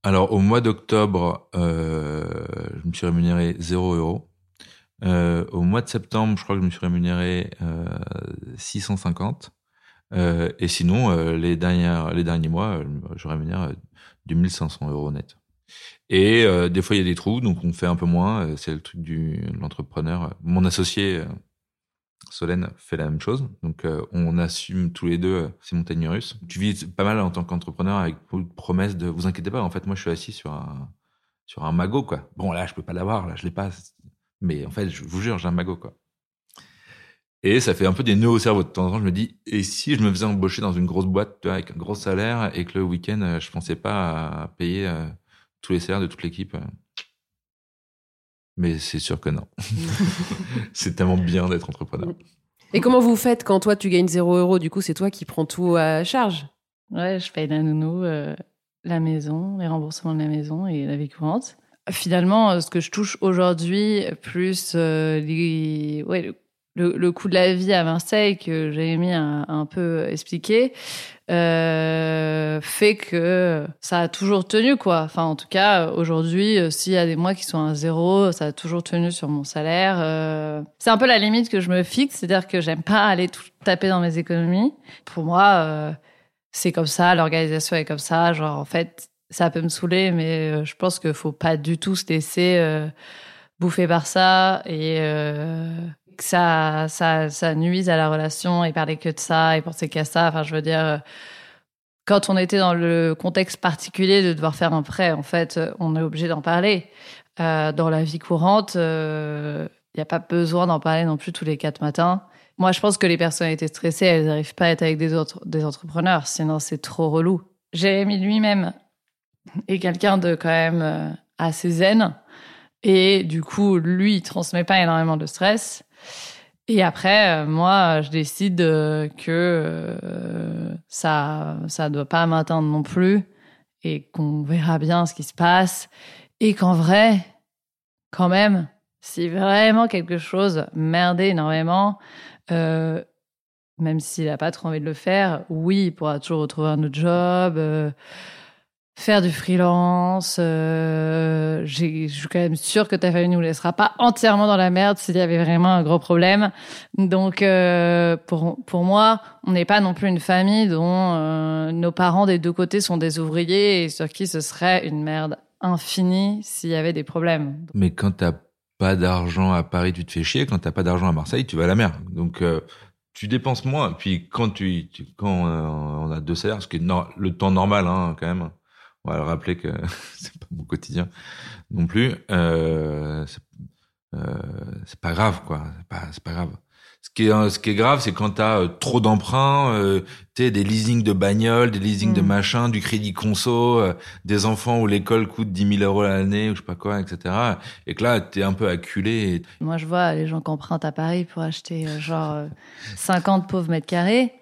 Alors, 0.04 0.32
au 0.32 0.40
mois 0.40 0.62
d'octobre, 0.62 1.50
euh, 1.56 2.46
je 2.82 2.88
me 2.88 2.94
suis 2.94 3.06
rémunéré 3.06 3.56
0 3.60 3.96
euros. 3.96 4.30
Euh, 5.04 5.46
au 5.52 5.62
mois 5.62 5.82
de 5.82 5.90
septembre, 5.90 6.38
je 6.38 6.44
crois 6.44 6.56
que 6.56 6.62
je 6.62 6.66
me 6.66 6.72
suis 6.72 6.80
rémunéré 6.80 7.52
650. 8.58 9.52
et 10.14 10.68
sinon, 10.68 11.34
les, 11.34 11.58
dernières, 11.58 12.14
les 12.14 12.24
derniers 12.24 12.50
mois, 12.50 12.82
je 13.16 13.28
rémunère 13.28 13.74
2500 14.28 14.90
euros 14.90 15.12
net. 15.12 15.36
Et 16.10 16.46
des 16.70 16.82
fois, 16.82 16.96
il 16.96 17.00
y 17.00 17.02
a 17.02 17.06
des 17.06 17.16
trous, 17.16 17.42
donc 17.42 17.64
on 17.64 17.74
fait 17.74 17.86
un 17.86 17.96
peu 17.98 18.06
moins. 18.06 18.56
C'est 18.56 18.74
le 18.74 18.82
truc 18.82 19.02
du 19.02 19.42
l'entrepreneur. 19.60 20.36
Mon 20.42 20.64
associé 20.64 21.24
Solène 22.30 22.70
fait 22.78 22.98
la 22.98 23.06
même 23.06 23.22
chose. 23.22 23.48
Donc, 23.64 23.86
euh, 23.86 24.06
on 24.12 24.38
assume 24.38 24.92
tous 24.92 25.08
les 25.08 25.18
deux 25.18 25.34
euh, 25.34 25.50
ces 25.62 25.76
montagnes 25.76 26.08
russes. 26.08 26.40
Tu 26.48 26.60
vis 26.60 26.86
pas 26.86 27.04
mal 27.04 27.20
en 27.20 27.32
tant 27.32 27.44
qu'entrepreneur 27.44 27.98
avec 27.98 28.16
beaucoup 28.16 28.44
de 28.44 28.54
promesses 28.54 28.98
de 28.98 29.08
vous 29.08 29.28
inquiétez 29.28 29.52
pas. 29.52 29.62
En 29.62 29.70
fait, 29.70 29.86
moi, 29.86 29.96
je 29.96 30.02
suis 30.02 30.12
assis 30.12 30.32
sur 30.32 30.52
un, 30.52 30.90
sur 31.46 31.66
un 31.66 31.72
magot, 31.72 32.04
quoi. 32.04 32.30
Bon, 32.38 32.52
là, 32.52 32.68
je 32.68 32.74
peux 32.74 32.84
pas 32.84 32.94
l'avoir, 32.94 33.28
là, 33.28 33.36
je 33.36 33.44
l'ai 33.44 33.52
pas. 33.52 33.70
Mais 34.42 34.66
en 34.66 34.72
fait, 34.72 34.90
je 34.90 35.04
vous 35.04 35.22
jure, 35.22 35.38
j'ai 35.38 35.48
un 35.48 35.52
magot, 35.52 35.78
quoi. 35.78 35.94
Et 37.42 37.62
ça 37.62 37.74
fait 37.74 37.86
un 37.86 37.94
peu 37.94 38.04
des 38.04 38.16
nœuds 38.16 38.30
au 38.30 38.40
cerveau. 38.40 38.64
De 38.64 38.68
temps 38.70 38.88
en 38.88 38.92
temps, 38.92 39.00
je 39.00 39.04
me 39.06 39.12
dis, 39.12 39.40
et 39.46 39.64
si 39.64 39.96
je 39.96 40.02
me 40.02 40.10
faisais 40.10 40.26
embaucher 40.26 40.62
dans 40.62 40.74
une 40.74 40.86
grosse 40.86 41.06
boîte 41.06 41.46
avec 41.46 41.72
un 41.72 41.76
gros 41.76 41.96
salaire 41.96 42.52
et 42.54 42.66
que 42.66 42.78
le 42.78 42.84
week-end, 42.84 43.22
euh, 43.22 43.40
je 43.40 43.50
pensais 43.50 43.78
pas 43.78 44.44
à 44.44 44.48
payer 44.50 44.92
tous 45.62 45.74
les 45.74 45.80
salaires 45.80 46.02
de 46.02 46.08
toute 46.08 46.24
l'équipe 46.24 46.56
mais 48.60 48.78
c'est 48.78 49.00
sûr 49.00 49.20
que 49.20 49.30
non. 49.30 49.48
c'est 50.74 50.96
tellement 50.96 51.18
bien 51.18 51.50
d'être 51.50 51.70
entrepreneur. 51.70 52.14
Et 52.74 52.82
comment 52.82 53.00
vous 53.00 53.16
faites 53.16 53.44
quand 53.44 53.60
toi 53.62 53.76
tu 53.76 53.90
gagnes 53.90 54.08
0 54.08 54.36
euros 54.36 54.60
Du 54.60 54.70
coup, 54.70 54.82
c'est 54.82 54.94
toi 54.94 55.10
qui 55.10 55.26
prends 55.26 55.46
tout 55.46 55.76
à 55.76 56.04
charge? 56.04 56.46
Ouais, 56.92 57.20
je 57.20 57.32
paye 57.32 57.48
la 57.48 57.64
nounou, 57.64 58.04
euh, 58.04 58.36
la 58.84 59.00
maison, 59.00 59.58
les 59.58 59.68
remboursements 59.68 60.14
de 60.14 60.20
la 60.20 60.28
maison 60.28 60.68
et 60.68 60.86
la 60.86 60.98
vie 60.98 61.10
courante. 61.10 61.58
Finalement, 61.90 62.52
euh, 62.52 62.60
ce 62.60 62.70
que 62.70 62.80
je 62.80 62.92
touche 62.92 63.18
aujourd'hui, 63.22 64.04
plus 64.22 64.74
euh, 64.76 65.20
les, 65.20 66.04
ouais, 66.06 66.22
le, 66.22 66.36
le, 66.80 67.12
coût 67.12 67.30
de 67.30 67.34
la 67.34 67.54
vie 67.54 67.74
à 67.74 67.84
Marseille 67.84 68.38
que 68.38 68.72
Jérémy 68.72 69.14
a 69.14 69.46
un 69.48 69.66
peu 69.66 70.08
expliqué, 70.10 70.74
euh, 71.30 72.60
fait 72.62 72.96
que 72.96 73.68
ça 73.82 74.00
a 74.00 74.08
toujours 74.08 74.48
tenu 74.48 74.78
quoi. 74.78 75.02
Enfin, 75.02 75.24
en 75.24 75.36
tout 75.36 75.48
cas, 75.48 75.92
aujourd'hui, 75.92 76.58
euh, 76.58 76.72
s'il 76.72 76.94
y 76.94 76.98
a 76.98 77.06
des 77.06 77.16
mois 77.16 77.36
qui 77.36 77.44
sont 77.44 77.64
à 77.64 77.76
zéro, 77.76 78.32
ça 78.32 78.48
a 78.48 78.52
toujours 78.52 78.82
tenu 78.82 79.12
sur 79.12 79.28
mon 79.30 79.44
salaire. 79.44 79.98
Euh, 80.00 80.64
c'est 80.80 80.90
un 80.90 80.98
peu 80.98 81.06
la 81.06 81.20
limite 81.20 81.50
que 81.50 81.60
je 81.60 81.70
me 81.70 81.84
fixe, 81.84 82.16
c'est-à-dire 82.16 82.48
que 82.48 82.62
j'aime 82.62 82.82
pas 82.82 83.06
aller 83.06 83.28
tout 83.30 83.44
taper 83.64 83.90
dans 83.90 84.00
mes 84.00 84.18
économies. 84.18 84.74
Pour 85.06 85.24
moi, 85.24 85.96
c'est 86.52 86.72
comme 86.72 86.88
ça, 86.88 87.14
l'organisation 87.14 87.76
est 87.76 87.86
comme 87.86 88.00
ça. 88.00 88.34
Genre, 88.34 88.58
en 88.58 88.66
fait, 88.66 89.10
ça 89.30 89.52
peut 89.52 89.62
me 89.62 89.70
saouler, 89.70 90.12
mais 90.12 90.66
je 90.66 90.76
pense 90.76 91.00
qu'il 91.00 91.14
faut 91.14 91.32
pas 91.32 91.58
du 91.58 91.78
tout 91.78 91.96
se 91.96 92.06
laisser 92.08 92.60
bouffer 93.60 93.88
par 93.88 94.08
ça 94.08 94.64
et 94.66 95.00
que 96.20 96.26
ça, 96.26 96.88
ça, 96.90 97.30
ça 97.30 97.56
nuise 97.56 97.90
à 97.90 97.98
la 97.98 98.10
relation 98.10 98.64
et 98.64 98.74
parler 98.74 98.98
que 98.98 99.10
de 99.10 99.20
ça 99.20 99.58
et 99.58 99.62
penser 99.62 99.90
qu'à 99.90 100.06
ça. 100.06 100.28
Enfin, 100.30 100.44
je 100.44 100.54
veux 100.54 100.62
dire, 100.62 100.80
euh, 100.80 100.98
quand 102.06 102.30
on 102.30 102.38
était 102.38 102.60
dans 102.60 102.74
le 102.74 103.16
contexte 103.16 103.58
particulier 103.58 104.22
de 104.22 104.34
devoir 104.34 104.56
faire 104.56 104.74
un 104.74 104.84
prêt, 104.84 105.12
en 105.12 105.24
fait, 105.24 105.58
euh, 105.58 105.74
on 105.80 105.96
est 105.96 106.02
obligé 106.02 106.28
d'en 106.28 106.42
parler. 106.42 106.88
Euh, 107.40 107.72
dans 107.72 107.90
la 107.90 108.04
vie 108.04 108.20
courante, 108.20 108.76
il 108.76 109.70
n'y 109.96 110.02
a 110.02 110.06
pas 110.06 110.20
besoin 110.20 110.68
d'en 110.68 110.80
parler 110.80 111.06
non 111.06 111.18
plus 111.18 111.32
tous 111.34 111.46
les 111.46 111.58
quatre 111.58 111.82
matins. 111.82 112.24
Moi, 112.60 112.74
je 112.74 112.82
pense 112.82 112.98
que 112.98 113.08
les 113.08 113.18
personnalités 113.18 113.68
stressées, 113.68 114.06
elles 114.06 114.26
n'arrivent 114.26 114.54
pas 114.54 114.66
à 114.66 114.70
être 114.70 114.82
avec 114.82 114.98
des, 114.98 115.14
autres, 115.14 115.40
des 115.46 115.64
entrepreneurs, 115.64 116.28
sinon 116.28 116.60
c'est 116.60 116.78
trop 116.80 117.10
relou. 117.10 117.42
Jérémy 117.72 118.20
lui-même 118.20 118.74
est 119.70 119.80
quelqu'un 119.80 120.18
de 120.18 120.36
quand 120.36 120.50
même 120.50 120.82
euh, 120.82 121.10
assez 121.38 121.70
zen. 121.72 122.16
Et 122.84 123.24
du 123.24 123.42
coup, 123.42 123.78
lui, 123.78 124.18
il 124.18 124.22
transmet 124.22 124.66
pas 124.66 124.82
énormément 124.82 125.16
de 125.16 125.26
stress. 125.26 125.84
Et 126.70 126.84
après, 126.84 127.42
euh, 127.42 127.46
moi, 127.48 128.02
je 128.02 128.12
décide 128.12 128.62
euh, 128.62 129.08
que 129.10 129.98
euh, 130.04 130.72
ça 130.88 131.58
ça 131.68 131.90
doit 131.90 132.06
pas 132.06 132.28
m'atteindre 132.28 132.68
non 132.68 132.84
plus 132.84 133.24
et 133.84 134.04
qu'on 134.12 134.44
verra 134.44 134.78
bien 134.78 135.08
ce 135.08 135.16
qui 135.16 135.24
se 135.24 135.34
passe. 135.34 135.90
Et 136.40 136.54
qu'en 136.54 136.74
vrai, 136.74 137.26
quand 138.12 138.30
même, 138.30 138.68
si 139.02 139.30
vraiment 139.30 139.88
quelque 139.88 140.20
chose 140.20 140.68
merdait 140.76 141.30
énormément, 141.30 141.98
même 142.50 144.00
s'il 144.00 144.30
a 144.30 144.38
pas 144.38 144.52
trop 144.52 144.68
envie 144.68 144.80
de 144.80 144.86
le 144.86 144.94
faire, 144.94 145.46
oui, 145.50 145.86
il 145.88 145.92
pourra 145.92 146.20
toujours 146.20 146.42
retrouver 146.42 146.70
un 146.70 146.84
autre 146.84 147.00
job, 147.00 147.94
faire 149.00 149.22
du 149.22 149.32
freelance. 149.32 150.38
euh, 150.40 151.62
je 151.66 152.08
suis 152.08 152.28
quand 152.30 152.40
même 152.40 152.58
sûre 152.58 152.88
que 152.88 152.96
ta 152.96 153.12
famille 153.12 153.30
ne 153.30 153.36
nous 153.36 153.42
laissera 153.42 153.72
pas 153.72 153.94
entièrement 153.98 154.46
dans 154.46 154.58
la 154.58 154.70
merde 154.70 154.98
s'il 154.98 155.16
y 155.16 155.22
avait 155.22 155.42
vraiment 155.42 155.70
un 155.70 155.84
gros 155.84 156.00
problème. 156.00 156.52
Donc, 156.98 157.42
euh, 157.42 158.18
pour, 158.28 158.64
pour 158.66 158.84
moi, 158.84 159.22
on 159.48 159.54
n'est 159.54 159.66
pas 159.66 159.80
non 159.80 159.94
plus 159.94 160.10
une 160.10 160.20
famille 160.20 160.68
dont 160.68 161.14
euh, 161.14 161.72
nos 161.72 161.94
parents 161.94 162.26
des 162.26 162.40
deux 162.40 162.52
côtés 162.52 162.82
sont 162.82 162.98
des 162.98 163.20
ouvriers 163.20 163.86
et 163.86 163.90
sur 163.90 164.10
qui 164.10 164.28
ce 164.28 164.42
serait 164.42 164.86
une 164.86 165.02
merde 165.02 165.38
infinie 165.62 166.42
s'il 166.44 166.72
y 166.72 166.76
avait 166.76 166.94
des 166.94 167.04
problèmes. 167.04 167.66
Mais 167.74 167.92
quand 167.92 168.12
t'as 168.12 168.34
pas 168.78 168.98
d'argent 168.98 169.54
à 169.54 169.64
Paris, 169.64 169.94
tu 169.94 170.04
te 170.04 170.12
fais 170.12 170.24
chier. 170.24 170.46
Quand 170.46 170.60
t'as 170.60 170.72
pas 170.72 170.84
d'argent 170.84 171.08
à 171.08 171.14
Marseille, 171.14 171.46
tu 171.46 171.56
vas 171.56 171.64
à 171.64 171.68
la 171.68 171.76
mer. 171.76 172.00
Donc 172.12 172.44
tu 173.14 173.28
dépenses 173.28 173.66
moins. 173.66 173.94
Puis 173.94 174.28
quand 174.30 174.50
tu, 174.50 174.90
quand 175.18 175.28
on 175.28 176.12
a 176.12 176.20
deux 176.22 176.36
salaires, 176.36 176.62
ce 176.62 176.68
qui 176.68 176.78
est 176.78 176.84
le 177.18 177.38
temps 177.38 177.52
normal 177.52 177.88
hein, 177.88 178.16
quand 178.20 178.28
même. 178.28 178.50
On 179.06 179.12
va 179.12 179.18
le 179.18 179.24
rappeler 179.24 179.58
que 179.58 179.70
c'est 180.18 180.38
pas 180.38 180.48
mon 180.52 180.64
quotidien 180.64 181.10
non 181.72 181.88
plus. 181.88 182.16
Euh, 182.32 183.26
c'est 183.28 183.40
euh, 184.16 184.98
pas 185.02 185.14
grave 185.14 185.42
quoi. 185.46 185.64
C'est 185.78 185.88
pas, 185.88 186.08
c'est 186.12 186.24
pas 186.24 186.34
grave. 186.34 186.50
Ce 187.02 187.10
qui 187.14 187.28
est, 187.28 187.32
euh, 187.32 187.50
ce 187.50 187.60
qui 187.60 187.70
est 187.70 187.76
grave, 187.76 188.02
c'est 188.02 188.12
quand 188.12 188.32
t'as 188.32 188.60
euh, 188.60 188.68
trop 188.68 189.00
d'emprunts, 189.00 189.74
euh, 189.74 190.02
sais, 190.38 190.52
des 190.52 190.66
leasings 190.66 191.02
de 191.02 191.14
bagnole, 191.14 191.72
des 191.72 191.80
leasings 191.80 192.14
de 192.14 192.22
Mm. 192.22 192.26
machin, 192.26 192.70
du 192.70 192.82
crédit 192.82 193.14
conso, 193.14 193.80
euh, 193.80 193.94
des 194.26 194.46
enfants 194.46 194.82
où 194.82 194.88
l'école 194.88 195.28
coûte 195.28 195.52
10 195.52 195.78
000 195.78 195.84
euros 195.84 196.04
l'année 196.04 196.50
ou 196.50 196.56
je 196.56 196.60
sais 196.60 196.66
pas 196.66 196.76
quoi, 196.76 197.00
etc. 197.00 197.34
Et 197.88 197.96
que 197.96 198.04
là, 198.04 198.20
t'es 198.20 198.44
un 198.44 198.52
peu 198.54 198.68
acculé. 198.68 199.36
Et... 199.36 199.42
Moi, 199.64 199.78
je 199.78 199.86
vois 199.86 200.14
les 200.14 200.28
gens 200.28 200.42
qui 200.42 200.52
empruntent 200.52 200.84
à 200.86 200.92
Paris 200.92 201.24
pour 201.26 201.42
acheter 201.42 201.88
euh, 201.88 202.00
genre 202.00 202.34
euh, 202.34 202.48
50 202.98 203.48
pauvres 203.50 203.70
mètres 203.70 203.88
carrés. 203.88 204.34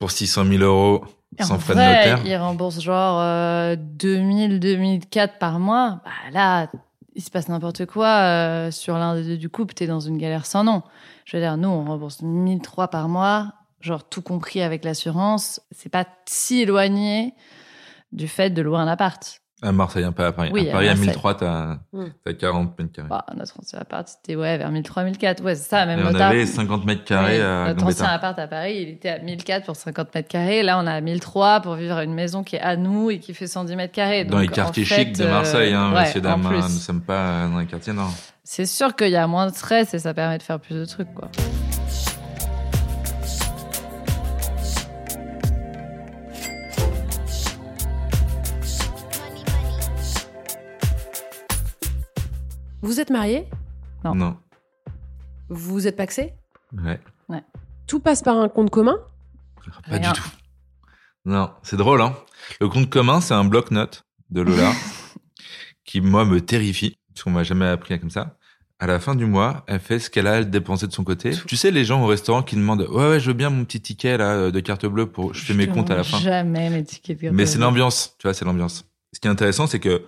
Pour 0.00 0.10
600 0.10 0.46
000 0.46 0.62
euros, 0.64 1.04
sans 1.38 1.54
en 1.54 1.58
frais 1.58 1.74
vrai, 1.74 2.06
de 2.06 2.10
notaire. 2.10 2.26
ils 2.26 2.36
remboursent 2.36 2.80
genre 2.80 3.20
euh, 3.20 3.76
2000, 3.76 4.60
2004 4.60 5.38
par 5.38 5.58
mois. 5.58 6.00
Bah, 6.04 6.10
là, 6.32 6.70
il 7.14 7.22
se 7.22 7.30
passe 7.30 7.48
n'importe 7.48 7.86
quoi 7.86 8.08
euh, 8.08 8.70
sur 8.70 8.94
l'un 8.94 9.14
des 9.14 9.24
deux 9.24 9.36
du 9.36 9.48
couple. 9.48 9.74
T'es 9.74 9.86
dans 9.86 10.00
une 10.00 10.18
galère 10.18 10.46
sans 10.46 10.64
nom. 10.64 10.82
Je 11.24 11.36
veux 11.36 11.42
dire, 11.42 11.56
nous, 11.56 11.68
on 11.68 11.84
rembourse 11.84 12.22
1003 12.22 12.88
par 12.88 13.08
mois, 13.08 13.52
genre 13.80 14.08
tout 14.08 14.22
compris 14.22 14.62
avec 14.62 14.84
l'assurance. 14.84 15.60
C'est 15.70 15.88
pas 15.88 16.06
si 16.26 16.62
éloigné 16.62 17.34
du 18.12 18.26
fait 18.26 18.50
de 18.50 18.62
louer 18.62 18.78
un 18.78 18.88
appart. 18.88 19.39
À 19.62 19.72
Marseille, 19.72 20.04
un 20.04 20.12
peu 20.12 20.24
à 20.24 20.32
Paris. 20.32 20.50
Oui, 20.54 20.66
à 20.68 20.70
à 20.70 20.72
Paris, 20.72 20.86
à 20.88 20.90
Marseille. 20.94 21.06
1003, 21.08 21.34
t'as 21.36 21.66
Mm. 21.92 22.04
t'as 22.24 22.32
40 22.32 22.78
mètres 22.78 22.92
carrés. 22.92 23.08
Bah, 23.08 23.26
notre 23.36 23.60
ancien 23.60 23.78
appart, 23.78 24.08
c'était 24.08 24.34
ouais, 24.36 24.56
vers 24.56 24.70
1003, 24.70 25.04
1004. 25.04 25.42
Ouais, 25.44 25.54
c'est 25.54 25.68
ça, 25.68 25.84
même 25.86 25.98
Et 26.00 26.02
on 26.02 26.14
avait 26.14 26.42
app- 26.42 26.48
50 26.48 26.84
mètres 26.86 27.04
carrés 27.04 27.36
Oui, 27.38 27.42
à 27.44 27.68
Notre 27.74 27.84
ancien 27.86 28.06
appart 28.06 28.38
à 28.38 28.46
Paris, 28.46 28.78
il 28.80 28.88
était 28.88 29.08
à 29.10 29.18
1004 29.18 29.66
pour 29.66 29.76
50 29.76 30.14
mètres 30.14 30.28
carrés. 30.28 30.62
Là, 30.62 30.78
on 30.78 30.86
a 30.86 31.00
1003 31.00 31.60
pour 31.60 31.74
vivre 31.74 31.96
à 31.96 32.04
une 32.04 32.14
maison 32.14 32.42
qui 32.42 32.56
est 32.56 32.60
à 32.60 32.76
nous 32.76 33.10
et 33.10 33.18
qui 33.18 33.34
fait 33.34 33.46
110 33.46 33.76
mètres 33.76 33.92
carrés. 33.92 34.24
Dans 34.24 34.38
les 34.38 34.48
quartiers 34.48 34.84
chics 34.84 35.16
de 35.18 35.26
Marseille, 35.26 35.74
hein, 35.74 35.90
euh, 35.90 35.94
ouais, 35.94 36.00
messieurs, 36.02 36.20
dames. 36.20 36.42
Nous 36.50 36.62
sommes 36.68 37.02
pas 37.02 37.46
dans 37.46 37.58
les 37.58 37.66
quartiers 37.66 37.92
nord. 37.92 38.12
C'est 38.44 38.66
sûr 38.66 38.96
qu'il 38.96 39.10
y 39.10 39.16
a 39.16 39.26
moins 39.26 39.46
de 39.48 39.54
stress 39.54 39.92
et 39.94 39.98
ça 39.98 40.14
permet 40.14 40.38
de 40.38 40.42
faire 40.42 40.58
plus 40.58 40.74
de 40.74 40.84
trucs, 40.84 41.12
quoi. 41.14 41.28
Vous 52.82 53.00
êtes 53.00 53.10
marié 53.10 53.46
Non. 54.04 54.14
Non. 54.14 54.36
Vous 55.48 55.86
êtes 55.86 55.96
paxé 55.96 56.32
Ouais. 56.72 57.00
Tout 57.86 57.98
passe 58.00 58.22
par 58.22 58.36
un 58.38 58.48
compte 58.48 58.70
commun 58.70 58.96
Pas 59.88 59.96
Rien. 59.96 60.12
du 60.12 60.20
tout. 60.20 60.28
Non, 61.24 61.50
c'est 61.62 61.76
drôle, 61.76 62.00
hein. 62.00 62.14
Le 62.60 62.68
compte 62.68 62.88
commun, 62.88 63.20
c'est 63.20 63.34
un 63.34 63.44
bloc-notes 63.44 64.04
de 64.30 64.40
Lola 64.42 64.72
qui, 65.84 66.00
moi, 66.00 66.24
me 66.24 66.40
terrifie, 66.40 66.96
parce 67.12 67.24
qu'on 67.24 67.30
m'a 67.32 67.42
jamais 67.42 67.66
appris 67.66 67.98
comme 67.98 68.10
ça. 68.10 68.36
À 68.78 68.86
la 68.86 68.98
fin 69.00 69.14
du 69.14 69.26
mois, 69.26 69.64
elle 69.66 69.80
fait 69.80 69.98
ce 69.98 70.08
qu'elle 70.08 70.26
a 70.28 70.42
dépensé 70.44 70.86
de 70.86 70.92
son 70.92 71.04
côté. 71.04 71.32
Tu 71.46 71.56
sais, 71.56 71.70
les 71.70 71.84
gens 71.84 72.02
au 72.02 72.06
restaurant 72.06 72.42
qui 72.42 72.54
demandent, 72.56 72.86
ouais, 72.88 73.08
ouais, 73.10 73.20
je 73.20 73.26
veux 73.26 73.34
bien 73.34 73.50
mon 73.50 73.64
petit 73.64 73.80
ticket, 73.80 74.16
là, 74.16 74.50
de 74.50 74.60
carte 74.60 74.86
bleue 74.86 75.06
pour, 75.06 75.34
je 75.34 75.44
fais 75.44 75.52
mes 75.52 75.66
te 75.66 75.74
comptes 75.74 75.90
à 75.90 75.96
la 75.96 76.04
fin. 76.04 76.18
Jamais 76.18 76.70
mes 76.70 76.84
tickets 76.84 77.20
de 77.20 77.30
Mais 77.30 77.44
c'est 77.44 77.58
l'ambiance, 77.58 78.14
tu 78.18 78.26
vois, 78.28 78.32
c'est 78.34 78.44
l'ambiance. 78.44 78.84
Ce 79.12 79.18
qui 79.20 79.26
est 79.26 79.30
intéressant, 79.30 79.66
c'est 79.66 79.80
que 79.80 80.04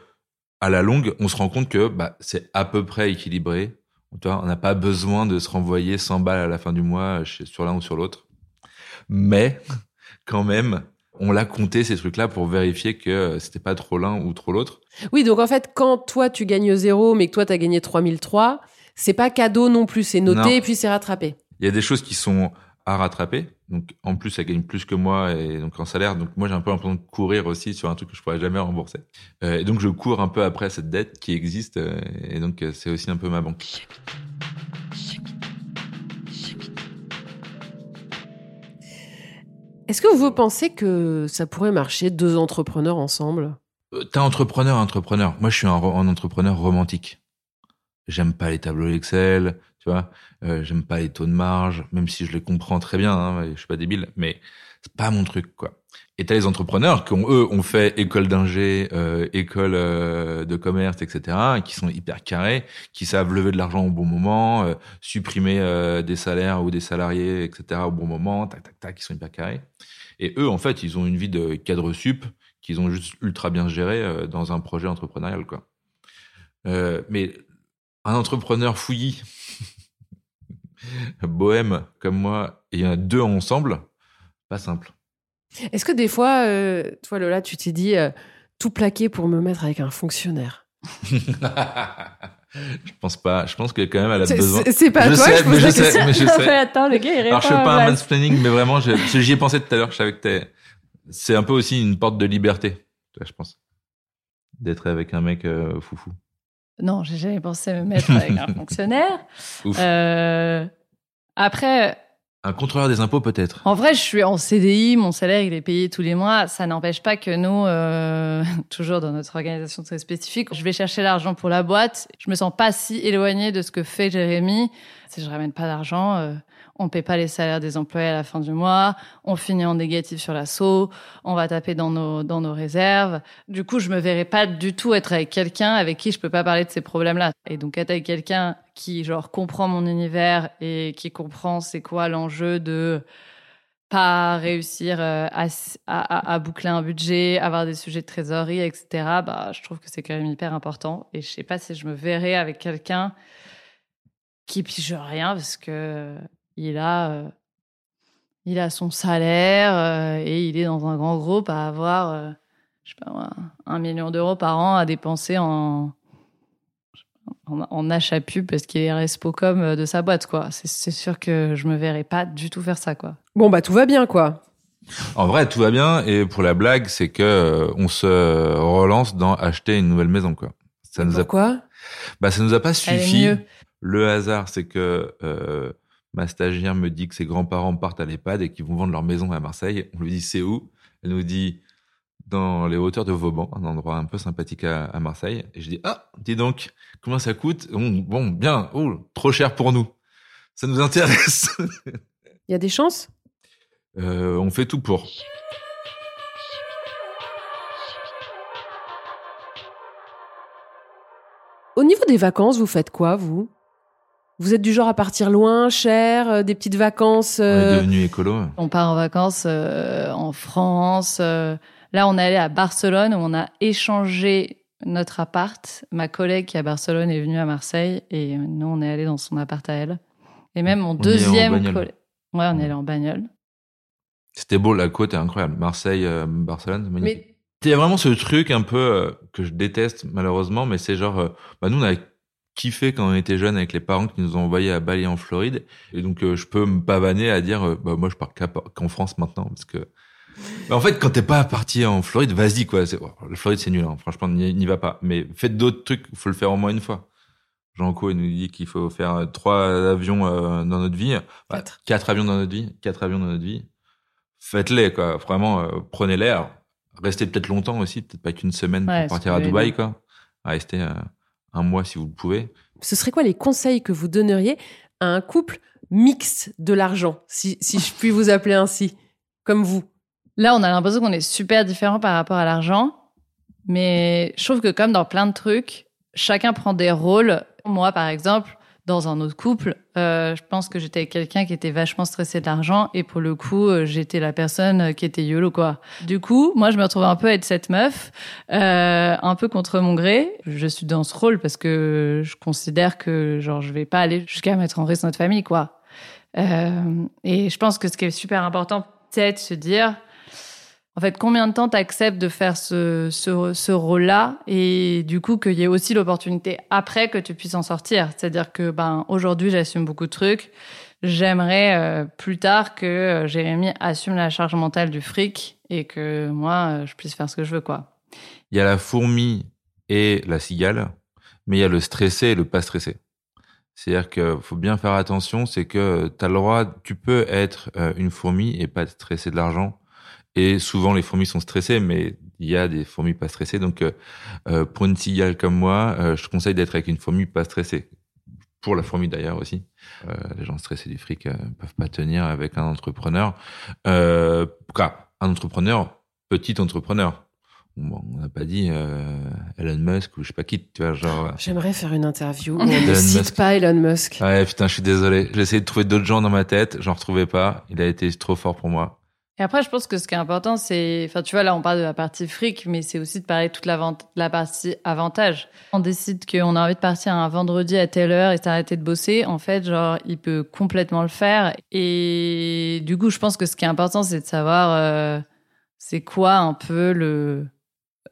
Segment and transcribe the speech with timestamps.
[0.63, 3.77] à la longue, on se rend compte que bah, c'est à peu près équilibré.
[4.25, 7.47] On n'a pas besoin de se renvoyer 100 balles à la fin du mois chez-
[7.47, 8.27] sur l'un ou sur l'autre.
[9.09, 9.59] Mais
[10.27, 10.83] quand même,
[11.19, 14.53] on l'a compté ces trucs-là pour vérifier que euh, c'était pas trop l'un ou trop
[14.53, 14.81] l'autre.
[15.13, 17.81] Oui, donc en fait, quand toi tu gagnes zéro, mais que toi tu as gagné
[17.81, 18.61] 3003,
[18.95, 20.47] c'est pas cadeau non plus, c'est noté Non.
[20.49, 21.35] et puis c'est rattrapé.
[21.61, 22.51] Il y a des choses qui sont
[22.87, 23.49] à rattraper.
[23.69, 26.17] Donc en plus, elle gagne plus que moi et donc en salaire.
[26.17, 28.41] Donc moi, j'ai un peu l'impression de courir aussi sur un truc que je pourrais
[28.41, 29.01] jamais rembourser.
[29.45, 31.77] Euh, et donc je cours un peu après cette dette qui existe.
[31.77, 33.87] euh, et donc euh, c'est aussi un peu ma banque.
[39.89, 43.57] Est-ce que vous pensez que ça pourrait marcher deux entrepreneurs ensemble?
[43.93, 45.35] Euh, T'es entrepreneur, entrepreneur.
[45.41, 47.21] Moi, je suis un, un entrepreneur romantique.
[48.09, 50.11] J'aime pas les tableaux Excel, tu vois.
[50.45, 53.13] Euh, J'aime pas les taux de marge, même si je les comprends très bien.
[53.13, 54.41] Hein, je suis pas débile, mais
[54.83, 55.83] c'est pas mon truc, quoi.
[56.19, 60.57] Et t'as les entrepreneurs qui ont eux ont fait école d'ingé, euh, école euh, de
[60.57, 61.37] commerce, etc.
[61.59, 65.59] et qui sont hyper carrés, qui savent lever de l'argent au bon moment, euh, supprimer
[65.61, 67.81] euh, des salaires ou des salariés, etc.
[67.87, 69.61] au bon moment, tac tac tac, qui sont hyper carrés.
[70.19, 72.25] Et eux, en fait, ils ont une vie de cadre sup
[72.61, 75.69] qu'ils ont juste ultra bien géré euh, dans un projet entrepreneurial, quoi.
[76.65, 77.33] Mais
[78.05, 79.23] un entrepreneur fouillis,
[81.23, 83.81] bohème comme moi, et il y en a deux ensemble,
[84.49, 84.93] pas simple.
[85.73, 88.11] Est-ce que des fois, euh, toi Lola, tu t'es dit euh,
[88.59, 90.67] tout plaquer pour me mettre avec un fonctionnaire?
[92.55, 93.47] Je pense pas.
[93.47, 94.63] Je pense que quand même elle a besoin.
[94.71, 96.07] c'est- pas je toi, sais, je mais je sais, question.
[96.07, 96.57] mais je sais.
[96.57, 99.59] attends, le gars, il répond Alors je pas un mansplaining, mais vraiment, j'y ai pensé
[99.61, 99.91] tout à l'heure.
[99.91, 100.43] Je savais que
[101.11, 102.87] c'est un peu aussi une porte de liberté,
[103.21, 103.59] je pense,
[104.61, 106.13] d'être avec un mec euh, foufou.
[106.81, 109.21] Non, j'ai jamais pensé me mettre avec un fonctionnaire.
[109.65, 109.77] Ouf.
[109.79, 110.65] Euh,
[111.37, 111.97] après,
[112.45, 113.63] Un contrôleur des impôts peut-être.
[113.65, 116.49] en vrai, je suis en CDI, mon salaire il est payé tous les mois.
[116.49, 121.03] Ça n'empêche pas que nous, euh, toujours dans notre organisation très spécifique, je vais chercher
[121.03, 122.09] l'argent pour la boîte.
[122.19, 124.71] Je me sens pas si éloignée de ce que fait Jérémy.
[125.09, 126.35] Si je ramène pas d'argent, euh,
[126.79, 128.97] on paie pas les salaires des employés à la fin du mois.
[129.25, 130.91] On finit en négatif sur l'assaut.
[131.25, 133.21] On va taper dans nos dans nos réserves.
[133.49, 136.31] Du coup, je me verrais pas du tout être avec quelqu'un avec qui je peux
[136.31, 137.33] pas parler de ces problèmes-là.
[137.47, 142.09] Et donc être avec quelqu'un qui genre comprend mon univers et qui comprend c'est quoi
[142.09, 143.03] l'enjeu de
[143.91, 145.49] pas réussir euh, à,
[145.87, 148.87] à boucler un budget, avoir des sujets de trésorerie, etc.
[149.27, 151.11] Bah, je trouve que c'est quand même hyper important.
[151.13, 153.15] Et je sais pas si je me verrais avec quelqu'un
[154.47, 156.17] qui pige rien parce que
[156.57, 157.29] il a euh,
[158.45, 162.31] il a son salaire euh, et il est dans un grand groupe à avoir euh,
[162.85, 163.31] je sais pas moi,
[163.67, 165.93] un million d'euros par an à dépenser en
[167.47, 170.49] en, en achat pub parce qu'il est respocom de sa boîte quoi.
[170.51, 173.17] C'est sûr que je me verrais pas du tout faire ça quoi.
[173.35, 174.43] Bon, bah tout va bien, quoi.
[175.15, 176.05] En vrai, tout va bien.
[176.05, 180.35] Et pour la blague, c'est que euh, on se relance dans acheter une nouvelle maison,
[180.35, 180.51] quoi.
[180.83, 181.63] Ça nous a, Pourquoi?
[182.21, 183.29] Bah, ça nous a pas Elle suffi.
[183.81, 185.73] Le hasard, c'est que euh,
[186.15, 189.03] ma stagiaire me dit que ses grands-parents partent à l'EHPAD et qu'ils vont vendre leur
[189.03, 189.91] maison à Marseille.
[189.95, 190.71] On lui dit c'est où?
[191.03, 191.61] Elle nous dit
[192.27, 195.45] dans les hauteurs de Vauban, un endroit un peu sympathique à, à Marseille.
[195.55, 197.71] Et je dis ah, dis donc, comment ça coûte?
[197.71, 199.87] Bon, Bon, bien, oh, trop cher pour nous.
[200.55, 201.57] Ça nous intéresse.
[202.49, 203.09] Il y a des chances?
[203.99, 205.07] Euh, on fait tout pour.
[211.75, 213.49] Au niveau des vacances, vous faites quoi, vous?
[214.43, 217.77] Vous êtes du genre à partir loin, cher, euh, des petites vacances On est euh,
[217.77, 218.43] devenu écolo.
[218.57, 221.19] On part en vacances euh, en France.
[221.21, 221.57] euh,
[221.93, 225.85] là, on est allé à Barcelone où on a échangé notre appart.
[225.93, 229.05] Ma collègue qui est à Barcelone est venue à Marseille et nous, on est allé
[229.05, 230.01] dans son appart à elle.
[230.57, 231.95] Et même mon On deuxième collègue.
[232.33, 233.23] Ouais, on est allé en bagnole.
[234.33, 235.57] C'était beau, la côte est incroyable.
[235.57, 237.27] Marseille, euh, Barcelone, c'est magnifique.
[237.29, 240.79] Mais Il y a vraiment ce truc un peu euh, que je déteste malheureusement, mais
[240.79, 241.29] c'est genre, euh,
[241.61, 241.93] bah nous on a
[242.55, 245.17] kiffé quand on était jeunes avec les parents qui nous ont envoyés à Bali en
[245.17, 248.33] Floride, et donc euh, je peux me pavaner à dire, euh, bah moi je pars
[248.75, 249.89] qu'en France maintenant parce que,
[250.69, 252.85] bah, en fait quand t'es pas parti en Floride, vas-y quoi.
[252.87, 253.97] C'est, oh, la Floride c'est nul, hein.
[253.99, 254.99] franchement n'y va pas.
[255.03, 257.09] Mais faites d'autres trucs, faut le faire au moins une fois.
[257.75, 261.15] Jean Co il nous dit qu'il faut faire euh, trois avions euh, dans notre vie,
[261.49, 261.81] Bah, Quatre.
[261.85, 263.65] quatre avions dans notre vie, quatre avions dans notre vie.
[264.41, 266.51] Faites-les quoi, vraiment euh, prenez l'air.
[267.03, 270.03] Restez peut-être longtemps aussi, peut-être pas qu'une semaine Ouais, pour partir à Dubaï quoi.
[270.45, 270.91] Restez euh,
[271.53, 272.53] un mois si vous le pouvez.
[272.81, 274.59] ce serait quoi les conseils que vous donneriez
[275.01, 275.59] à un couple
[275.91, 278.97] mixte de l'argent, si, si je puis vous appeler ainsi,
[279.45, 279.85] comme vous?
[280.37, 282.97] Là, on a l'impression qu'on est super différents par rapport à l'argent.
[283.67, 287.45] Mais je trouve que comme dans plein de trucs, chacun prend des rôles.
[287.65, 288.57] Moi, par exemple,
[288.87, 292.47] dans un autre couple, euh, je pense que j'étais quelqu'un qui était vachement stressé de
[292.47, 295.81] l'argent et pour le coup, euh, j'étais la personne qui était yolo quoi.
[296.05, 298.11] Du coup, moi, je me retrouve un peu à être cette meuf,
[298.51, 300.33] euh, un peu contre mon gré.
[300.47, 304.25] Je suis dans ce rôle parce que je considère que genre je vais pas aller
[304.27, 305.79] jusqu'à mettre en risque notre famille quoi.
[306.39, 309.95] Euh, et je pense que ce qui est super important, c'est de se dire,
[310.95, 315.39] en fait, combien de temps t'acceptes de faire ce, ce, ce rôle-là et du coup
[315.39, 318.11] qu'il y ait aussi l'opportunité après que tu puisses en sortir.
[318.17, 320.53] C'est-à-dire que ben aujourd'hui j'assume beaucoup de trucs.
[321.03, 326.29] J'aimerais euh, plus tard que euh, Jérémy assume la charge mentale du fric et que
[326.29, 327.99] moi euh, je puisse faire ce que je veux quoi.
[328.51, 329.47] Il y a la fourmi
[329.89, 330.91] et la cigale,
[331.47, 332.99] mais il y a le stressé et le pas stressé.
[333.75, 337.71] C'est-à-dire que faut bien faire attention, c'est que tu as le droit, tu peux être
[337.77, 339.79] euh, une fourmi et pas stressé de l'argent.
[340.35, 343.59] Et souvent les fourmis sont stressées, mais il y a des fourmis pas stressées.
[343.59, 343.93] Donc euh,
[344.49, 347.45] euh, pour une cigale comme moi, euh, je te conseille d'être avec une fourmi pas
[347.45, 347.91] stressée.
[348.63, 349.65] Pour la fourmi d'ailleurs aussi.
[350.09, 353.35] Euh, les gens stressés du fric euh, peuvent pas tenir avec un entrepreneur.
[353.87, 357.25] Euh, quoi, un entrepreneur, petit entrepreneur.
[357.77, 359.19] Bon, on n'a pas dit euh,
[359.59, 361.27] Elon Musk ou je sais pas qui, tu vois, genre.
[361.27, 363.35] euh, J'aimerais faire une interview où on ne cite Musk.
[363.35, 364.19] pas Elon Musk.
[364.21, 365.29] Ouais, putain, je suis désolé.
[365.35, 367.65] J'ai essayé de trouver d'autres gens dans ma tête, j'en retrouvais pas.
[367.71, 369.02] Il a été trop fort pour moi.
[369.39, 371.63] Et après, je pense que ce qui est important, c'est, enfin, tu vois, là, on
[371.63, 374.77] parle de la partie fric, mais c'est aussi de parler de toute la, la partie
[374.85, 375.49] avantage.
[375.73, 378.83] On décide qu'on a envie de partir un vendredi à telle heure et s'arrêter de
[378.85, 379.25] bosser.
[379.25, 381.55] En fait, genre, il peut complètement le faire.
[381.71, 385.21] Et du coup, je pense que ce qui est important, c'est de savoir, euh,
[385.79, 387.49] c'est quoi un peu le,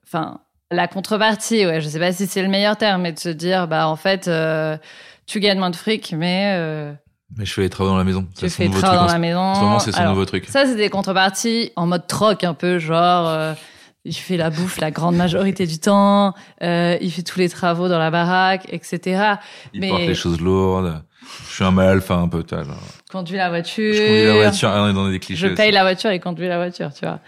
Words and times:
enfin, 0.07 0.41
la 0.71 0.89
contrepartie. 0.89 1.67
Ouais, 1.67 1.83
je 1.83 1.89
sais 1.89 1.99
pas 2.01 2.13
si 2.13 2.27
c'est 2.27 2.43
le 2.43 2.49
meilleur 2.49 2.79
terme, 2.79 3.03
mais 3.03 3.13
de 3.13 3.19
se 3.19 3.29
dire, 3.29 3.69
bah, 3.69 3.89
en 3.89 3.97
fait, 3.97 4.27
euh, 4.27 4.79
tu 5.27 5.39
gagnes 5.39 5.59
moins 5.59 5.71
de 5.71 5.77
fric, 5.77 6.15
mais 6.17 6.55
euh, 6.57 6.93
mais 7.37 7.45
je 7.45 7.53
fais 7.53 7.63
les 7.63 7.71
travaux 7.71 7.91
dans 7.91 7.97
la 7.97 8.05
maison. 8.05 8.27
Tu 8.39 8.49
fais 8.49 8.65
les 8.65 8.71
travaux 8.71 9.07
dans 9.07 9.13
la 9.13 9.19
maison. 9.19 9.41
En 9.41 9.55
ce 9.55 9.61
moment, 9.61 9.79
c'est 9.79 9.93
son 9.93 10.05
nouveau 10.09 10.25
truc. 10.25 10.47
Ça, 10.49 10.67
c'est 10.67 10.77
des 10.77 10.91
contreparties 10.91 11.73
en 11.77 11.87
mode 11.87 12.07
troc, 12.07 12.45
un 12.45 12.55
peu, 12.55 12.79
genre, 12.79 13.29
euh, 13.29 13.55
il 14.05 14.15
fait 14.15 14.37
la 14.37 14.51
bouffe 14.51 14.79
la 14.81 14.91
grande 14.91 15.17
majorité 15.17 15.67
du 15.67 15.79
temps, 15.79 16.35
euh, 16.63 16.97
il 17.01 17.11
fait 17.13 17.23
tous 17.23 17.39
les 17.39 17.49
travaux 17.49 17.89
dans 17.89 17.99
la 17.99 18.11
baraque, 18.11 18.67
etc. 18.71 19.35
Il 19.75 19.89
porte 19.89 20.03
les 20.03 20.15
choses 20.15 20.41
lourdes. 20.41 21.03
Je 21.49 21.55
suis 21.55 21.65
un 21.65 21.71
mal 21.71 21.89
alpha 21.89 22.15
un 22.15 22.29
peu, 22.29 22.43
toi. 22.43 22.63
Conduis 23.13 23.37
la 23.37 23.51
voiture. 23.51 23.95
Je 23.95 24.01
conduis 24.01 24.25
la 24.27 24.35
voiture, 24.35 24.71
on 24.75 24.89
est 24.89 24.93
dans 24.93 25.09
des 25.09 25.19
clichés. 25.21 25.49
Je 25.49 25.55
paye 25.55 25.71
la 25.71 25.83
voiture 25.83 26.11
et 26.11 26.19
conduis 26.19 26.49
la 26.49 26.57
voiture, 26.57 26.93
tu 26.93 27.05
vois. 27.05 27.21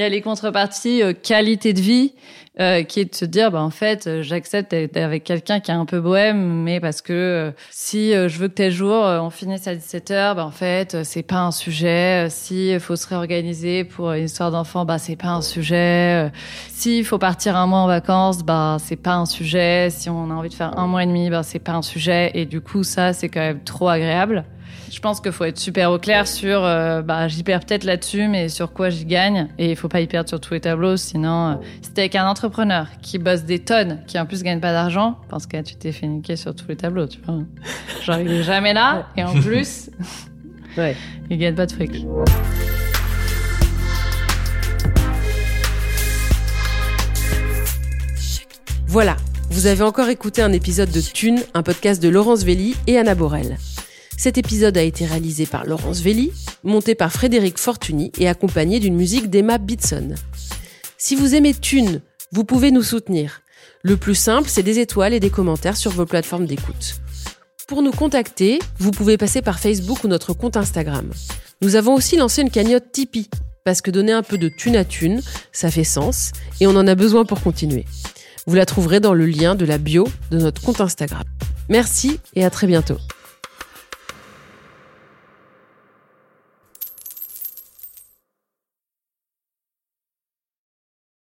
Il 0.00 0.02
y 0.02 0.06
a 0.06 0.08
les 0.08 0.22
contreparties 0.22 1.02
euh, 1.02 1.12
qualité 1.12 1.74
de 1.74 1.80
vie. 1.82 2.14
Euh, 2.58 2.82
qui 2.82 3.00
est 3.00 3.04
de 3.04 3.14
se 3.14 3.24
dire, 3.24 3.50
bah, 3.52 3.62
en 3.62 3.70
fait, 3.70 4.06
euh, 4.06 4.22
j'accepte 4.22 4.72
d'être 4.72 4.96
avec 4.96 5.22
quelqu'un 5.24 5.60
qui 5.60 5.70
est 5.70 5.74
un 5.74 5.86
peu 5.86 6.00
bohème, 6.00 6.62
mais 6.62 6.78
parce 6.78 7.00
que 7.00 7.12
euh, 7.12 7.50
si 7.70 8.10
je 8.12 8.38
veux 8.38 8.48
que 8.48 8.54
tel 8.54 8.72
jour 8.72 9.02
on 9.04 9.30
finisse 9.30 9.66
à 9.68 9.74
17h, 9.74 10.34
bah, 10.34 10.44
en 10.44 10.50
fait, 10.50 11.04
c'est 11.04 11.22
pas 11.22 11.38
un 11.38 11.52
sujet. 11.52 12.26
S'il 12.28 12.78
faut 12.80 12.96
se 12.96 13.06
réorganiser 13.06 13.84
pour 13.84 14.12
une 14.12 14.24
histoire 14.24 14.50
d'enfant, 14.50 14.84
bah, 14.84 14.98
c'est 14.98 15.16
pas 15.16 15.28
un 15.28 15.42
sujet. 15.42 16.30
S'il 16.68 17.04
faut 17.04 17.18
partir 17.18 17.56
un 17.56 17.66
mois 17.66 17.78
en 17.78 17.86
vacances, 17.86 18.42
bah, 18.42 18.78
c'est 18.80 18.96
pas 18.96 19.14
un 19.14 19.26
sujet. 19.26 19.88
Si 19.90 20.10
on 20.10 20.30
a 20.30 20.34
envie 20.34 20.50
de 20.50 20.54
faire 20.54 20.76
un 20.76 20.88
mois 20.88 21.04
et 21.04 21.06
demi, 21.06 21.30
bah, 21.30 21.44
c'est 21.44 21.60
pas 21.60 21.72
un 21.72 21.82
sujet. 21.82 22.32
Et 22.34 22.46
du 22.46 22.60
coup, 22.60 22.82
ça, 22.82 23.12
c'est 23.12 23.28
quand 23.28 23.40
même 23.40 23.62
trop 23.62 23.88
agréable. 23.88 24.44
Je 24.90 24.98
pense 24.98 25.20
qu'il 25.20 25.30
faut 25.30 25.44
être 25.44 25.58
super 25.58 25.92
au 25.92 25.98
clair 26.00 26.26
sur, 26.26 26.64
euh, 26.64 27.00
bah, 27.00 27.28
j'y 27.28 27.44
perds 27.44 27.60
peut-être 27.60 27.84
là-dessus, 27.84 28.26
mais 28.26 28.48
sur 28.48 28.72
quoi 28.72 28.90
j'y 28.90 29.04
gagne. 29.04 29.46
Et 29.56 29.70
il 29.70 29.76
faut 29.76 29.86
pas 29.88 30.00
y 30.00 30.08
perdre 30.08 30.28
sur 30.28 30.40
tous 30.40 30.54
les 30.54 30.60
tableaux, 30.60 30.96
sinon, 30.96 31.50
euh, 31.50 31.54
si 31.80 31.92
t'es 31.92 32.02
avec 32.02 32.16
un 32.16 32.26
entrepreneur 32.26 32.88
qui 33.00 33.18
bosse 33.18 33.44
des 33.44 33.60
tonnes, 33.60 34.00
qui 34.08 34.18
en 34.18 34.26
plus 34.26 34.42
gagne 34.42 34.58
pas 34.58 34.72
d'argent, 34.72 35.16
parce 35.28 35.46
que 35.46 35.62
tu 35.62 35.76
t'es 35.76 35.92
fait 35.92 36.08
niquer 36.08 36.34
sur 36.34 36.56
tous 36.56 36.66
les 36.68 36.76
tableaux, 36.76 37.06
tu 37.06 37.20
vois. 37.24 37.38
J'arrive 38.02 38.42
jamais 38.42 38.74
là, 38.74 39.06
et 39.16 39.22
en 39.22 39.32
plus, 39.40 39.90
ouais, 40.76 40.96
il 41.30 41.38
gagne 41.38 41.54
pas 41.54 41.66
de 41.66 41.72
fric. 41.72 42.04
Voilà, 48.88 49.16
vous 49.50 49.66
avez 49.66 49.84
encore 49.84 50.08
écouté 50.08 50.42
un 50.42 50.52
épisode 50.52 50.90
de 50.90 51.00
Thune, 51.00 51.40
un 51.54 51.62
podcast 51.62 52.02
de 52.02 52.08
Laurence 52.08 52.42
Velli 52.42 52.74
et 52.88 52.98
Anna 52.98 53.14
Borel. 53.14 53.56
Cet 54.20 54.36
épisode 54.36 54.76
a 54.76 54.82
été 54.82 55.06
réalisé 55.06 55.46
par 55.46 55.64
Laurence 55.64 56.02
Velli, 56.02 56.30
monté 56.62 56.94
par 56.94 57.10
Frédéric 57.10 57.56
Fortuny 57.56 58.12
et 58.18 58.28
accompagné 58.28 58.78
d'une 58.78 58.94
musique 58.94 59.30
d'Emma 59.30 59.56
Bitson. 59.56 60.10
Si 60.98 61.16
vous 61.16 61.34
aimez 61.34 61.54
Thune, 61.54 62.02
vous 62.30 62.44
pouvez 62.44 62.70
nous 62.70 62.82
soutenir. 62.82 63.40
Le 63.82 63.96
plus 63.96 64.14
simple, 64.14 64.50
c'est 64.50 64.62
des 64.62 64.78
étoiles 64.78 65.14
et 65.14 65.20
des 65.20 65.30
commentaires 65.30 65.78
sur 65.78 65.90
vos 65.92 66.04
plateformes 66.04 66.44
d'écoute. 66.44 67.00
Pour 67.66 67.80
nous 67.80 67.92
contacter, 67.92 68.58
vous 68.78 68.90
pouvez 68.90 69.16
passer 69.16 69.40
par 69.40 69.58
Facebook 69.58 70.04
ou 70.04 70.08
notre 70.08 70.34
compte 70.34 70.58
Instagram. 70.58 71.10
Nous 71.62 71.76
avons 71.76 71.94
aussi 71.94 72.18
lancé 72.18 72.42
une 72.42 72.50
cagnotte 72.50 72.92
Tipeee, 72.92 73.30
parce 73.64 73.80
que 73.80 73.90
donner 73.90 74.12
un 74.12 74.22
peu 74.22 74.36
de 74.36 74.50
thune 74.50 74.76
à 74.76 74.84
thune, 74.84 75.22
ça 75.50 75.70
fait 75.70 75.82
sens, 75.82 76.32
et 76.60 76.66
on 76.66 76.76
en 76.76 76.86
a 76.86 76.94
besoin 76.94 77.24
pour 77.24 77.40
continuer. 77.40 77.86
Vous 78.46 78.54
la 78.54 78.66
trouverez 78.66 79.00
dans 79.00 79.14
le 79.14 79.24
lien 79.24 79.54
de 79.54 79.64
la 79.64 79.78
bio 79.78 80.06
de 80.30 80.36
notre 80.36 80.60
compte 80.60 80.82
Instagram. 80.82 81.24
Merci 81.70 82.20
et 82.34 82.44
à 82.44 82.50
très 82.50 82.66
bientôt. 82.66 82.98